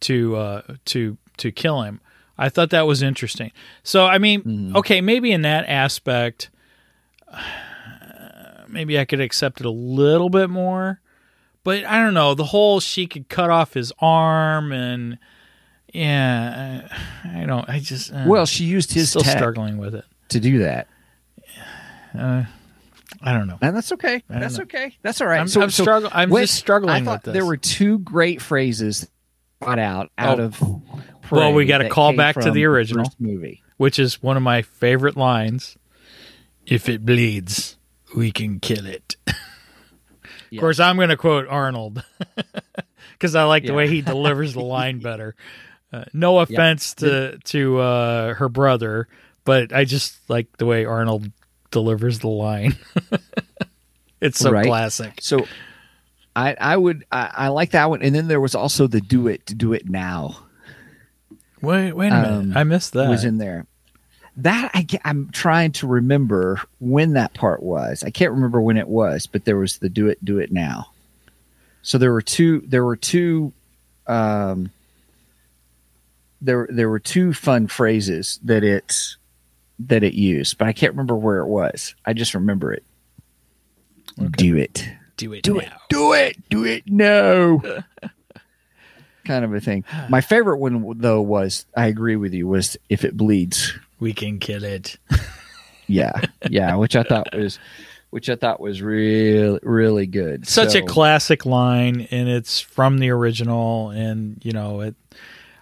to 0.00 0.36
uh, 0.36 0.62
to 0.86 1.16
to 1.38 1.50
kill 1.50 1.82
him. 1.82 2.00
I 2.38 2.48
thought 2.48 2.70
that 2.70 2.86
was 2.86 3.02
interesting. 3.02 3.52
So 3.82 4.06
I 4.06 4.18
mean, 4.18 4.72
okay, 4.76 5.00
maybe 5.00 5.32
in 5.32 5.42
that 5.42 5.64
aspect, 5.68 6.50
maybe 8.68 8.98
I 8.98 9.04
could 9.04 9.20
accept 9.20 9.60
it 9.60 9.66
a 9.66 9.70
little 9.70 10.30
bit 10.30 10.50
more. 10.50 11.00
But 11.64 11.84
I 11.84 12.02
don't 12.02 12.14
know 12.14 12.34
the 12.34 12.44
whole 12.44 12.80
she 12.80 13.06
could 13.06 13.28
cut 13.28 13.48
off 13.50 13.74
his 13.74 13.92
arm 14.00 14.72
and 14.72 15.18
yeah, 15.94 16.88
I 17.24 17.40
I 17.42 17.46
don't. 17.46 17.68
I 17.68 17.78
just 17.78 18.12
uh, 18.12 18.24
well 18.26 18.46
she 18.46 18.64
used 18.64 18.92
his 18.92 19.10
still 19.10 19.22
tech 19.22 19.38
struggling 19.38 19.78
with 19.78 19.94
it. 19.94 20.04
to 20.30 20.40
do 20.40 20.58
that 20.58 20.88
I 23.22 23.32
don't 23.32 23.46
know. 23.46 23.58
and 23.60 23.76
that's 23.76 23.92
okay 23.92 24.22
that's 24.28 24.58
know. 24.58 24.62
okay 24.64 24.96
that's 25.02 25.20
all 25.20 25.26
right 25.26 25.38
I'm- 25.38 25.62
I'm 25.62 25.70
struggle- 25.70 26.10
I'm 26.12 26.30
just 26.30 26.54
struggling 26.54 26.94
I 26.94 26.98
with 26.98 27.04
thought 27.06 27.22
this. 27.24 27.32
there 27.34 27.44
were 27.44 27.56
two 27.56 27.98
great 27.98 28.40
phrases 28.40 29.08
brought 29.60 29.78
out 29.78 30.10
out 30.18 30.40
Oh. 30.40 30.44
of 30.44 30.60
Well, 31.30 31.52
we 31.52 31.64
gotta 31.66 31.84
that 31.84 31.90
call 31.92 32.14
back 32.14 32.36
to 32.36 32.50
the 32.50 32.64
original. 32.66 33.04
first 33.04 33.20
movie 33.20 33.62
which 33.76 33.98
is 33.98 34.22
one 34.22 34.36
of 34.36 34.42
my 34.44 34.62
favorite 34.62 35.16
lines. 35.16 35.76
If 36.66 36.88
it 36.88 37.04
bleeds, 37.04 37.76
we 38.16 38.30
can 38.30 38.60
kill 38.60 38.86
it. 38.86 39.16
Of 40.52 40.58
course, 40.58 40.78
I'm 40.80 40.96
going 40.96 41.08
to 41.08 41.16
quote 41.16 41.46
Arnold 41.48 42.04
because 43.14 43.34
I 43.34 43.44
like 43.44 43.64
the 43.64 43.72
way 43.72 43.88
he 43.88 44.02
delivers 44.02 44.52
the 44.52 44.60
line 44.60 44.98
better. 44.98 45.34
Uh, 45.90 46.04
no 46.12 46.38
offense 46.40 46.92
to 46.96 47.38
to 47.44 47.78
uh, 47.80 48.34
her 48.34 48.50
brother, 48.50 49.08
but 49.44 49.72
I 49.72 49.84
just 49.86 50.14
like 50.28 50.54
the 50.58 50.66
way 50.66 50.84
Arnold 50.84 51.30
delivers 51.72 52.20
the 52.20 52.28
line. 52.28 52.76
it's 54.20 54.38
so 54.38 54.52
Right. 54.52 54.66
classic. 54.66 55.14
So 55.20 55.48
I 56.36 56.54
I 56.60 56.76
would 56.76 57.04
I, 57.10 57.30
I 57.34 57.48
like 57.48 57.72
that 57.72 57.90
one, 57.90 58.02
and 58.02 58.14
then 58.14 58.28
there 58.28 58.40
was 58.40 58.54
also 58.54 58.86
the 58.86 59.00
do 59.00 59.26
it 59.26 59.44
do 59.58 59.72
it 59.72 59.88
now 59.88 60.36
Wait, 61.60 61.92
wait 61.92 62.08
a 62.08 62.10
minute, 62.10 62.28
Um, 62.28 62.56
I 62.56 62.64
missed 62.64 62.92
that. 62.94 63.08
was 63.08 63.24
in 63.24 63.38
there. 63.38 63.66
That 64.38 64.70
I 64.74 64.86
I'm 65.04 65.30
trying 65.30 65.72
to 65.72 65.86
remember 65.86 66.60
when 66.80 67.12
that 67.12 67.34
part 67.34 67.62
was. 67.62 68.02
I 68.02 68.10
can't 68.10 68.32
remember 68.32 68.60
when 68.60 68.76
it 68.78 68.88
was, 68.88 69.26
but 69.26 69.44
there 69.44 69.56
was 69.58 69.78
the 69.78 69.88
do 69.88 70.08
it 70.08 70.24
do 70.24 70.38
it 70.38 70.50
now. 70.50 70.88
So 71.82 71.98
there 71.98 72.12
were 72.12 72.22
two 72.22 72.62
there 72.66 72.84
were 72.84 72.96
two 72.96 73.52
um 74.06 74.70
there 76.40 76.66
there 76.70 76.88
were 76.88 76.98
two 76.98 77.32
fun 77.32 77.68
phrases 77.68 78.40
that 78.42 78.64
it 78.64 79.14
that 79.88 80.02
it 80.02 80.14
used, 80.14 80.58
but 80.58 80.68
I 80.68 80.72
can't 80.72 80.92
remember 80.92 81.16
where 81.16 81.38
it 81.38 81.48
was. 81.48 81.94
I 82.04 82.12
just 82.12 82.34
remember 82.34 82.72
it. 82.72 82.84
Do 84.36 84.56
it. 84.56 84.88
do 85.16 85.32
it, 85.32 85.42
do 85.42 85.54
now. 85.54 85.60
it, 85.60 85.70
do 85.88 86.12
it, 86.12 86.48
do 86.50 86.64
it. 86.64 86.82
No, 86.86 87.62
kind 89.24 89.44
of 89.44 89.54
a 89.54 89.60
thing. 89.60 89.84
My 90.08 90.20
favorite 90.20 90.58
one 90.58 90.98
though 90.98 91.20
was 91.22 91.64
I 91.76 91.86
agree 91.86 92.16
with 92.16 92.34
you 92.34 92.46
was 92.46 92.76
if 92.88 93.04
it 93.04 93.16
bleeds. 93.16 93.72
We 94.00 94.12
can 94.12 94.38
kill 94.38 94.64
it. 94.64 94.98
Yeah, 95.88 96.12
yeah, 96.48 96.76
which 96.76 96.96
I 96.96 97.02
thought 97.02 97.34
was, 97.34 97.58
which 98.10 98.30
I 98.30 98.36
thought 98.36 98.60
was 98.60 98.80
really 98.80 99.58
really 99.62 100.06
good. 100.06 100.48
such 100.48 100.70
So, 100.72 100.78
a 100.78 100.82
classic 100.82 101.44
line 101.44 102.06
and 102.10 102.28
it's 102.30 102.60
from 102.60 102.98
the 102.98 103.10
original 103.10 103.90
and 103.90 104.40
you 104.42 104.52
know 104.52 104.80
it 104.80 104.94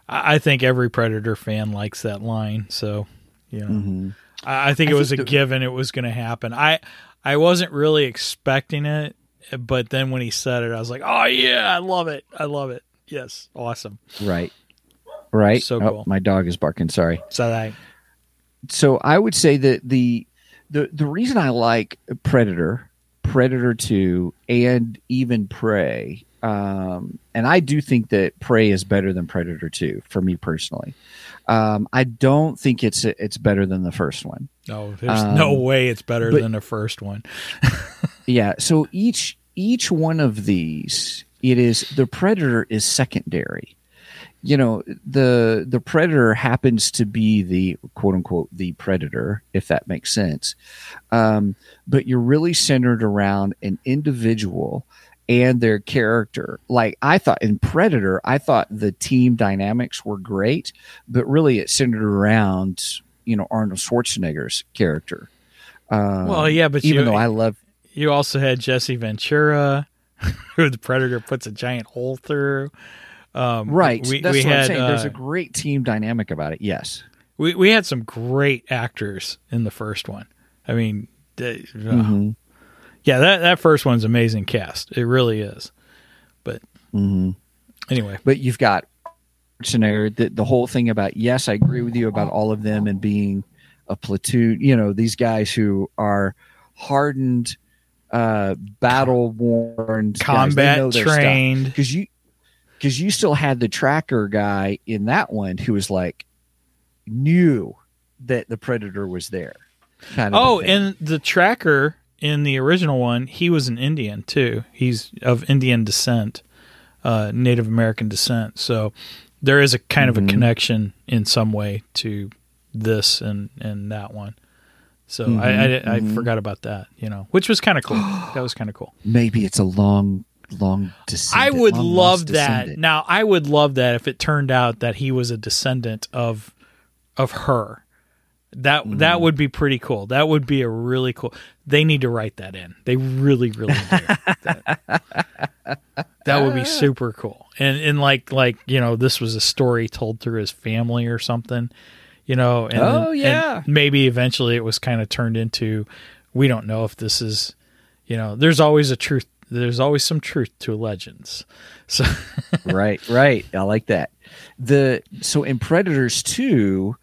i 0.09 0.35
I 0.35 0.39
think 0.39 0.63
every 0.63 0.89
predator 0.89 1.35
fan 1.35 1.73
likes 1.73 2.03
that 2.03 2.23
line 2.23 2.67
so 2.69 3.07
know 3.59 3.67
Mhm. 3.67 4.15
I, 4.45 4.71
I 4.71 4.75
think 4.75 4.91
I 4.91 4.93
it 4.95 4.97
was 4.97 5.09
think 5.11 5.21
a 5.23 5.25
the- 5.25 5.31
given 5.31 5.63
it 5.63 5.73
was 5.73 5.91
going 5.91 6.05
to 6.05 6.11
happen 6.11 6.53
i 6.55 6.79
i 7.25 7.37
wasn't 7.37 7.73
really 7.73 8.05
expecting 8.05 8.87
it 8.87 9.17
but 9.59 9.91
then 9.91 10.11
when 10.11 10.23
he 10.23 10.31
said 10.31 10.63
it 10.63 10.71
i 10.73 10.79
was 10.79 10.89
like 10.91 11.03
oh 11.05 11.25
yeah 11.25 11.75
i 11.75 11.79
love 11.79 12.07
it 12.09 12.25
i 12.39 12.45
love 12.45 12.71
it 12.71 12.83
yes 13.09 13.49
awesome 13.55 13.99
right, 14.23 14.53
right. 15.33 15.63
So 15.63 15.77
Oh, 15.77 15.89
cool. 15.91 16.05
my 16.07 16.21
dog 16.21 16.47
is 16.47 16.57
barking. 16.57 16.89
Sorry. 16.89 17.21
so 17.29 17.51
I, 17.53 17.73
so 18.69 18.99
I 18.99 19.19
would 19.19 19.35
say 19.35 19.57
that 19.57 19.81
the 19.89 20.27
the 20.71 20.89
the 20.93 21.07
reason 21.07 21.37
I 21.37 21.49
like 21.49 21.99
Predator, 22.23 22.89
Predator 23.25 23.75
Two, 23.75 24.33
and 24.49 24.97
even 25.09 25.49
Prey, 25.49 26.25
um, 26.43 27.19
and 27.35 27.47
I 27.47 27.61
do 27.61 27.81
think 27.81 28.09
that 28.11 28.39
Prey 28.41 28.71
is 28.71 28.85
better 28.85 29.13
than 29.13 29.27
Predator 29.27 29.69
Two 29.69 30.03
for 30.09 30.21
me 30.21 30.37
personally. 30.37 30.95
Um, 31.49 31.89
I 31.93 32.05
don't 32.05 32.59
think 32.59 32.83
it's 32.85 33.05
it's 33.05 33.37
better 33.39 33.67
than 33.67 33.83
the 33.83 33.93
first 33.93 34.25
one. 34.25 34.49
no 34.69 34.93
there's 35.01 35.25
no 35.25 35.55
Um, 35.55 35.63
way 35.63 35.89
it's 35.89 36.03
better 36.03 36.31
but- 36.31 36.43
than 36.43 36.53
the 36.53 36.61
first 36.61 37.03
one 37.03 37.23
Yeah. 38.27 38.55
So 38.59 38.87
each 38.93 39.37
each 39.57 39.91
one 39.91 40.21
of 40.21 40.45
these, 40.47 41.25
it 41.43 41.59
is 41.59 41.81
the 41.97 42.07
predator 42.07 42.67
is 42.71 42.85
secondary. 42.85 43.77
You 44.43 44.57
know, 44.57 44.83
the 45.07 45.67
the 45.69 45.81
predator 45.81 46.33
happens 46.35 46.91
to 46.93 47.05
be 47.05 47.43
the 47.43 47.77
quote 47.95 48.15
unquote 48.15 48.49
the 48.53 48.73
predator, 48.73 49.43
if 49.53 49.69
that 49.69 49.87
makes 49.89 50.15
sense. 50.15 50.55
Um, 51.11 51.57
but 51.89 52.07
you're 52.07 52.21
really 52.21 52.55
centered 52.55 53.03
around 53.03 53.55
an 53.63 53.79
individual 53.85 54.87
and 55.31 55.61
their 55.63 55.79
character. 55.79 56.59
Like 56.69 56.99
I 57.01 57.17
thought 57.19 57.41
in 57.41 57.59
Predator, 57.61 58.21
I 58.25 58.37
thought 58.39 58.67
the 58.71 58.93
team 58.93 59.37
dynamics 59.37 60.05
were 60.05 60.19
great, 60.19 60.73
but 61.09 61.25
really 61.27 61.61
it 61.61 61.71
centered 61.71 62.03
around 62.03 62.85
you 63.25 63.37
know 63.37 63.47
Arnold 63.51 63.79
Schwarzenegger's 63.79 64.65
character. 64.75 65.31
Um, 65.89 66.27
Well, 66.27 66.51
yeah, 66.51 66.69
but 66.69 66.85
even 66.85 67.01
you- 67.01 67.05
though 67.07 67.17
I 67.17 67.27
love 67.27 67.57
you 67.93 68.13
also 68.13 68.39
had 68.39 68.61
jesse 68.61 68.95
ventura 68.97 69.87
who 70.57 70.69
the 70.71 70.79
predator 70.79 71.19
puts 71.21 71.47
a 71.47 71.51
giant 71.53 71.87
hole 71.87 72.17
through 72.17 72.71
um, 73.35 73.69
Right. 73.71 74.05
we, 74.07 74.21
That's 74.21 74.33
we 74.35 74.45
what 74.45 74.53
had 74.53 74.61
I'm 74.63 74.67
saying. 74.67 74.87
There's 74.89 75.05
uh, 75.05 75.09
a 75.09 75.11
great 75.11 75.55
team 75.55 75.83
dynamic 75.85 76.31
about 76.33 76.53
it. 76.53 76.61
Yes. 76.61 77.05
we 77.39 77.55
we 77.55 77.71
had 77.71 77.87
some 77.87 78.03
great 78.03 78.65
actors 78.71 79.39
in 79.53 79.63
the 79.65 79.71
first 79.71 80.09
one. 80.09 80.27
I 80.67 80.75
mean, 80.75 81.07
uh, 81.39 81.43
Mhm. 81.75 82.35
Yeah, 83.05 83.19
that 83.19 83.39
that 83.39 83.59
first 83.59 83.87
one's 83.87 84.05
amazing 84.05 84.45
cast. 84.45 84.97
It 84.97 85.05
really 85.07 85.41
is. 85.41 85.73
But 86.45 86.63
Mm-hmm. 86.95 87.31
anyway, 87.89 88.19
but 88.25 88.39
you've 88.39 88.59
got 88.59 88.85
Schwarzenegger. 89.63 90.15
The, 90.17 90.29
the 90.29 90.45
whole 90.45 90.67
thing 90.67 90.89
about 90.91 91.17
yes, 91.17 91.49
I 91.49 91.53
agree 91.53 91.83
with 91.83 91.95
you 91.95 92.09
about 92.09 92.31
all 92.31 92.51
of 92.53 92.63
them 92.63 92.87
and 92.87 93.01
being 93.01 93.45
a 93.89 93.95
platoon. 93.97 94.61
You 94.61 94.77
know, 94.77 94.93
these 94.93 95.15
guys 95.17 95.53
who 95.53 95.89
are 95.97 96.35
hardened, 96.75 97.57
uh, 98.11 98.57
battle 98.81 99.31
worn, 99.31 100.15
combat 100.15 100.93
trained. 100.93 101.67
Because 101.67 101.95
you, 101.95 102.07
because 102.79 103.01
you 103.01 103.11
still 103.11 103.35
had 103.35 103.61
the 103.61 103.69
tracker 103.69 104.27
guy 104.29 104.79
in 104.87 105.05
that 105.05 105.33
one 105.33 105.59
who 105.59 105.75
was 105.75 105.91
like 105.91 106.27
knew 107.07 107.77
that 108.27 108.49
the 108.49 108.57
predator 108.57 109.07
was 109.07 109.29
there. 109.29 109.55
Kind 110.15 110.35
of. 110.35 110.41
Oh, 110.43 110.61
and 110.61 110.97
the 111.01 111.19
tracker 111.19 111.97
in 112.21 112.43
the 112.43 112.59
original 112.59 112.99
one, 112.99 113.27
he 113.27 113.49
was 113.51 113.69
an 113.69 113.79
Indian 113.79 114.23
too. 114.25 114.65
He's 114.73 115.11
of 115.23 115.49
Indian 115.49 115.85
descent, 115.85 116.43
uh, 117.05 117.33
Native 117.35 117.67
American 117.67 118.09
descent. 118.09 118.59
So 118.59 118.93
there 119.43 119.61
is 119.61 119.73
a 119.75 119.79
kind 119.79 120.11
of 120.11 120.19
a 120.19 120.21
Mhm. 120.21 120.29
connection 120.29 120.93
in 121.09 121.25
some 121.25 121.53
way 121.53 121.83
to 121.95 122.31
this 122.75 123.21
and 123.21 123.49
and 123.61 123.91
that 123.91 124.13
one. 124.15 124.35
So 125.07 125.39
I, 125.41 125.49
I 125.49 125.65
I 125.97 126.01
mhm. 126.01 126.15
forgot 126.15 126.39
about 126.39 126.63
that, 126.63 126.87
you 126.99 127.09
know, 127.11 127.27
which 127.31 127.49
was 127.49 127.61
kind 127.61 127.77
of 127.79 127.85
cool. 127.85 127.97
that 128.35 128.41
was 128.43 128.55
kind 128.55 128.69
of 128.71 128.77
cool. 128.77 128.95
maybe 129.05 129.45
it's 129.45 129.59
a 129.59 129.65
long, 129.65 130.25
long 130.59 130.93
descendant. 131.07 131.55
I 131.55 131.59
would 131.59 131.77
love 131.77 132.27
that. 132.27 132.33
descendant. 132.33 132.79
Now, 132.79 133.05
I 133.09 133.25
would 133.25 133.47
love 133.49 133.75
that 133.77 133.95
if 133.97 134.07
it 134.07 134.19
turned 134.19 134.51
out 134.51 134.81
that 134.81 134.97
he 134.97 135.11
was 135.11 135.31
a 135.31 135.37
descendant 135.37 136.07
of 136.13 136.55
of 137.17 137.33
her. 137.33 137.85
That 138.57 138.83
Mm-hmm. 138.85 138.99
that 138.99 139.21
would 139.21 139.37
be 139.37 139.47
pretty 139.49 139.79
cool. 139.79 140.07
That 140.07 140.27
would 140.29 140.45
be 140.47 140.63
a 140.63 140.69
really 140.69 141.13
cool. 141.13 141.33
They 141.67 141.85
need 141.85 142.01
to 142.01 142.09
write 142.09 142.37
that 142.39 142.57
in. 142.57 142.75
They 142.85 142.97
really, 142.97 143.51
really 143.53 143.75
do. 143.75 144.07
that, 144.43 145.03
that 146.25 146.43
would 146.43 146.55
be 146.55 146.65
super 146.65 147.13
cool. 147.13 147.47
And 147.59 147.79
and 147.81 148.01
like 148.01 148.33
like 148.33 148.57
you 148.67 148.81
know, 148.81 148.97
this 148.97 149.21
was 149.21 149.35
a 149.37 149.41
story 149.41 149.89
told 149.89 150.21
through 150.21 150.41
his 150.41 150.51
family 150.51 151.07
or 151.07 151.19
something. 151.19 151.71
You 152.27 152.37
know, 152.37 152.67
and 152.67 152.79
Oh, 152.81 153.11
and 153.11 153.19
yeah. 153.21 153.63
maybe 153.67 154.07
eventually 154.07 154.57
it 154.57 154.65
was 154.65 154.79
kind 154.79 155.01
of 155.01 155.09
turned 155.09 155.37
into. 155.37 155.87
We 156.33 156.47
don't 156.49 156.67
know 156.67 156.85
if 156.85 156.95
this 156.97 157.21
is, 157.21 157.55
you 158.07 158.17
know, 158.17 158.37
there's 158.37 158.61
always 158.61 158.91
a 158.91 158.97
truth. 158.97 159.27
There's 159.51 159.81
always 159.81 160.05
some 160.05 160.21
truth 160.21 160.51
to 160.61 160.77
legends. 160.77 161.45
So 161.89 162.05
right, 162.65 163.01
right. 163.09 163.45
I 163.53 163.63
like 163.63 163.87
that. 163.87 164.11
The 164.59 165.03
so 165.23 165.43
in 165.43 165.59
Predators 165.59 166.23
2, 166.23 166.97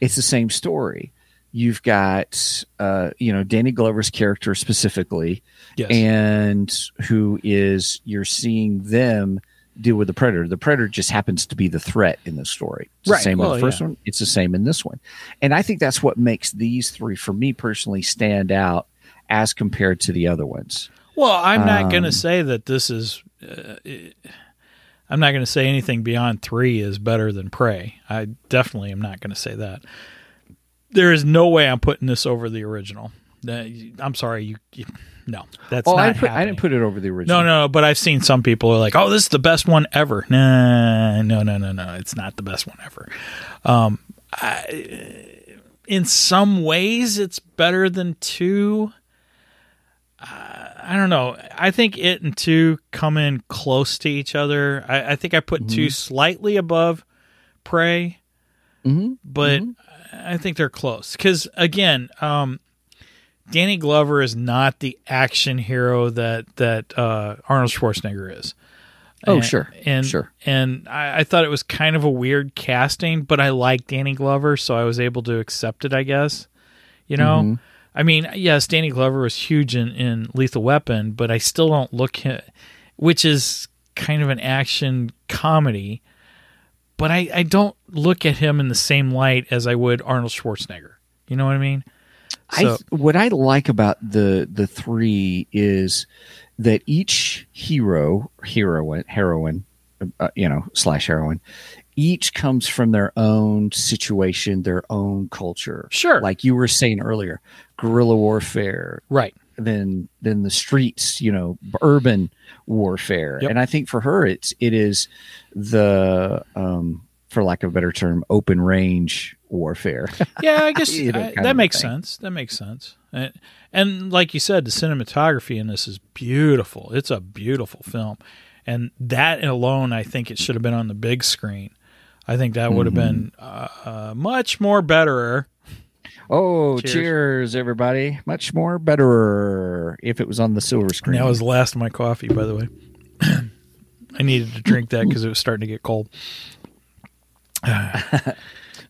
it's 0.00 0.16
the 0.16 0.22
same 0.22 0.50
story. 0.50 1.12
You've 1.52 1.82
got 1.82 2.64
uh, 2.80 3.10
you 3.18 3.32
know, 3.32 3.44
Danny 3.44 3.70
Glover's 3.70 4.10
character 4.10 4.54
specifically, 4.54 5.42
yes, 5.76 5.90
and 5.90 6.76
who 7.08 7.38
is 7.44 8.00
you're 8.04 8.24
seeing 8.24 8.82
them 8.82 9.40
deal 9.80 9.96
with 9.96 10.06
the 10.08 10.14
predator. 10.14 10.46
The 10.48 10.56
predator 10.56 10.88
just 10.88 11.10
happens 11.10 11.46
to 11.46 11.56
be 11.56 11.68
the 11.68 11.78
threat 11.80 12.18
in 12.24 12.36
the 12.36 12.44
story. 12.44 12.90
It's 13.02 13.10
Right. 13.10 13.18
the 13.18 13.22
same 13.24 13.40
in 13.40 13.50
the 13.52 13.58
first 13.60 13.80
yeah. 13.80 13.86
one, 13.88 13.96
it's 14.04 14.18
the 14.18 14.26
same 14.26 14.54
in 14.54 14.64
this 14.64 14.84
one. 14.84 14.98
And 15.42 15.54
I 15.54 15.62
think 15.62 15.78
that's 15.80 16.02
what 16.02 16.16
makes 16.16 16.52
these 16.52 16.90
three 16.90 17.16
for 17.16 17.32
me 17.32 17.52
personally 17.52 18.02
stand 18.02 18.50
out 18.52 18.86
as 19.30 19.52
compared 19.52 20.00
to 20.00 20.12
the 20.12 20.26
other 20.28 20.46
ones. 20.46 20.90
Well, 21.16 21.32
I'm 21.32 21.64
not 21.66 21.90
going 21.90 22.04
Um, 22.04 22.10
to 22.10 22.12
say 22.12 22.42
that 22.42 22.66
this 22.66 22.90
is. 22.90 23.22
Uh, 23.40 23.76
I'm 25.10 25.20
not 25.20 25.32
going 25.32 25.42
to 25.42 25.50
say 25.50 25.66
anything 25.66 26.02
beyond 26.02 26.42
three 26.42 26.80
is 26.80 26.98
better 26.98 27.32
than 27.32 27.50
Prey. 27.50 28.00
I 28.08 28.26
definitely 28.48 28.90
am 28.90 29.02
not 29.02 29.20
going 29.20 29.30
to 29.30 29.40
say 29.40 29.54
that. 29.54 29.82
There 30.90 31.12
is 31.12 31.24
no 31.24 31.48
way 31.48 31.68
I'm 31.68 31.80
putting 31.80 32.08
this 32.08 32.24
over 32.24 32.48
the 32.48 32.64
original. 32.64 33.12
Uh, 33.46 33.64
I'm 33.98 34.14
sorry, 34.14 34.44
you. 34.44 34.56
you 34.72 34.86
no, 35.26 35.44
that's 35.70 35.88
oh, 35.88 35.96
not 35.96 36.00
I, 36.00 36.06
didn't 36.08 36.20
put, 36.20 36.30
I 36.30 36.44
didn't 36.44 36.58
put 36.58 36.72
it 36.72 36.82
over 36.82 37.00
the 37.00 37.08
original. 37.08 37.38
No, 37.38 37.46
no, 37.46 37.60
no, 37.62 37.68
but 37.68 37.82
I've 37.82 37.96
seen 37.96 38.20
some 38.20 38.42
people 38.42 38.70
are 38.70 38.78
like, 38.78 38.94
"Oh, 38.94 39.08
this 39.08 39.22
is 39.22 39.28
the 39.28 39.38
best 39.38 39.66
one 39.66 39.86
ever." 39.92 40.26
Nah, 40.28 41.22
no, 41.22 41.42
no, 41.42 41.56
no, 41.56 41.72
no. 41.72 41.94
It's 41.94 42.14
not 42.14 42.36
the 42.36 42.42
best 42.42 42.66
one 42.66 42.76
ever. 42.84 43.08
Um, 43.64 43.98
I, 44.32 45.54
in 45.86 46.04
some 46.04 46.62
ways, 46.62 47.18
it's 47.18 47.38
better 47.38 47.88
than 47.88 48.16
two. 48.20 48.92
Uh, 50.24 50.68
I 50.82 50.96
don't 50.96 51.10
know. 51.10 51.36
I 51.52 51.70
think 51.70 51.96
it 51.98 52.22
and 52.22 52.36
two 52.36 52.78
come 52.90 53.16
in 53.16 53.42
close 53.48 53.98
to 53.98 54.08
each 54.08 54.34
other. 54.34 54.84
I, 54.88 55.12
I 55.12 55.16
think 55.16 55.34
I 55.34 55.40
put 55.40 55.68
two 55.68 55.90
slightly 55.90 56.56
above 56.56 57.04
Prey, 57.64 58.18
Mhm. 58.84 59.16
but 59.24 59.62
I 60.12 60.36
think 60.36 60.56
they're 60.56 60.68
close. 60.68 61.16
Because 61.16 61.48
again, 61.54 62.08
um, 62.20 62.60
Danny 63.50 63.76
Glover 63.76 64.22
is 64.22 64.34
not 64.36 64.80
the 64.80 64.98
action 65.06 65.58
hero 65.58 66.10
that 66.10 66.54
that 66.56 66.96
uh, 66.98 67.36
Arnold 67.48 67.70
Schwarzenegger 67.70 68.38
is. 68.38 68.54
Oh, 69.26 69.36
And- 69.36 69.44
sure, 69.44 69.72
and 69.86 70.04
sure. 70.06 70.32
and 70.44 70.86
I, 70.86 71.20
I 71.20 71.24
thought 71.24 71.44
it 71.46 71.48
was 71.50 71.62
kind 71.62 71.96
of 71.96 72.04
a 72.04 72.10
weird 72.10 72.54
casting, 72.54 73.22
but 73.22 73.40
I 73.40 73.48
like 73.50 73.86
Danny 73.86 74.12
Glover, 74.14 74.58
so 74.58 74.74
I 74.76 74.84
was 74.84 75.00
able 75.00 75.22
to 75.22 75.38
accept 75.38 75.86
it. 75.86 75.94
I 75.94 76.02
guess, 76.02 76.46
you 77.06 77.16
know. 77.16 77.40
Mhm. 77.42 77.58
I 77.94 78.02
mean, 78.02 78.28
yes, 78.34 78.66
Danny 78.66 78.90
Glover 78.90 79.20
was 79.20 79.36
huge 79.36 79.76
in, 79.76 79.88
in 79.90 80.28
Lethal 80.34 80.62
Weapon, 80.62 81.12
but 81.12 81.30
I 81.30 81.38
still 81.38 81.68
don't 81.68 81.92
look 81.92 82.16
him, 82.16 82.40
which 82.96 83.24
is 83.24 83.68
kind 83.94 84.22
of 84.22 84.30
an 84.30 84.40
action 84.40 85.10
comedy. 85.28 86.02
But 86.96 87.10
I, 87.10 87.28
I 87.32 87.42
don't 87.42 87.76
look 87.88 88.26
at 88.26 88.38
him 88.38 88.60
in 88.60 88.68
the 88.68 88.74
same 88.74 89.10
light 89.10 89.46
as 89.50 89.66
I 89.66 89.74
would 89.74 90.02
Arnold 90.02 90.32
Schwarzenegger. 90.32 90.94
You 91.28 91.36
know 91.36 91.46
what 91.46 91.54
I 91.54 91.58
mean? 91.58 91.84
I 92.50 92.76
what 92.90 93.16
I 93.16 93.28
like 93.28 93.68
about 93.68 93.98
the 94.00 94.48
the 94.50 94.66
three 94.66 95.46
is 95.52 96.06
that 96.58 96.82
each 96.86 97.46
hero, 97.52 98.30
heroine, 98.42 99.04
heroine, 99.06 99.64
uh, 100.20 100.28
you 100.36 100.48
know, 100.48 100.64
slash 100.72 101.06
heroine, 101.06 101.40
each 101.96 102.34
comes 102.34 102.66
from 102.66 102.90
their 102.92 103.12
own 103.16 103.70
situation, 103.72 104.62
their 104.62 104.82
own 104.90 105.28
culture. 105.30 105.88
Sure. 105.90 106.20
like 106.20 106.44
you 106.44 106.54
were 106.54 106.68
saying 106.68 107.00
earlier, 107.00 107.40
guerrilla 107.76 108.16
warfare, 108.16 109.02
right. 109.08 109.34
then 109.56 110.08
then 110.22 110.42
the 110.42 110.50
streets, 110.50 111.20
you 111.20 111.30
know, 111.32 111.58
urban 111.82 112.30
warfare. 112.66 113.38
Yep. 113.42 113.50
And 113.50 113.58
I 113.60 113.66
think 113.66 113.88
for 113.88 114.00
her, 114.00 114.26
it's 114.26 114.52
it 114.60 114.72
is 114.74 115.08
the 115.54 116.44
um, 116.56 117.06
for 117.28 117.42
lack 117.44 117.62
of 117.62 117.70
a 117.70 117.74
better 117.74 117.92
term, 117.92 118.24
open 118.30 118.60
range 118.60 119.36
warfare. 119.48 120.08
Yeah, 120.42 120.62
I 120.64 120.72
guess 120.72 120.92
You 120.96 121.12
know, 121.12 121.32
I- 121.36 121.42
that 121.42 121.56
makes 121.56 121.80
thing. 121.80 121.90
sense. 121.90 122.16
That 122.18 122.30
makes 122.30 122.56
sense. 122.56 122.96
And, 123.12 123.32
and 123.72 124.12
like 124.12 124.34
you 124.34 124.40
said, 124.40 124.64
the 124.64 124.70
cinematography 124.72 125.58
in 125.60 125.68
this 125.68 125.86
is 125.86 125.98
beautiful. 125.98 126.90
It's 126.92 127.10
a 127.10 127.20
beautiful 127.20 127.80
film, 127.84 128.18
and 128.66 128.90
that 128.98 129.44
alone, 129.44 129.92
I 129.92 130.02
think 130.02 130.30
it 130.30 130.38
should 130.38 130.56
have 130.56 130.62
been 130.62 130.74
on 130.74 130.88
the 130.88 130.94
big 130.94 131.22
screen. 131.22 131.70
I 132.26 132.36
think 132.36 132.54
that 132.54 132.72
would 132.72 132.86
have 132.86 132.94
been 132.94 133.32
uh, 133.38 133.68
uh, 133.84 134.14
much 134.16 134.60
more 134.60 134.80
better. 134.82 135.48
Oh, 136.30 136.78
Cheers. 136.80 136.92
cheers. 136.92 137.56
everybody! 137.56 138.18
Much 138.24 138.54
more 138.54 138.78
better 138.78 139.98
if 140.02 140.20
it 140.20 140.26
was 140.28 140.40
on 140.40 140.54
the 140.54 140.60
silver 140.62 140.86
And 140.86 140.94
screen. 140.94 141.18
that 141.20 141.26
was 141.26 141.38
the 141.40 141.44
last 141.44 141.74
of 141.74 141.80
my 141.80 141.90
coffee, 141.90 142.28
by 142.28 142.44
the 142.44 142.54
way. 142.56 142.68
I 144.18 144.22
needed 144.22 144.54
to 144.54 144.62
drink 144.62 144.88
that 144.90 145.06
because 145.06 145.22
it 145.24 145.28
was 145.28 145.38
starting 145.38 145.66
to 145.66 145.72
get 145.72 145.82
cold. 145.82 146.08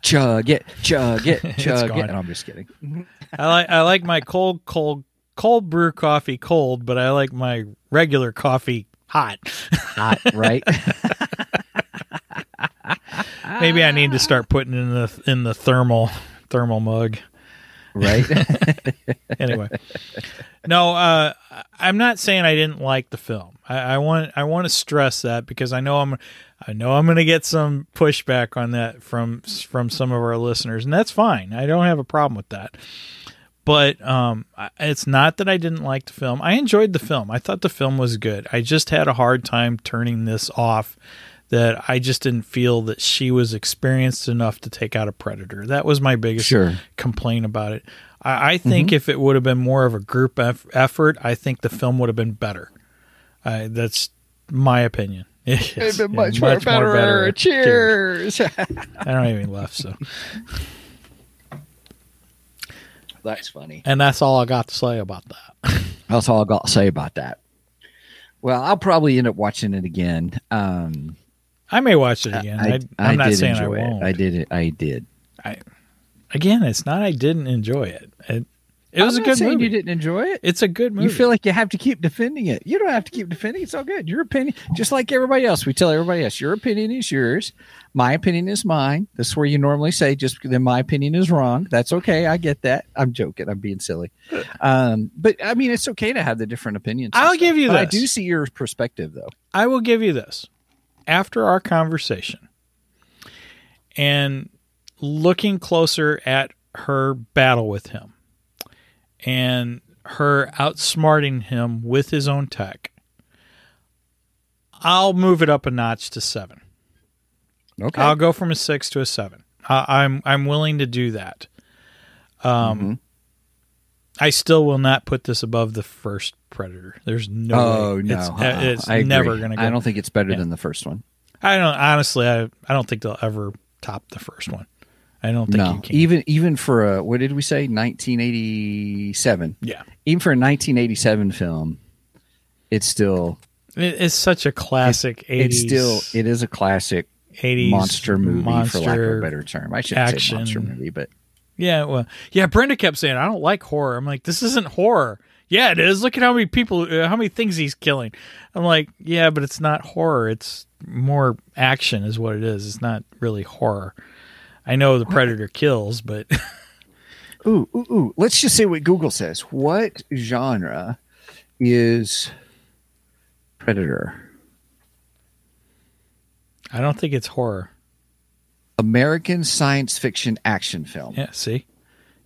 chug 0.03 0.51
it, 0.51 0.65
chug 0.83 1.27
it, 1.27 1.41
chug 1.59 1.97
it. 1.97 2.07
No, 2.07 2.15
I'm 2.15 2.27
just 2.27 2.47
kidding. 2.47 2.69
I 3.39 3.47
like 3.49 3.69
I 3.69 3.81
like 3.83 4.05
my 4.05 4.21
cold, 4.21 4.65
cold, 4.65 5.03
cold 5.37 5.69
brew 5.71 5.91
coffee 5.93 6.39
cold, 6.39 6.87
but 6.87 6.99
I 6.99 7.11
like 7.11 7.33
my 7.33 7.65
regular 7.91 8.31
coffee 8.33 8.87
hot. 9.07 9.39
Hot, 9.73 10.21
right? 10.35 10.63
Maybe 13.61 13.85
I 13.85 13.91
need 13.91 14.13
to 14.13 14.19
start 14.19 14.49
putting 14.49 14.73
in 14.73 14.91
the 14.91 15.23
in 15.27 15.45
the 15.45 15.55
thermal 15.55 16.11
thermal 16.51 16.81
mug. 16.81 17.19
right? 17.95 18.25
Anyway, 19.41 19.69
no, 20.67 20.95
uh, 20.95 21.33
I'm 21.79 21.99
not 21.99 22.21
saying 22.21 22.45
I 22.45 22.55
didn't 22.55 22.81
like 22.81 23.11
the 23.11 23.17
film. 23.17 23.59
I, 23.69 23.79
I 23.79 23.99
want 23.99 24.31
I 24.37 24.45
want 24.45 24.65
to 24.65 24.69
stress 24.69 25.23
that 25.23 25.45
because 25.45 25.73
I 25.73 25.81
know 25.81 25.99
I'm 25.99 26.17
I 26.67 26.73
know 26.73 26.93
I'm 26.93 27.05
going 27.05 27.17
to 27.17 27.25
get 27.25 27.45
some 27.45 27.89
pushback 27.95 28.57
on 28.57 28.71
that 28.71 29.03
from 29.03 29.41
from 29.41 29.91
some 29.91 30.13
of 30.13 30.23
our 30.23 30.37
listeners, 30.37 30.85
and 30.85 30.95
that's 30.95 31.11
fine. 31.11 31.53
I 31.53 31.67
don't 31.67 31.85
have 31.85 31.99
a 31.99 32.05
problem 32.05 32.37
with 32.37 32.49
that. 32.51 32.77
But 33.65 34.01
um, 34.07 34.45
it's 34.79 35.07
not 35.07 35.39
that 35.39 35.49
I 35.49 35.57
didn't 35.57 35.83
like 35.83 36.05
the 36.05 36.13
film. 36.13 36.43
I 36.43 36.53
enjoyed 36.53 36.93
the 36.93 36.99
film. 36.99 37.31
I 37.31 37.39
thought 37.39 37.63
the 37.63 37.71
film 37.71 37.97
was 37.97 38.19
good. 38.19 38.47
I 38.53 38.61
just 38.61 38.91
had 38.91 39.09
a 39.09 39.15
hard 39.15 39.45
time 39.45 39.79
turning 39.79 40.27
this 40.27 40.51
off. 40.51 40.99
That 41.51 41.85
I 41.89 41.99
just 41.99 42.23
didn't 42.23 42.43
feel 42.47 42.83
that 42.83 43.01
she 43.01 43.31
was 43.31 43.55
experienced 43.55 44.29
enough 44.29 44.61
to 44.61 44.71
take 44.71 44.97
out 44.97 45.09
a 45.09 45.13
predator. 45.13 45.67
That 45.67 45.85
was 45.85 46.01
my 46.01 46.17
biggest 46.17 46.49
Sure. 46.49 46.75
complain 46.97 47.45
about 47.45 47.73
it. 47.73 47.85
I, 48.23 48.53
I 48.55 48.59
think 48.59 48.93
if 48.93 49.09
it 49.09 49.21
would 49.21 49.35
have 49.37 49.43
been 49.45 49.59
more 49.59 49.85
of 49.85 49.95
a 49.95 50.01
group 50.01 50.39
eff- 50.39 50.67
effort, 50.73 51.19
I 51.23 51.35
think 51.35 51.61
the 51.61 51.69
film 51.69 51.99
would 51.99 52.09
have 52.09 52.17
been 52.17 52.33
better. 52.33 52.73
Uh, 53.45 53.69
that's 53.71 54.11
my 54.51 54.81
opinion. 54.81 55.27
Yes. 55.47 55.77
Yeah, 55.99 56.07
much, 56.07 56.41
more, 56.41 56.59
better. 56.59 57.31
Cheers. 57.33 58.41
I 58.41 58.55
don't 59.05 59.27
even 59.27 59.53
laugh. 59.53 59.75
So 59.75 59.93
That's 63.23 63.49
funny. 63.49 63.83
And 63.85 64.01
that's 64.01 64.23
all 64.23 64.39
I 64.41 64.45
got 64.47 64.69
to 64.69 64.75
say 64.75 64.99
about 64.99 65.25
that. 65.29 65.83
That's 66.09 66.29
all 66.29 66.43
I 66.43 66.45
got 66.45 66.67
to 66.67 66.71
say 66.71 66.87
about 66.87 67.15
that. 67.15 67.41
Well, 68.43 68.63
I'll 68.63 68.77
probably 68.77 69.17
end 69.19 69.27
up 69.27 69.37
watching 69.37 69.73
it 69.75 69.85
again. 69.85 70.39
Um, 70.51 71.17
I 71.75 71.81
may 71.81 71.97
watch 71.97 72.25
it 72.25 72.35
again. 72.37 72.61
I, 72.61 72.79
I, 73.01 73.11
am 73.11 73.19
not 73.19 73.31
did 73.31 73.39
saying 73.39 73.57
I 73.57 73.67
won't. 73.67 74.03
it. 74.03 74.07
I 74.07 74.13
did 74.13 74.35
it. 74.37 74.49
I 74.53 74.69
did. 74.69 75.07
I 75.45 75.57
again, 76.33 76.63
it's 76.63 76.87
not 76.87 77.03
I 77.03 77.11
didn't 77.11 77.49
enjoy 77.49 77.85
it. 77.85 78.13
It, 78.29 78.47
it 78.93 79.03
was 79.03 79.17
I'm 79.17 79.25
a 79.25 79.27
not 79.27 79.31
good 79.33 79.39
saying 79.39 79.53
movie. 79.55 79.65
You 79.65 79.71
didn't 79.71 79.89
enjoy 79.89 80.23
it. 80.23 80.41
It's 80.45 80.63
a 80.63 80.69
good 80.69 80.93
movie. 80.95 81.09
You 81.09 81.11
feel 81.13 81.29
like 81.29 81.45
you 81.45 81.51
have 81.51 81.71
to 81.71 81.79
keep 81.79 82.01
defending 82.01 82.47
it. 82.47 82.63
You 82.65 82.79
don't 82.79 82.91
have 82.91 83.03
to 83.03 83.11
keep 83.11 83.29
defending. 83.29 83.63
it. 83.63 83.65
It's 83.65 83.75
all 83.75 83.83
good. 83.83 84.09
Your 84.09 84.21
opinion, 84.21 84.55
just 84.77 84.93
like 84.93 85.11
everybody 85.11 85.45
else. 85.47 85.67
We 85.67 85.75
tell 85.75 85.91
everybody 85.91 86.23
else, 86.23 86.41
your 86.41 86.53
opinion 86.53 86.93
is 86.93 87.11
yours. 87.11 87.53
My 87.93 88.13
opinion 88.13 88.47
is 88.47 88.65
mine. 88.65 89.09
This 89.17 89.31
is 89.31 89.37
where 89.37 89.47
you 89.47 89.59
normally 89.59 89.91
say, 89.91 90.15
just 90.15 90.39
then 90.45 90.63
my 90.63 90.79
opinion 90.79 91.17
is 91.17 91.29
wrong. 91.29 91.67
That's 91.73 91.93
okay. 91.93 92.27
I 92.27 92.37
get 92.37 92.63
that. 92.63 92.87
I'm 92.95 93.13
joking. 93.13 93.49
I'm 93.49 93.59
being 93.59 93.81
silly. 93.81 94.13
Um, 94.61 95.11
but 95.17 95.45
I 95.45 95.55
mean, 95.55 95.73
it's 95.73 95.89
okay 95.89 96.13
to 96.13 96.23
have 96.23 96.39
the 96.39 96.47
different 96.47 96.77
opinions. 96.77 97.11
I'll 97.15 97.31
stuff. 97.31 97.41
give 97.41 97.57
you 97.57 97.69
But 97.69 97.77
I 97.77 97.85
do 97.87 98.07
see 98.07 98.23
your 98.23 98.47
perspective, 98.47 99.13
though. 99.13 99.31
I 99.53 99.67
will 99.67 99.81
give 99.81 100.03
you 100.03 100.13
this. 100.13 100.47
After 101.07 101.45
our 101.47 101.61
conversation 101.61 102.49
and 103.97 104.49
looking 105.01 105.59
closer 105.59 106.21
at 106.25 106.53
her 106.75 107.15
battle 107.15 107.69
with 107.69 107.89
him 107.89 108.15
and 109.21 109.81
her 110.07 110.51
outsmarting 110.59 111.43
him 111.43 111.83
with 111.83 112.11
his 112.11 112.27
own 112.29 112.47
tech, 112.47 112.91
I'll 114.81 115.13
move 115.13 115.43
it 115.43 115.49
up 115.49 115.67
a 115.67 115.71
notch 115.71 116.11
to 116.11 116.21
seven. 116.21 116.61
Okay. 117.81 118.01
I'll 118.01 118.17
go 118.17 118.33
from 118.33 118.51
a 118.51 118.55
six 118.55 118.89
to 118.91 119.01
a 119.01 119.07
seven. 119.07 119.45
I, 119.69 120.03
I'm 120.05 120.23
I'm 120.25 120.47
willing 120.47 120.79
to 120.79 120.87
do 120.87 121.11
that. 121.13 121.47
Um, 122.43 122.79
Mm-hmm. 122.79 122.93
I 124.21 124.31
still 124.31 124.65
will 124.65 124.79
not 124.79 125.07
put 125.07 125.25
this 125.25 125.43
above 125.43 125.73
the 125.75 125.83
first 125.83 126.35
Predator. 126.55 126.97
There's 127.05 127.29
no. 127.29 127.55
oh 127.59 127.97
way. 127.97 128.03
no, 128.03 128.19
it's, 128.19 128.29
uh-uh. 128.31 128.61
it's 128.63 128.89
I 128.89 129.03
never 129.03 129.37
going 129.37 129.51
to 129.51 129.57
go. 129.57 129.63
I 129.63 129.69
don't 129.71 129.83
think 129.85 129.99
it's 129.99 130.09
better 130.09 130.31
Yeah. 130.31 130.39
than 130.39 130.49
the 130.51 130.57
first 130.57 130.87
one. 130.87 131.03
I 131.43 131.57
don't 131.59 131.75
honestly. 131.77 132.27
I 132.27 132.45
I 132.67 132.73
don't 132.73 132.89
think 132.89 133.03
they'll 133.03 133.19
ever 133.21 133.53
top 133.83 134.09
the 134.11 134.19
first 134.19 134.49
one. 134.49 134.67
I 135.23 135.33
don't 135.33 135.47
think 135.47 135.59
you 135.59 135.65
No, 135.75 135.81
can. 135.81 135.95
even 135.97 136.25
even 136.27 136.57
for 136.57 136.95
a 136.97 137.03
what 137.05 137.21
did 137.21 137.33
we 137.33 137.43
say? 137.43 137.67
1987. 138.49 139.57
yeah, 139.61 139.83
Even 140.07 140.21
for 140.21 140.31
a 140.31 140.37
1987 140.37 141.33
film, 141.33 141.79
it's 142.71 142.87
still 142.87 143.39
it, 143.77 143.95
it's 144.01 144.15
such 144.15 144.47
a 144.47 144.53
classic. 144.53 145.25
80s, 145.29 145.45
it's 145.45 145.61
still 145.61 146.01
it 146.13 146.27
is 146.27 146.43
a 146.43 146.47
classic 146.47 147.09
80s 147.35 147.71
monster 147.71 148.19
movie 148.19 148.69
for 148.69 148.79
lack 148.81 148.99
of 148.99 149.19
a 149.19 149.21
better 149.21 149.43
term. 149.43 149.75
I 149.75 149.81
shouldn't 149.81 150.09
action. 150.09 150.21
say 150.21 150.37
monster 150.37 150.61
movie, 150.61 150.91
but 150.91 151.09
Yeah, 151.57 151.85
well, 151.85 152.07
yeah. 152.33 152.47
Brenda 152.47 152.77
kept 152.77 152.99
saying, 152.99 153.17
"I 153.17 153.25
don't 153.27 153.41
like 153.43 153.63
horror." 153.63 153.97
I'm 153.97 154.05
like, 154.05 154.23
"This 154.25 154.43
isn't 154.43 154.67
horror." 154.67 155.19
Yeah, 155.55 155.71
it 155.71 155.79
is. 155.79 156.03
Look 156.03 156.17
at 156.17 156.23
how 156.25 156.33
many 156.33 156.47
people, 156.47 156.83
uh, 156.83 157.07
how 157.07 157.15
many 157.15 157.29
things 157.29 157.55
he's 157.55 157.77
killing. 157.77 158.11
I'm 158.57 158.65
like, 158.65 158.89
yeah, 158.99 159.31
but 159.31 159.45
it's 159.45 159.61
not 159.61 159.83
horror. 159.83 160.29
It's 160.29 160.67
more 160.85 161.37
action, 161.57 162.03
is 162.03 162.19
what 162.19 162.35
it 162.35 162.43
is. 162.43 162.67
It's 162.67 162.81
not 162.83 163.05
really 163.21 163.45
horror. 163.45 163.95
I 164.67 164.75
know 164.75 164.99
the 164.99 165.07
predator 165.07 165.47
kills, 165.47 166.01
but 166.01 166.27
ooh, 167.47 167.69
ooh, 167.73 167.87
ooh. 167.89 168.15
Let's 168.17 168.41
just 168.41 168.57
say 168.57 168.67
what 168.67 168.83
Google 168.83 169.13
says. 169.13 169.43
What 169.43 170.03
genre 170.13 170.99
is 171.61 172.33
Predator? 173.59 174.21
I 176.73 176.81
don't 176.81 176.99
think 176.99 177.13
it's 177.13 177.29
horror. 177.29 177.71
American 178.77 179.45
science 179.45 179.99
fiction 179.99 180.37
action 180.45 180.85
film. 180.85 181.15
Yeah, 181.17 181.31
see, 181.31 181.65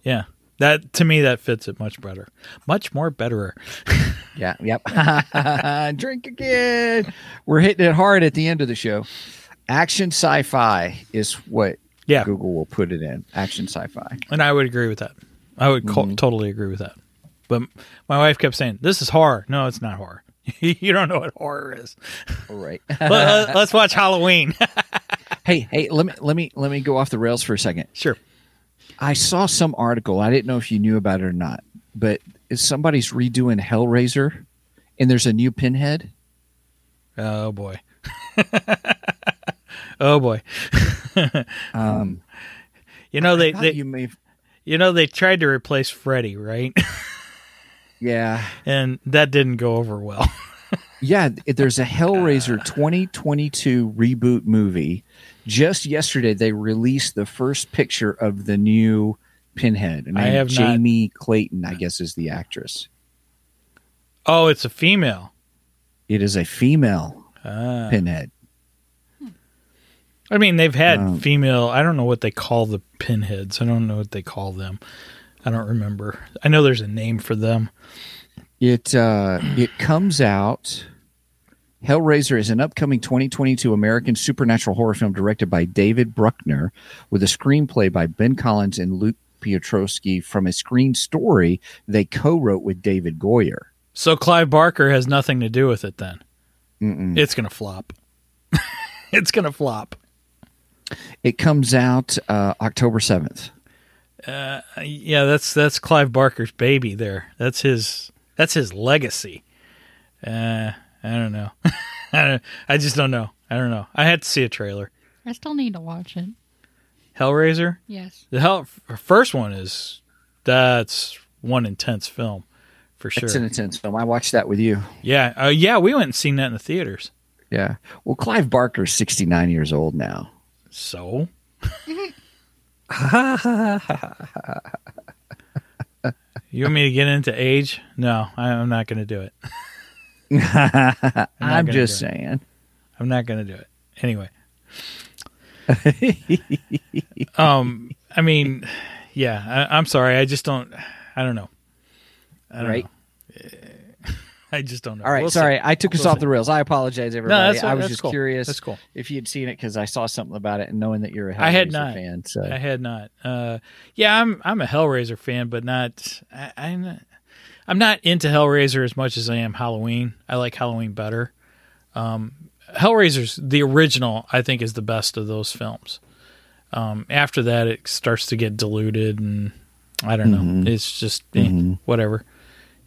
yeah, 0.03 0.25
that 0.59 0.93
to 0.95 1.05
me 1.05 1.21
that 1.23 1.41
fits 1.41 1.69
it 1.69 1.79
much 1.81 2.01
better, 2.01 2.29
much 2.67 2.93
more 2.95 3.11
betterer. 3.11 3.55
Yeah, 4.37 4.55
yep. 4.61 4.83
Drink 5.97 6.29
again. 6.29 7.13
We're 7.45 7.59
hitting 7.59 7.85
it 7.85 7.93
hard 7.93 8.23
at 8.23 8.35
the 8.35 8.47
end 8.47 8.61
of 8.61 8.69
the 8.69 8.77
show. 8.77 9.05
Action 9.69 10.13
sci-fi 10.13 10.97
is 11.13 11.33
what 11.49 11.81
Yeah, 12.07 12.23
Google 12.23 12.55
will 12.55 12.67
put 12.67 12.93
it 12.93 13.03
in. 13.03 13.25
Action 13.35 13.67
sci-fi. 13.67 14.17
and 14.31 14.41
I 14.41 14.53
would 14.53 14.65
agree 14.67 14.87
with 14.87 15.01
that. 15.01 15.11
I 15.57 15.69
would 15.71 15.85
Mm-hmm. 15.87 16.15
totally 16.15 16.51
agree 16.51 16.69
with 16.69 16.79
that. 16.79 16.93
But 17.49 17.63
my 18.09 18.19
wife 18.19 18.39
kept 18.39 18.55
saying, 18.55 18.79
"This 18.81 19.03
is 19.03 19.09
horror." 19.09 19.45
No, 19.49 19.67
it's 19.67 19.83
not 19.83 19.97
horror. 19.97 20.23
you 20.61 20.93
don't 20.93 21.09
know 21.09 21.19
what 21.19 21.33
horror 21.35 21.73
is. 21.77 21.97
All 22.49 22.55
right. 22.57 22.81
Let, 23.01 23.57
let's 23.57 23.73
watch 23.73 23.93
Halloween. 23.93 24.55
hey, 25.45 25.67
hey, 25.73 25.89
let 25.91 26.07
me 26.07 26.13
let 26.21 26.37
me 26.37 26.53
let 26.55 26.71
me 26.71 26.79
go 26.81 26.97
off 26.97 27.11
the 27.11 27.19
rails 27.19 27.43
for 27.43 27.55
a 27.55 27.59
second. 27.59 27.89
sure. 27.93 28.17
I 29.01 29.13
saw 29.13 29.47
some 29.47 29.75
article. 29.79 30.21
I 30.21 30.31
didn't 30.31 30.47
know 30.47 30.57
if 30.57 30.71
you 30.73 30.79
knew 30.79 30.97
about 30.97 31.21
it 31.21 31.25
or 31.25 31.33
not, 31.33 31.63
but 31.95 32.21
is 32.51 32.61
somebody's 32.63 33.13
redoing 33.13 33.61
Hellraiser, 33.61 34.45
and 34.99 35.11
there's 35.11 35.27
a 35.27 35.33
new 35.33 35.53
Pinhead. 35.53 36.11
Oh 37.17 37.53
boy. 37.53 37.81
oh 40.01 40.21
boy. 40.21 40.43
Um, 41.75 42.23
You 43.11 43.21
know 43.21 43.35
they, 43.37 43.51
they 43.51 43.73
you 43.73 43.85
may, 43.85 44.09
you 44.65 44.79
know 44.79 44.93
they 44.93 45.07
tried 45.09 45.41
to 45.41 45.47
replace 45.47 45.91
Freddy, 45.91 46.37
right? 46.37 46.73
yeah, 48.01 48.45
and 48.65 49.01
that 49.07 49.33
didn't 49.33 49.57
go 49.57 49.77
over 49.77 49.99
well. 49.99 50.31
yeah. 51.01 51.31
There's 51.47 51.81
a 51.81 51.85
Hellraiser 51.85 52.65
2022 52.65 53.91
reboot 53.97 54.45
movie. 54.45 55.03
Just 55.49 55.87
yesterday, 55.87 56.35
they 56.35 56.53
released 56.53 57.15
the 57.15 57.25
first 57.27 57.73
picture 57.73 58.11
of 58.13 58.45
the 58.45 58.57
new 58.59 59.17
Pinhead. 59.55 60.07
And 60.07 60.17
I 60.19 60.27
have 60.29 60.49
not- 60.49 60.55
Jamie 60.57 61.09
Clayton, 61.15 61.65
I 61.65 61.75
guess, 61.75 62.01
is 62.01 62.15
the 62.15 62.29
actress. 62.31 62.87
oh, 64.27 64.47
it's 64.49 64.65
a 64.67 64.69
female. 64.71 65.33
It 66.07 66.21
is 66.23 66.37
a 66.37 66.45
female 66.45 67.25
Ah. 67.45 67.89
Pinhead. 67.91 68.31
I 70.31 70.37
mean, 70.37 70.57
they've 70.57 70.75
had 70.75 70.99
Um, 70.99 71.19
female. 71.19 71.69
I 71.69 71.83
don't 71.83 71.97
know 71.97 72.05
what 72.05 72.21
they 72.21 72.31
call 72.31 72.67
the 72.67 72.81
pinheads. 72.99 73.63
I 73.63 73.65
don't 73.65 73.87
know 73.87 73.97
what 73.97 74.11
they 74.11 74.21
call 74.21 74.53
them. 74.53 74.79
I 75.47 75.51
don't 75.51 75.67
remember. 75.67 76.19
I 76.43 76.49
know 76.49 76.63
there's 76.63 76.83
a 76.83 76.87
name 76.89 77.19
for 77.19 77.35
them. 77.35 77.71
It 78.61 78.95
uh, 78.95 79.39
it 79.57 79.71
comes 79.79 80.21
out. 80.21 80.85
Hellraiser 81.85 82.39
is 82.39 82.51
an 82.51 82.61
upcoming 82.61 83.01
2022 83.01 83.73
American 83.73 84.17
supernatural 84.17 84.75
horror 84.77 84.95
film 84.95 85.13
directed 85.13 85.49
by 85.49 85.65
David 85.65 86.15
Bruckner, 86.15 86.73
with 87.11 87.23
a 87.23 87.27
screenplay 87.27 87.91
by 87.93 88.07
Ben 88.07 88.35
Collins 88.35 88.79
and 88.79 88.95
Luke 88.95 89.17
Piotrowski 89.41 90.23
from 90.23 90.47
a 90.47 90.53
screen 90.53 90.95
story 90.95 91.61
they 91.87 92.05
co-wrote 92.05 92.63
with 92.63 92.83
David 92.83 93.19
Goyer. 93.19 93.67
So 93.95 94.17
Clive 94.17 94.51
Barker 94.51 94.91
has 94.91 95.07
nothing 95.07 95.41
to 95.41 95.49
do 95.49 95.69
with 95.69 95.85
it. 95.85 95.99
Then 95.99 96.23
Mm-mm. 96.81 97.17
it's 97.17 97.35
gonna 97.35 97.51
flop. 97.51 97.93
it's 99.13 99.31
gonna 99.31 99.53
flop. 99.53 99.95
It 101.23 101.39
comes 101.39 101.75
out 101.75 102.19
uh, 102.29 102.55
October 102.61 102.99
7th. 102.99 103.51
Uh, 104.27 104.63
yeah, 104.83 105.25
that's 105.25 105.55
that's 105.55 105.79
Clive 105.79 106.11
Barker's 106.13 106.51
baby. 106.51 106.95
There, 106.97 107.33
that's 107.39 107.63
his 107.63 108.11
that's 108.37 108.55
his 108.55 108.75
legacy. 108.75 109.45
Uh, 110.27 110.73
I 111.09 111.19
don't 111.19 111.33
know. 111.33 111.51
I 112.13 112.41
I 112.69 112.77
just 112.79 112.97
don't 112.97 113.11
know. 113.11 113.31
I 113.51 113.57
don't 113.57 113.71
know. 113.71 113.87
I 113.95 114.05
had 114.05 114.23
to 114.23 114.29
see 114.29 114.45
a 114.45 114.49
trailer. 114.49 114.91
I 115.25 115.33
still 115.33 115.55
need 115.55 115.73
to 115.75 115.81
watch 115.81 116.17
it. 116.17 116.29
Hellraiser. 117.19 117.79
Yes. 117.87 118.27
The 118.31 118.41
hell 118.41 118.65
first 118.97 119.35
one 119.35 119.53
is 119.53 120.03
that's 120.45 121.19
one 121.41 121.67
intense 121.67 122.07
film 122.07 122.45
for 122.97 123.11
sure. 123.11 123.25
It's 123.25 123.35
an 123.35 123.45
intense 123.45 123.77
film. 123.77 123.97
I 123.97 124.05
watched 124.05 124.33
that 124.33 124.49
with 124.49 124.59
you. 124.59 124.83
yeah, 125.03 125.33
uh, 125.37 125.49
yeah, 125.49 125.79
we 125.79 125.95
went 125.95 126.05
and 126.05 126.15
seen 126.15 126.37
that 126.37 126.47
in 126.47 126.53
the 126.53 126.59
theaters. 126.59 127.11
Yeah. 127.51 127.77
Well, 128.05 128.17
Clive 128.17 128.51
Barker 128.51 128.83
is 128.85 128.93
69 128.93 129.51
years 129.51 129.73
old 129.73 129.95
now. 129.95 130.31
So 130.71 131.29
you 136.51 136.65
want 136.65 136.75
me 136.75 136.85
to 136.85 136.91
get 136.91 137.09
into 137.09 137.33
age? 137.33 137.81
No, 137.97 138.29
I'm 138.37 138.69
not 138.69 138.87
going 138.87 138.99
to 138.99 139.07
do 139.07 139.23
it. 139.23 139.33
I'm 140.31 141.27
gonna 141.41 141.73
just 141.73 141.99
saying. 141.99 142.41
I'm 143.01 143.09
not 143.09 143.27
going 143.27 143.47
to 143.47 143.53
do 143.53 143.59
it. 143.59 143.67
Anyway. 144.03 144.29
um, 147.39 147.91
I 148.15 148.21
mean, 148.23 148.67
yeah, 149.13 149.67
I, 149.71 149.77
I'm 149.77 149.87
sorry. 149.87 150.17
I 150.17 150.25
just 150.25 150.45
don't. 150.45 150.73
I 151.17 151.23
don't 151.23 151.35
know. 151.35 151.49
I 152.51 152.57
don't 152.63 152.69
Right. 152.71 152.85
know. 152.85 152.91
I 154.53 154.63
just 154.63 154.83
don't 154.83 154.97
know. 154.99 155.05
All 155.05 155.13
right, 155.13 155.21
We'll 155.21 155.31
see. 155.31 155.39
sorry, 155.41 155.61
I 155.63 155.75
took 155.75 155.95
us 155.95 156.01
We'll 156.01 156.09
off 156.13 156.17
see. 156.17 156.21
the 156.21 156.29
rails. 156.29 156.49
I 156.49 156.61
apologize, 156.61 157.15
everybody. 157.15 157.53
that's- 157.53 157.63
I 157.65 157.75
was 157.75 157.83
that's 157.83 157.91
just 157.91 158.01
cool. 158.03 158.11
curious. 158.13 158.47
That's 158.47 158.61
cool. 158.61 158.79
If 158.95 159.11
you'd 159.11 159.29
seen 159.29 159.47
it 159.49 159.53
because 159.57 159.77
I 159.77 159.85
saw 159.85 160.07
something 160.07 160.35
about 160.37 160.61
it, 160.61 160.71
and 160.71 160.81
knowing 160.81 161.03
that 161.03 161.13
you're 161.13 161.29
a 161.29 161.35
Hellraiser 161.35 161.41
I 161.41 161.51
had 161.51 161.71
not. 161.73 161.95
fan, 161.95 162.25
so 162.25 162.43
I 162.51 162.57
had 162.57 162.81
not. 162.81 163.11
Uh, 163.23 163.59
yeah, 163.95 164.19
I'm 164.19 164.41
I'm 164.47 164.63
a 164.63 164.67
Hellraiser 164.67 165.19
fan, 165.19 165.49
but 165.49 165.65
not. 165.65 166.23
I, 166.33 166.53
I'm 166.57 166.83
not, 166.83 167.01
I'm 167.69 167.79
not 167.79 168.01
into 168.03 168.29
Hellraiser 168.29 168.83
as 168.83 168.97
much 168.97 169.19
as 169.19 169.29
I 169.29 169.37
am 169.37 169.53
Halloween. 169.53 170.15
I 170.29 170.37
like 170.37 170.55
Halloween 170.55 170.93
better. 170.93 171.33
Um, 171.95 172.33
Hellraiser's 172.75 173.39
the 173.41 173.63
original. 173.63 174.27
I 174.33 174.41
think 174.43 174.63
is 174.63 174.73
the 174.73 174.83
best 174.83 175.17
of 175.19 175.27
those 175.27 175.53
films. 175.53 176.01
Um, 176.73 177.07
after 177.11 177.43
that, 177.45 177.67
it 177.67 177.87
starts 177.87 178.27
to 178.27 178.37
get 178.37 178.57
diluted, 178.57 179.21
and 179.21 179.53
I 180.03 180.17
don't 180.17 180.31
know. 180.65 180.71
It's 180.71 180.99
just 180.99 181.23
eh, 181.35 181.75
whatever. 181.85 182.25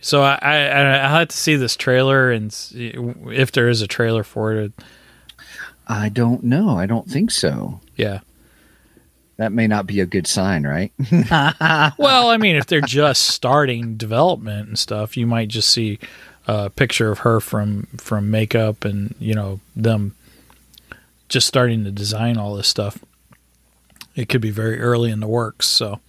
So 0.01 0.23
I, 0.23 0.37
I 0.41 0.55
I 0.55 0.97
I'll 0.97 1.19
have 1.19 1.27
to 1.29 1.37
see 1.37 1.55
this 1.55 1.75
trailer 1.75 2.31
and 2.31 2.51
see 2.51 2.93
if 3.27 3.51
there 3.51 3.69
is 3.69 3.81
a 3.81 3.87
trailer 3.87 4.23
for 4.23 4.53
it. 4.53 4.73
I 5.87 6.09
don't 6.09 6.43
know. 6.43 6.77
I 6.77 6.85
don't 6.85 7.09
think 7.09 7.31
so. 7.31 7.81
Yeah. 7.95 8.21
That 9.41 9.51
may 9.51 9.65
not 9.65 9.88
be 9.88 9.99
a 10.01 10.05
good 10.05 10.27
sign, 10.27 10.68
right? 10.68 10.93
Well, 11.97 12.30
I 12.30 12.38
mean, 12.38 12.55
if 12.55 12.68
they're 12.68 12.80
just 12.80 13.23
starting 13.23 13.97
development 13.97 14.68
and 14.68 14.77
stuff, 14.77 15.18
you 15.18 15.26
might 15.26 15.47
just 15.47 15.72
see 15.72 15.97
a 16.45 16.69
picture 16.69 17.09
of 17.09 17.19
her 17.19 17.39
from 17.39 17.88
from 17.97 18.30
makeup 18.30 18.85
and 18.85 19.15
you 19.19 19.34
know 19.34 19.59
them 19.76 20.15
just 21.27 21.47
starting 21.47 21.84
to 21.85 21.91
design 21.91 22.38
all 22.38 22.53
this 22.53 22.68
stuff. 22.68 22.99
It 24.15 24.30
could 24.30 24.41
be 24.41 24.51
very 24.51 24.80
early 24.80 25.09
in 25.09 25.22
the 25.22 25.27
works. 25.27 25.65
So 25.65 26.01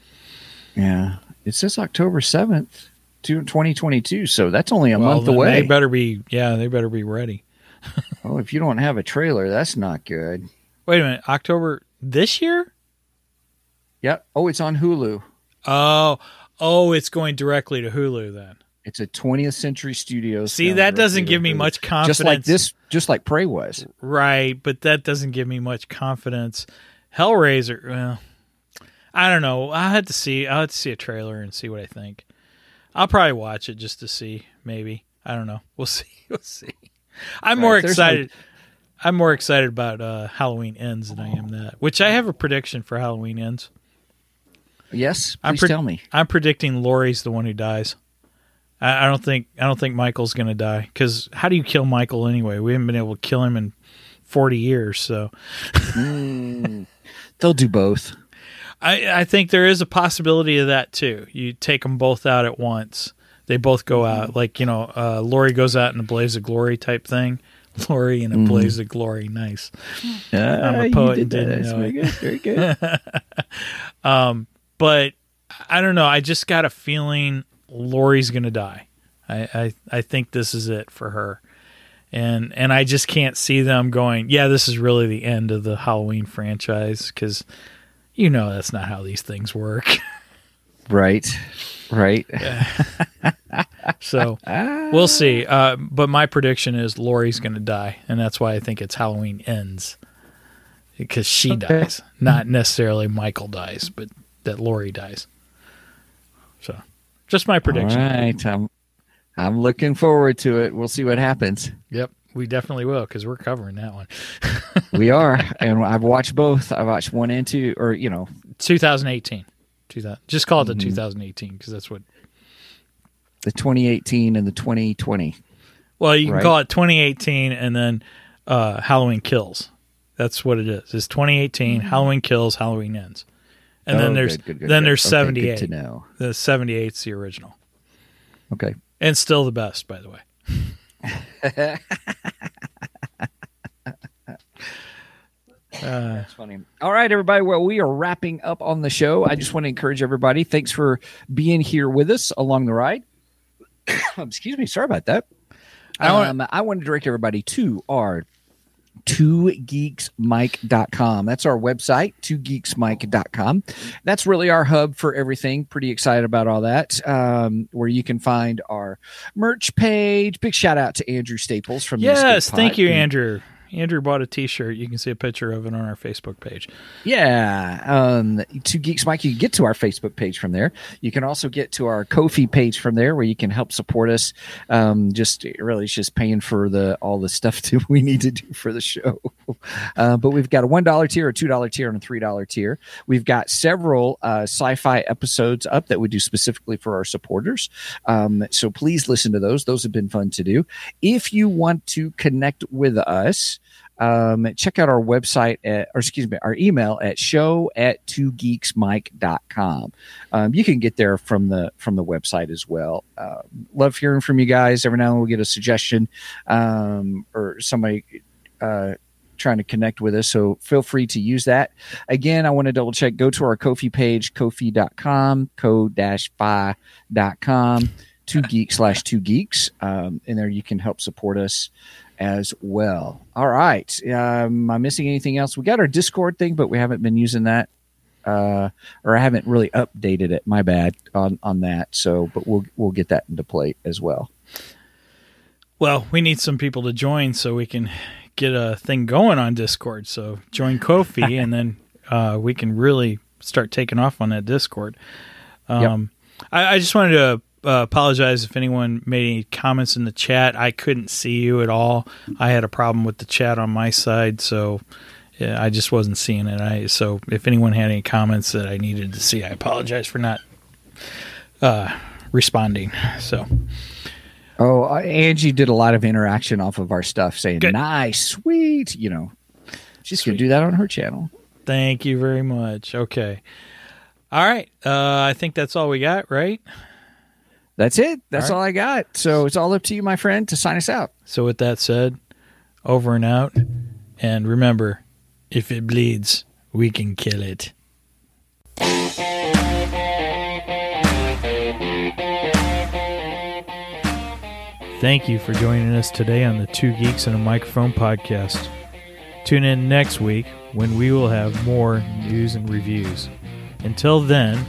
yeah. 0.74 1.16
It 1.46 1.54
says 1.54 1.78
October 1.78 2.20
7th, 2.20 2.88
2022. 3.22 4.26
So 4.26 4.50
that's 4.50 4.72
only 4.72 4.92
a 4.92 4.98
well, 4.98 5.16
month 5.16 5.28
away. 5.28 5.62
They 5.62 5.66
better 5.66 5.88
be. 5.88 6.20
Yeah, 6.28 6.56
they 6.56 6.66
better 6.66 6.90
be 6.90 7.02
ready. 7.02 7.44
oh, 8.24 8.36
if 8.36 8.52
you 8.52 8.60
don't 8.60 8.78
have 8.78 8.98
a 8.98 9.02
trailer, 9.02 9.48
that's 9.48 9.74
not 9.74 10.04
good. 10.04 10.50
Wait 10.84 11.00
a 11.00 11.04
minute, 11.04 11.28
October 11.28 11.80
this 12.02 12.42
year? 12.42 12.71
Yep. 14.02 14.26
Oh, 14.34 14.48
it's 14.48 14.60
on 14.60 14.76
Hulu. 14.78 15.22
Oh, 15.66 16.18
oh, 16.60 16.92
it's 16.92 17.08
going 17.08 17.36
directly 17.36 17.80
to 17.82 17.90
Hulu 17.90 18.34
then. 18.34 18.56
It's 18.84 18.98
a 18.98 19.06
20th 19.06 19.54
Century 19.54 19.94
Studios. 19.94 20.52
See, 20.52 20.72
that 20.72 20.96
doesn't 20.96 21.26
give 21.26 21.40
me 21.40 21.52
Hulu. 21.52 21.56
much 21.56 21.80
confidence. 21.80 22.18
Just 22.18 22.26
like 22.26 22.44
this, 22.44 22.74
just 22.88 23.08
like 23.08 23.24
Prey 23.24 23.46
was. 23.46 23.86
Right, 24.00 24.60
but 24.60 24.80
that 24.80 25.04
doesn't 25.04 25.30
give 25.30 25.46
me 25.46 25.60
much 25.60 25.88
confidence. 25.88 26.66
Hellraiser, 27.16 27.88
well, 27.88 28.18
I 29.14 29.28
don't 29.30 29.42
know. 29.42 29.70
I 29.70 29.90
had 29.90 30.06
to 30.08 30.12
see. 30.12 30.46
I 30.48 30.60
had 30.60 30.70
to 30.70 30.76
see 30.76 30.90
a 30.90 30.96
trailer 30.96 31.40
and 31.40 31.54
see 31.54 31.68
what 31.68 31.80
I 31.80 31.86
think. 31.86 32.24
I'll 32.94 33.06
probably 33.08 33.32
watch 33.34 33.68
it 33.68 33.76
just 33.76 34.00
to 34.00 34.08
see. 34.08 34.46
Maybe 34.64 35.04
I 35.24 35.34
don't 35.34 35.46
know. 35.46 35.60
We'll 35.76 35.86
see. 35.86 36.06
We'll 36.28 36.38
see. 36.42 36.70
I'm 37.42 37.60
more 37.60 37.74
Right, 37.74 37.82
there's 37.82 37.98
no- 37.98 38.04
excited. 38.04 38.30
I'm 39.04 39.14
more 39.16 39.32
excited 39.32 39.68
about 39.68 40.00
uh, 40.00 40.28
Halloween 40.28 40.76
Ends 40.76 41.08
than 41.08 41.18
I 41.20 41.30
am 41.30 41.48
that. 41.48 41.74
Which 41.80 42.00
I 42.00 42.10
have 42.10 42.28
a 42.28 42.32
prediction 42.32 42.82
for 42.82 42.98
Halloween 42.98 43.38
Ends. 43.38 43.68
Yes, 44.92 45.36
I'm 45.42 45.54
please 45.54 45.60
pre- 45.60 45.68
tell 45.68 45.82
me. 45.82 46.00
I'm 46.12 46.26
predicting 46.26 46.82
Laurie's 46.82 47.22
the 47.22 47.30
one 47.30 47.44
who 47.44 47.52
dies. 47.52 47.96
I, 48.80 49.06
I 49.06 49.08
don't 49.08 49.22
think 49.22 49.46
I 49.58 49.64
don't 49.64 49.78
think 49.78 49.94
Michael's 49.94 50.34
going 50.34 50.48
to 50.48 50.54
die 50.54 50.88
because 50.92 51.28
how 51.32 51.48
do 51.48 51.56
you 51.56 51.64
kill 51.64 51.84
Michael 51.84 52.26
anyway? 52.26 52.58
We 52.58 52.72
haven't 52.72 52.86
been 52.86 52.96
able 52.96 53.16
to 53.16 53.20
kill 53.20 53.44
him 53.44 53.56
in 53.56 53.72
40 54.24 54.58
years, 54.58 55.00
so. 55.00 55.30
Hmm. 55.74 56.84
They'll 57.38 57.54
do 57.54 57.68
both. 57.68 58.14
I, 58.80 59.20
I 59.20 59.24
think 59.24 59.50
there 59.50 59.66
is 59.66 59.80
a 59.80 59.86
possibility 59.86 60.58
of 60.58 60.66
that 60.66 60.92
too. 60.92 61.26
You 61.32 61.52
take 61.52 61.82
them 61.82 61.98
both 61.98 62.26
out 62.26 62.44
at 62.44 62.58
once. 62.58 63.12
They 63.46 63.56
both 63.56 63.84
go 63.84 64.04
out. 64.04 64.28
Mm-hmm. 64.28 64.38
Like, 64.38 64.60
you 64.60 64.66
know, 64.66 64.90
uh, 64.96 65.20
Laurie 65.20 65.52
goes 65.52 65.76
out 65.76 65.94
in 65.94 66.00
a 66.00 66.04
blaze 66.04 66.36
of 66.36 66.42
glory 66.42 66.76
type 66.76 67.06
thing. 67.06 67.40
Laurie 67.88 68.22
in 68.22 68.32
a 68.32 68.36
mm-hmm. 68.36 68.46
blaze 68.46 68.78
of 68.78 68.88
glory. 68.88 69.28
Nice. 69.28 69.70
Ah, 70.32 70.36
I'm 70.36 70.80
a 70.80 70.86
you 70.86 70.92
poet 70.92 71.16
did 71.16 71.22
and 71.22 71.30
that. 71.30 71.36
didn't 71.36 71.62
That's 71.62 71.72
know 71.72 71.78
very 71.78 71.92
good. 71.92 72.10
Very 72.10 72.38
good. 72.38 73.00
Um, 74.04 74.48
But 74.82 75.12
I 75.68 75.80
don't 75.80 75.94
know. 75.94 76.06
I 76.06 76.18
just 76.18 76.48
got 76.48 76.64
a 76.64 76.70
feeling 76.70 77.44
Laurie's 77.68 78.32
going 78.32 78.42
to 78.42 78.50
die. 78.50 78.88
I, 79.28 79.48
I, 79.54 79.74
I 79.92 80.02
think 80.02 80.32
this 80.32 80.54
is 80.54 80.68
it 80.68 80.90
for 80.90 81.10
her. 81.10 81.40
And 82.10 82.52
and 82.58 82.72
I 82.72 82.82
just 82.82 83.06
can't 83.06 83.36
see 83.36 83.62
them 83.62 83.92
going, 83.92 84.28
yeah, 84.28 84.48
this 84.48 84.66
is 84.66 84.78
really 84.78 85.06
the 85.06 85.22
end 85.22 85.52
of 85.52 85.62
the 85.62 85.76
Halloween 85.76 86.26
franchise 86.26 87.12
because 87.12 87.44
you 88.16 88.28
know 88.28 88.52
that's 88.52 88.72
not 88.72 88.88
how 88.88 89.04
these 89.04 89.22
things 89.22 89.54
work. 89.54 89.86
right. 90.90 91.28
Right. 91.90 92.26
So 94.00 94.38
we'll 94.92 95.08
see. 95.08 95.44
Uh, 95.44 95.76
but 95.76 96.08
my 96.08 96.26
prediction 96.26 96.74
is 96.74 96.98
Laurie's 96.98 97.40
going 97.40 97.54
to 97.54 97.60
die, 97.60 97.98
and 98.08 98.18
that's 98.18 98.40
why 98.40 98.54
I 98.54 98.60
think 98.60 98.80
it's 98.80 98.94
Halloween 98.94 99.42
ends 99.46 99.96
because 100.96 101.26
she 101.26 101.54
dies, 101.56 102.00
not 102.20 102.46
necessarily 102.46 103.08
Michael 103.08 103.48
dies, 103.48 103.90
but 103.94 104.08
that 104.44 104.58
Laurie 104.60 104.92
dies. 104.92 105.26
So, 106.60 106.76
just 107.28 107.48
my 107.48 107.58
prediction. 107.58 107.98
right. 108.00 108.46
I'm, 108.46 108.68
I'm 109.36 109.60
looking 109.60 109.94
forward 109.94 110.38
to 110.38 110.60
it. 110.62 110.74
We'll 110.74 110.88
see 110.88 111.04
what 111.04 111.18
happens. 111.18 111.72
Yep, 111.90 112.10
we 112.34 112.46
definitely 112.46 112.84
will 112.84 113.02
because 113.02 113.26
we're 113.26 113.36
covering 113.36 113.76
that 113.76 113.94
one. 113.94 114.06
We 114.92 115.10
are. 115.10 115.38
and 115.60 115.82
I've 115.84 116.02
watched 116.02 116.34
both. 116.34 116.70
I've 116.70 116.86
watched 116.86 117.12
one 117.14 117.30
and 117.30 117.46
two, 117.46 117.72
or, 117.78 117.92
you 117.94 118.10
know, 118.10 118.28
2018. 118.58 119.44
2000, 119.88 120.18
just 120.28 120.46
call 120.46 120.62
it 120.62 120.64
Mm-hmm. 120.68 120.78
the 120.78 120.84
2018 120.84 121.52
because 121.52 121.72
that's 121.72 121.90
what. 121.90 122.02
the 123.42 123.52
2018 123.52 124.36
and 124.36 124.46
the 124.46 124.52
2020. 124.52 125.34
Well, 125.98 126.14
you 126.16 126.26
can 126.26 126.34
Right. 126.34 126.42
call 126.42 126.58
it 126.58 126.68
2018 126.68 127.52
and 127.52 127.74
then 127.74 128.02
uh, 128.46 128.80
Halloween 128.82 129.20
Kills. 129.20 129.70
That's 130.16 130.44
what 130.44 130.58
it 130.58 130.68
is. 130.68 130.92
It's 130.94 131.08
2018. 131.08 131.80
Halloween 131.80 132.20
Kills. 132.20 132.56
Halloween 132.56 132.96
ends. 132.96 133.24
And 133.86 133.98
then 133.98 134.10
Oh, 134.12 134.14
there's 134.14 134.36
good, 134.36 134.44
good, 134.46 134.58
good, 134.60 134.70
then 134.70 134.84
there's 134.84 135.04
Okay, 135.04 135.10
78. 135.10 135.58
Good 135.60 135.66
to 135.66 135.72
know. 135.72 136.04
The 136.18 136.26
78's 136.28 137.02
the 137.04 137.12
original, 137.14 137.56
Okay. 138.52 138.74
and 139.00 139.16
still 139.18 139.44
the 139.44 139.52
best, 139.52 139.86
by 139.88 140.00
the 140.00 140.10
way. 140.10 140.20
Uh, 145.74 146.16
That's 146.16 146.34
funny. 146.34 146.58
All 146.82 146.92
right, 146.92 147.10
everybody. 147.10 147.42
Well, 147.42 147.64
we 147.64 147.80
are 147.80 147.90
wrapping 147.90 148.42
up 148.42 148.60
on 148.60 148.82
the 148.82 148.90
show. 148.90 149.24
I 149.24 149.34
just 149.36 149.54
want 149.54 149.64
to 149.64 149.68
encourage 149.68 150.02
everybody. 150.02 150.44
Thanks 150.44 150.70
for 150.70 151.00
being 151.32 151.62
here 151.62 151.88
with 151.88 152.10
us 152.10 152.30
along 152.36 152.66
the 152.66 152.74
ride. 152.74 153.02
Excuse 154.18 154.58
me. 154.58 154.66
Sorry 154.66 154.84
about 154.84 155.06
that. 155.06 155.26
I 155.98 156.12
wanna- 156.12 156.30
um, 156.44 156.48
I 156.50 156.60
want 156.60 156.80
to 156.80 156.84
direct 156.86 157.06
everybody 157.06 157.42
to 157.42 157.82
our 157.88 158.24
two 159.04 159.52
geeksmike.com. 159.64 161.26
That's 161.26 161.46
our 161.46 161.58
website, 161.58 162.14
two 162.20 162.38
geeksmike.com. 162.38 163.62
That's 164.04 164.26
really 164.26 164.50
our 164.50 164.64
hub 164.64 164.96
for 164.96 165.14
everything. 165.14 165.64
Pretty 165.64 165.90
excited 165.90 166.24
about 166.24 166.46
all 166.46 166.62
that. 166.62 167.00
Um, 167.06 167.68
where 167.72 167.88
you 167.88 168.02
can 168.02 168.18
find 168.18 168.60
our 168.68 168.98
merch 169.34 169.74
page. 169.74 170.40
Big 170.40 170.54
shout 170.54 170.78
out 170.78 170.94
to 170.96 171.10
Andrew 171.10 171.36
Staples 171.36 171.84
from 171.84 172.00
yes, 172.00 172.48
thank 172.50 172.78
you, 172.78 172.88
And- 172.88 172.94
Andrew. 172.96 173.40
Andrew 173.72 174.00
bought 174.00 174.22
a 174.22 174.26
T-shirt. 174.26 174.76
You 174.76 174.88
can 174.88 174.98
see 174.98 175.10
a 175.10 175.16
picture 175.16 175.52
of 175.52 175.66
it 175.66 175.74
on 175.74 175.80
our 175.80 175.96
Facebook 175.96 176.40
page. 176.40 176.68
Yeah. 177.04 177.82
Um, 177.84 178.42
to 178.64 178.78
Geeks 178.78 179.06
Mike, 179.06 179.24
you 179.24 179.32
can 179.32 179.38
get 179.38 179.52
to 179.54 179.64
our 179.64 179.74
Facebook 179.74 180.16
page 180.16 180.38
from 180.38 180.52
there. 180.52 180.72
You 181.00 181.10
can 181.10 181.24
also 181.24 181.48
get 181.48 181.72
to 181.72 181.86
our 181.86 182.04
Ko-fi 182.04 182.46
page 182.46 182.80
from 182.80 182.94
there 182.94 183.14
where 183.14 183.24
you 183.24 183.36
can 183.36 183.50
help 183.50 183.72
support 183.72 184.10
us. 184.10 184.32
Um, 184.68 185.12
just 185.12 185.44
really, 185.58 185.84
it's 185.84 185.94
just 185.94 186.14
paying 186.14 186.40
for 186.40 186.68
the 186.68 186.96
all 187.00 187.18
the 187.18 187.28
stuff 187.28 187.62
that 187.70 187.88
we 187.88 188.02
need 188.02 188.20
to 188.22 188.30
do 188.30 188.52
for 188.52 188.72
the 188.72 188.80
show. 188.80 189.20
Uh, 189.96 190.16
but 190.16 190.30
we've 190.30 190.48
got 190.48 190.64
a 190.64 190.66
$1 190.66 191.08
tier, 191.08 191.28
a 191.28 191.34
$2 191.34 191.70
tier, 191.72 191.88
and 191.88 192.02
a 192.02 192.06
$3 192.06 192.48
tier. 192.48 192.78
We've 193.06 193.24
got 193.24 193.50
several 193.50 194.18
uh, 194.22 194.42
sci 194.42 194.74
fi 194.76 195.00
episodes 195.00 195.66
up 195.66 195.88
that 195.88 196.00
we 196.00 196.08
do 196.08 196.18
specifically 196.18 196.76
for 196.76 196.96
our 196.96 197.04
supporters. 197.04 197.68
Um, 198.06 198.46
so 198.50 198.70
please 198.70 199.08
listen 199.08 199.32
to 199.32 199.40
those. 199.40 199.64
Those 199.64 199.82
have 199.82 199.92
been 199.92 200.08
fun 200.08 200.30
to 200.30 200.44
do. 200.44 200.66
If 201.02 201.32
you 201.32 201.48
want 201.48 201.86
to 201.88 202.12
connect 202.12 202.64
with 202.70 202.96
us, 202.96 203.60
um, 203.98 204.48
check 204.56 204.78
out 204.78 204.88
our 204.88 205.00
website 205.00 205.58
at, 205.64 205.88
or 205.94 205.98
excuse 205.98 206.28
me, 206.28 206.38
our 206.42 206.54
email 206.54 206.98
at 207.02 207.18
show 207.18 207.70
at 207.76 208.04
two 208.06 208.32
geeksmike.com. 208.32 209.92
Um, 210.32 210.54
you 210.54 210.64
can 210.64 210.78
get 210.78 210.96
there 210.96 211.18
from 211.18 211.48
the, 211.48 211.72
from 211.76 211.96
the 211.96 212.04
website 212.04 212.50
as 212.50 212.68
well. 212.68 213.04
Uh, 213.16 213.42
love 213.74 213.96
hearing 213.96 214.20
from 214.20 214.38
you 214.38 214.46
guys. 214.46 214.84
Every 214.84 214.98
now 214.98 215.06
and 215.06 215.14
then 215.16 215.20
we 215.22 215.28
get 215.28 215.40
a 215.40 215.44
suggestion, 215.44 216.08
um, 216.46 217.26
or 217.34 217.60
somebody, 217.60 218.04
uh, 218.60 218.94
trying 219.42 219.58
to 219.58 219.64
connect 219.64 220.00
with 220.00 220.14
us. 220.14 220.28
So 220.28 220.56
feel 220.60 220.82
free 220.82 221.06
to 221.08 221.20
use 221.20 221.44
that. 221.44 221.72
Again, 222.08 222.46
I 222.46 222.50
want 222.50 222.66
to 222.66 222.72
double 222.72 222.92
check. 222.92 223.16
Go 223.16 223.28
to 223.30 223.44
our 223.44 223.56
Ko-fi 223.56 223.88
page, 223.88 224.34
kofi.com, 224.34 225.50
co-fi.com, 225.56 226.78
two 228.26 228.42
geeks 228.42 228.76
slash 228.76 229.02
two 229.02 229.20
geeks. 229.20 229.70
Um, 229.80 230.20
and 230.26 230.38
there 230.38 230.48
you 230.48 230.62
can 230.62 230.78
help 230.78 231.00
support 231.00 231.36
us 231.38 231.70
as 232.22 232.54
well. 232.60 233.26
All 233.34 233.48
right. 233.48 234.00
Um, 234.04 234.12
am 234.12 234.70
I 234.70 234.78
missing 234.78 235.08
anything 235.08 235.38
else? 235.38 235.56
We 235.56 235.64
got 235.64 235.80
our 235.80 235.88
Discord 235.88 236.38
thing, 236.38 236.54
but 236.54 236.68
we 236.68 236.78
haven't 236.78 237.02
been 237.02 237.16
using 237.16 237.44
that. 237.44 237.68
Uh, 238.24 238.70
or 239.02 239.16
I 239.16 239.20
haven't 239.20 239.44
really 239.48 239.70
updated 239.70 240.30
it. 240.30 240.46
My 240.46 240.62
bad 240.62 240.94
on, 241.16 241.40
on 241.42 241.62
that. 241.62 241.88
So, 241.90 242.30
but 242.32 242.46
we'll, 242.46 242.64
we'll 242.76 242.92
get 242.92 243.08
that 243.08 243.24
into 243.28 243.42
play 243.42 243.74
as 243.84 244.00
well. 244.00 244.30
Well, 245.80 246.06
we 246.12 246.20
need 246.20 246.38
some 246.38 246.58
people 246.58 246.84
to 246.84 246.92
join 246.92 247.34
so 247.34 247.56
we 247.56 247.66
can 247.66 247.90
get 248.36 248.54
a 248.54 248.76
thing 248.76 249.04
going 249.06 249.40
on 249.40 249.54
Discord. 249.54 250.06
So 250.06 250.38
join 250.52 250.78
Ko-fi, 250.78 251.22
and 251.32 251.52
then 251.52 251.76
uh, 252.08 252.38
we 252.40 252.54
can 252.54 252.76
really 252.76 253.18
start 253.40 253.72
taking 253.72 253.98
off 253.98 254.20
on 254.20 254.28
that 254.28 254.44
Discord. 254.44 254.96
Um, 255.68 256.10
I, 256.52 256.74
I 256.74 256.78
just 256.78 256.94
wanted 256.94 257.14
to 257.14 257.42
uh, 257.64 257.82
apologize 257.82 258.44
if 258.44 258.56
anyone 258.56 259.02
made 259.06 259.30
any 259.30 259.44
comments 259.44 259.96
in 259.96 260.04
the 260.04 260.12
chat. 260.12 260.56
I 260.56 260.70
couldn't 260.70 261.08
see 261.10 261.40
you 261.40 261.62
at 261.62 261.68
all. 261.68 262.06
I 262.38 262.50
had 262.50 262.64
a 262.64 262.68
problem 262.68 263.04
with 263.04 263.18
the 263.18 263.24
chat 263.24 263.58
on 263.58 263.70
my 263.70 263.90
side, 263.90 264.40
so 264.40 264.80
yeah, 265.38 265.62
I 265.62 265.70
just 265.70 265.92
wasn't 265.92 266.18
seeing 266.18 266.46
it. 266.46 266.60
I 266.60 266.86
so 266.86 267.20
if 267.28 267.46
anyone 267.46 267.72
had 267.72 267.90
any 267.90 268.02
comments 268.02 268.52
that 268.52 268.66
I 268.66 268.76
needed 268.78 269.12
to 269.14 269.20
see, 269.20 269.42
I 269.44 269.48
apologize 269.48 270.06
for 270.06 270.18
not 270.18 270.40
uh, 271.60 271.96
responding. 272.32 272.92
So 273.18 273.46
Oh, 274.58 274.84
uh, 274.84 275.00
Angie 275.00 275.50
did 275.52 275.68
a 275.68 275.74
lot 275.74 275.94
of 275.94 276.04
interaction 276.04 276.60
off 276.60 276.78
of 276.78 276.92
our 276.92 277.02
stuff, 277.02 277.38
saying 277.38 277.60
Good. 277.60 277.72
"nice, 277.72 278.28
sweet." 278.28 278.94
You 278.94 279.10
know, 279.10 279.32
she's 280.02 280.22
gonna 280.22 280.36
do 280.36 280.48
that 280.48 280.62
on 280.62 280.74
her 280.74 280.86
channel. 280.86 281.30
thank 281.64 282.04
you 282.04 282.18
very 282.18 282.42
much. 282.42 282.94
Okay. 282.94 283.40
All 284.30 284.44
right. 284.44 284.68
Uh, 284.84 285.20
I 285.22 285.34
think 285.34 285.54
that's 285.54 285.74
all 285.76 285.88
we 285.88 285.98
got, 286.00 286.30
right? 286.30 286.60
That's 287.76 287.98
it. 287.98 288.20
That's 288.30 288.50
All 288.50 288.56
all, 288.56 288.62
right. 288.62 288.68
I 288.68 288.72
got. 288.72 289.16
So 289.16 289.46
it's 289.46 289.56
all 289.56 289.72
up 289.72 289.82
to 289.84 289.94
you, 289.94 290.02
my 290.02 290.16
friend, 290.16 290.48
to 290.48 290.56
sign 290.56 290.76
us 290.76 290.88
out. 290.88 291.12
So 291.24 291.44
with 291.44 291.58
that 291.58 291.78
said, 291.78 292.18
over 292.84 293.14
and 293.14 293.24
out. 293.24 293.54
And 294.18 294.46
remember, 294.46 295.04
if 295.50 295.72
it 295.72 295.86
bleeds, 295.86 296.44
we 296.72 296.90
can 296.90 297.16
kill 297.16 297.42
it. 297.42 297.72
Thank 305.00 305.28
you 305.28 305.40
for 305.40 305.52
joining 305.54 305.92
us 305.96 306.12
today 306.12 306.44
on 306.44 306.58
the 306.58 306.66
Two 306.68 306.92
Geeks 306.92 307.26
and 307.26 307.34
a 307.34 307.38
Microphone 307.38 307.92
podcast. 307.92 308.68
Tune 309.44 309.64
in 309.64 309.88
next 309.88 310.20
week 310.20 310.46
when 310.72 310.96
we 310.96 311.10
will 311.10 311.28
have 311.28 311.66
more 311.66 311.98
news 312.20 312.54
and 312.54 312.70
reviews. 312.70 313.28
Until 313.80 314.20
then, 314.20 314.64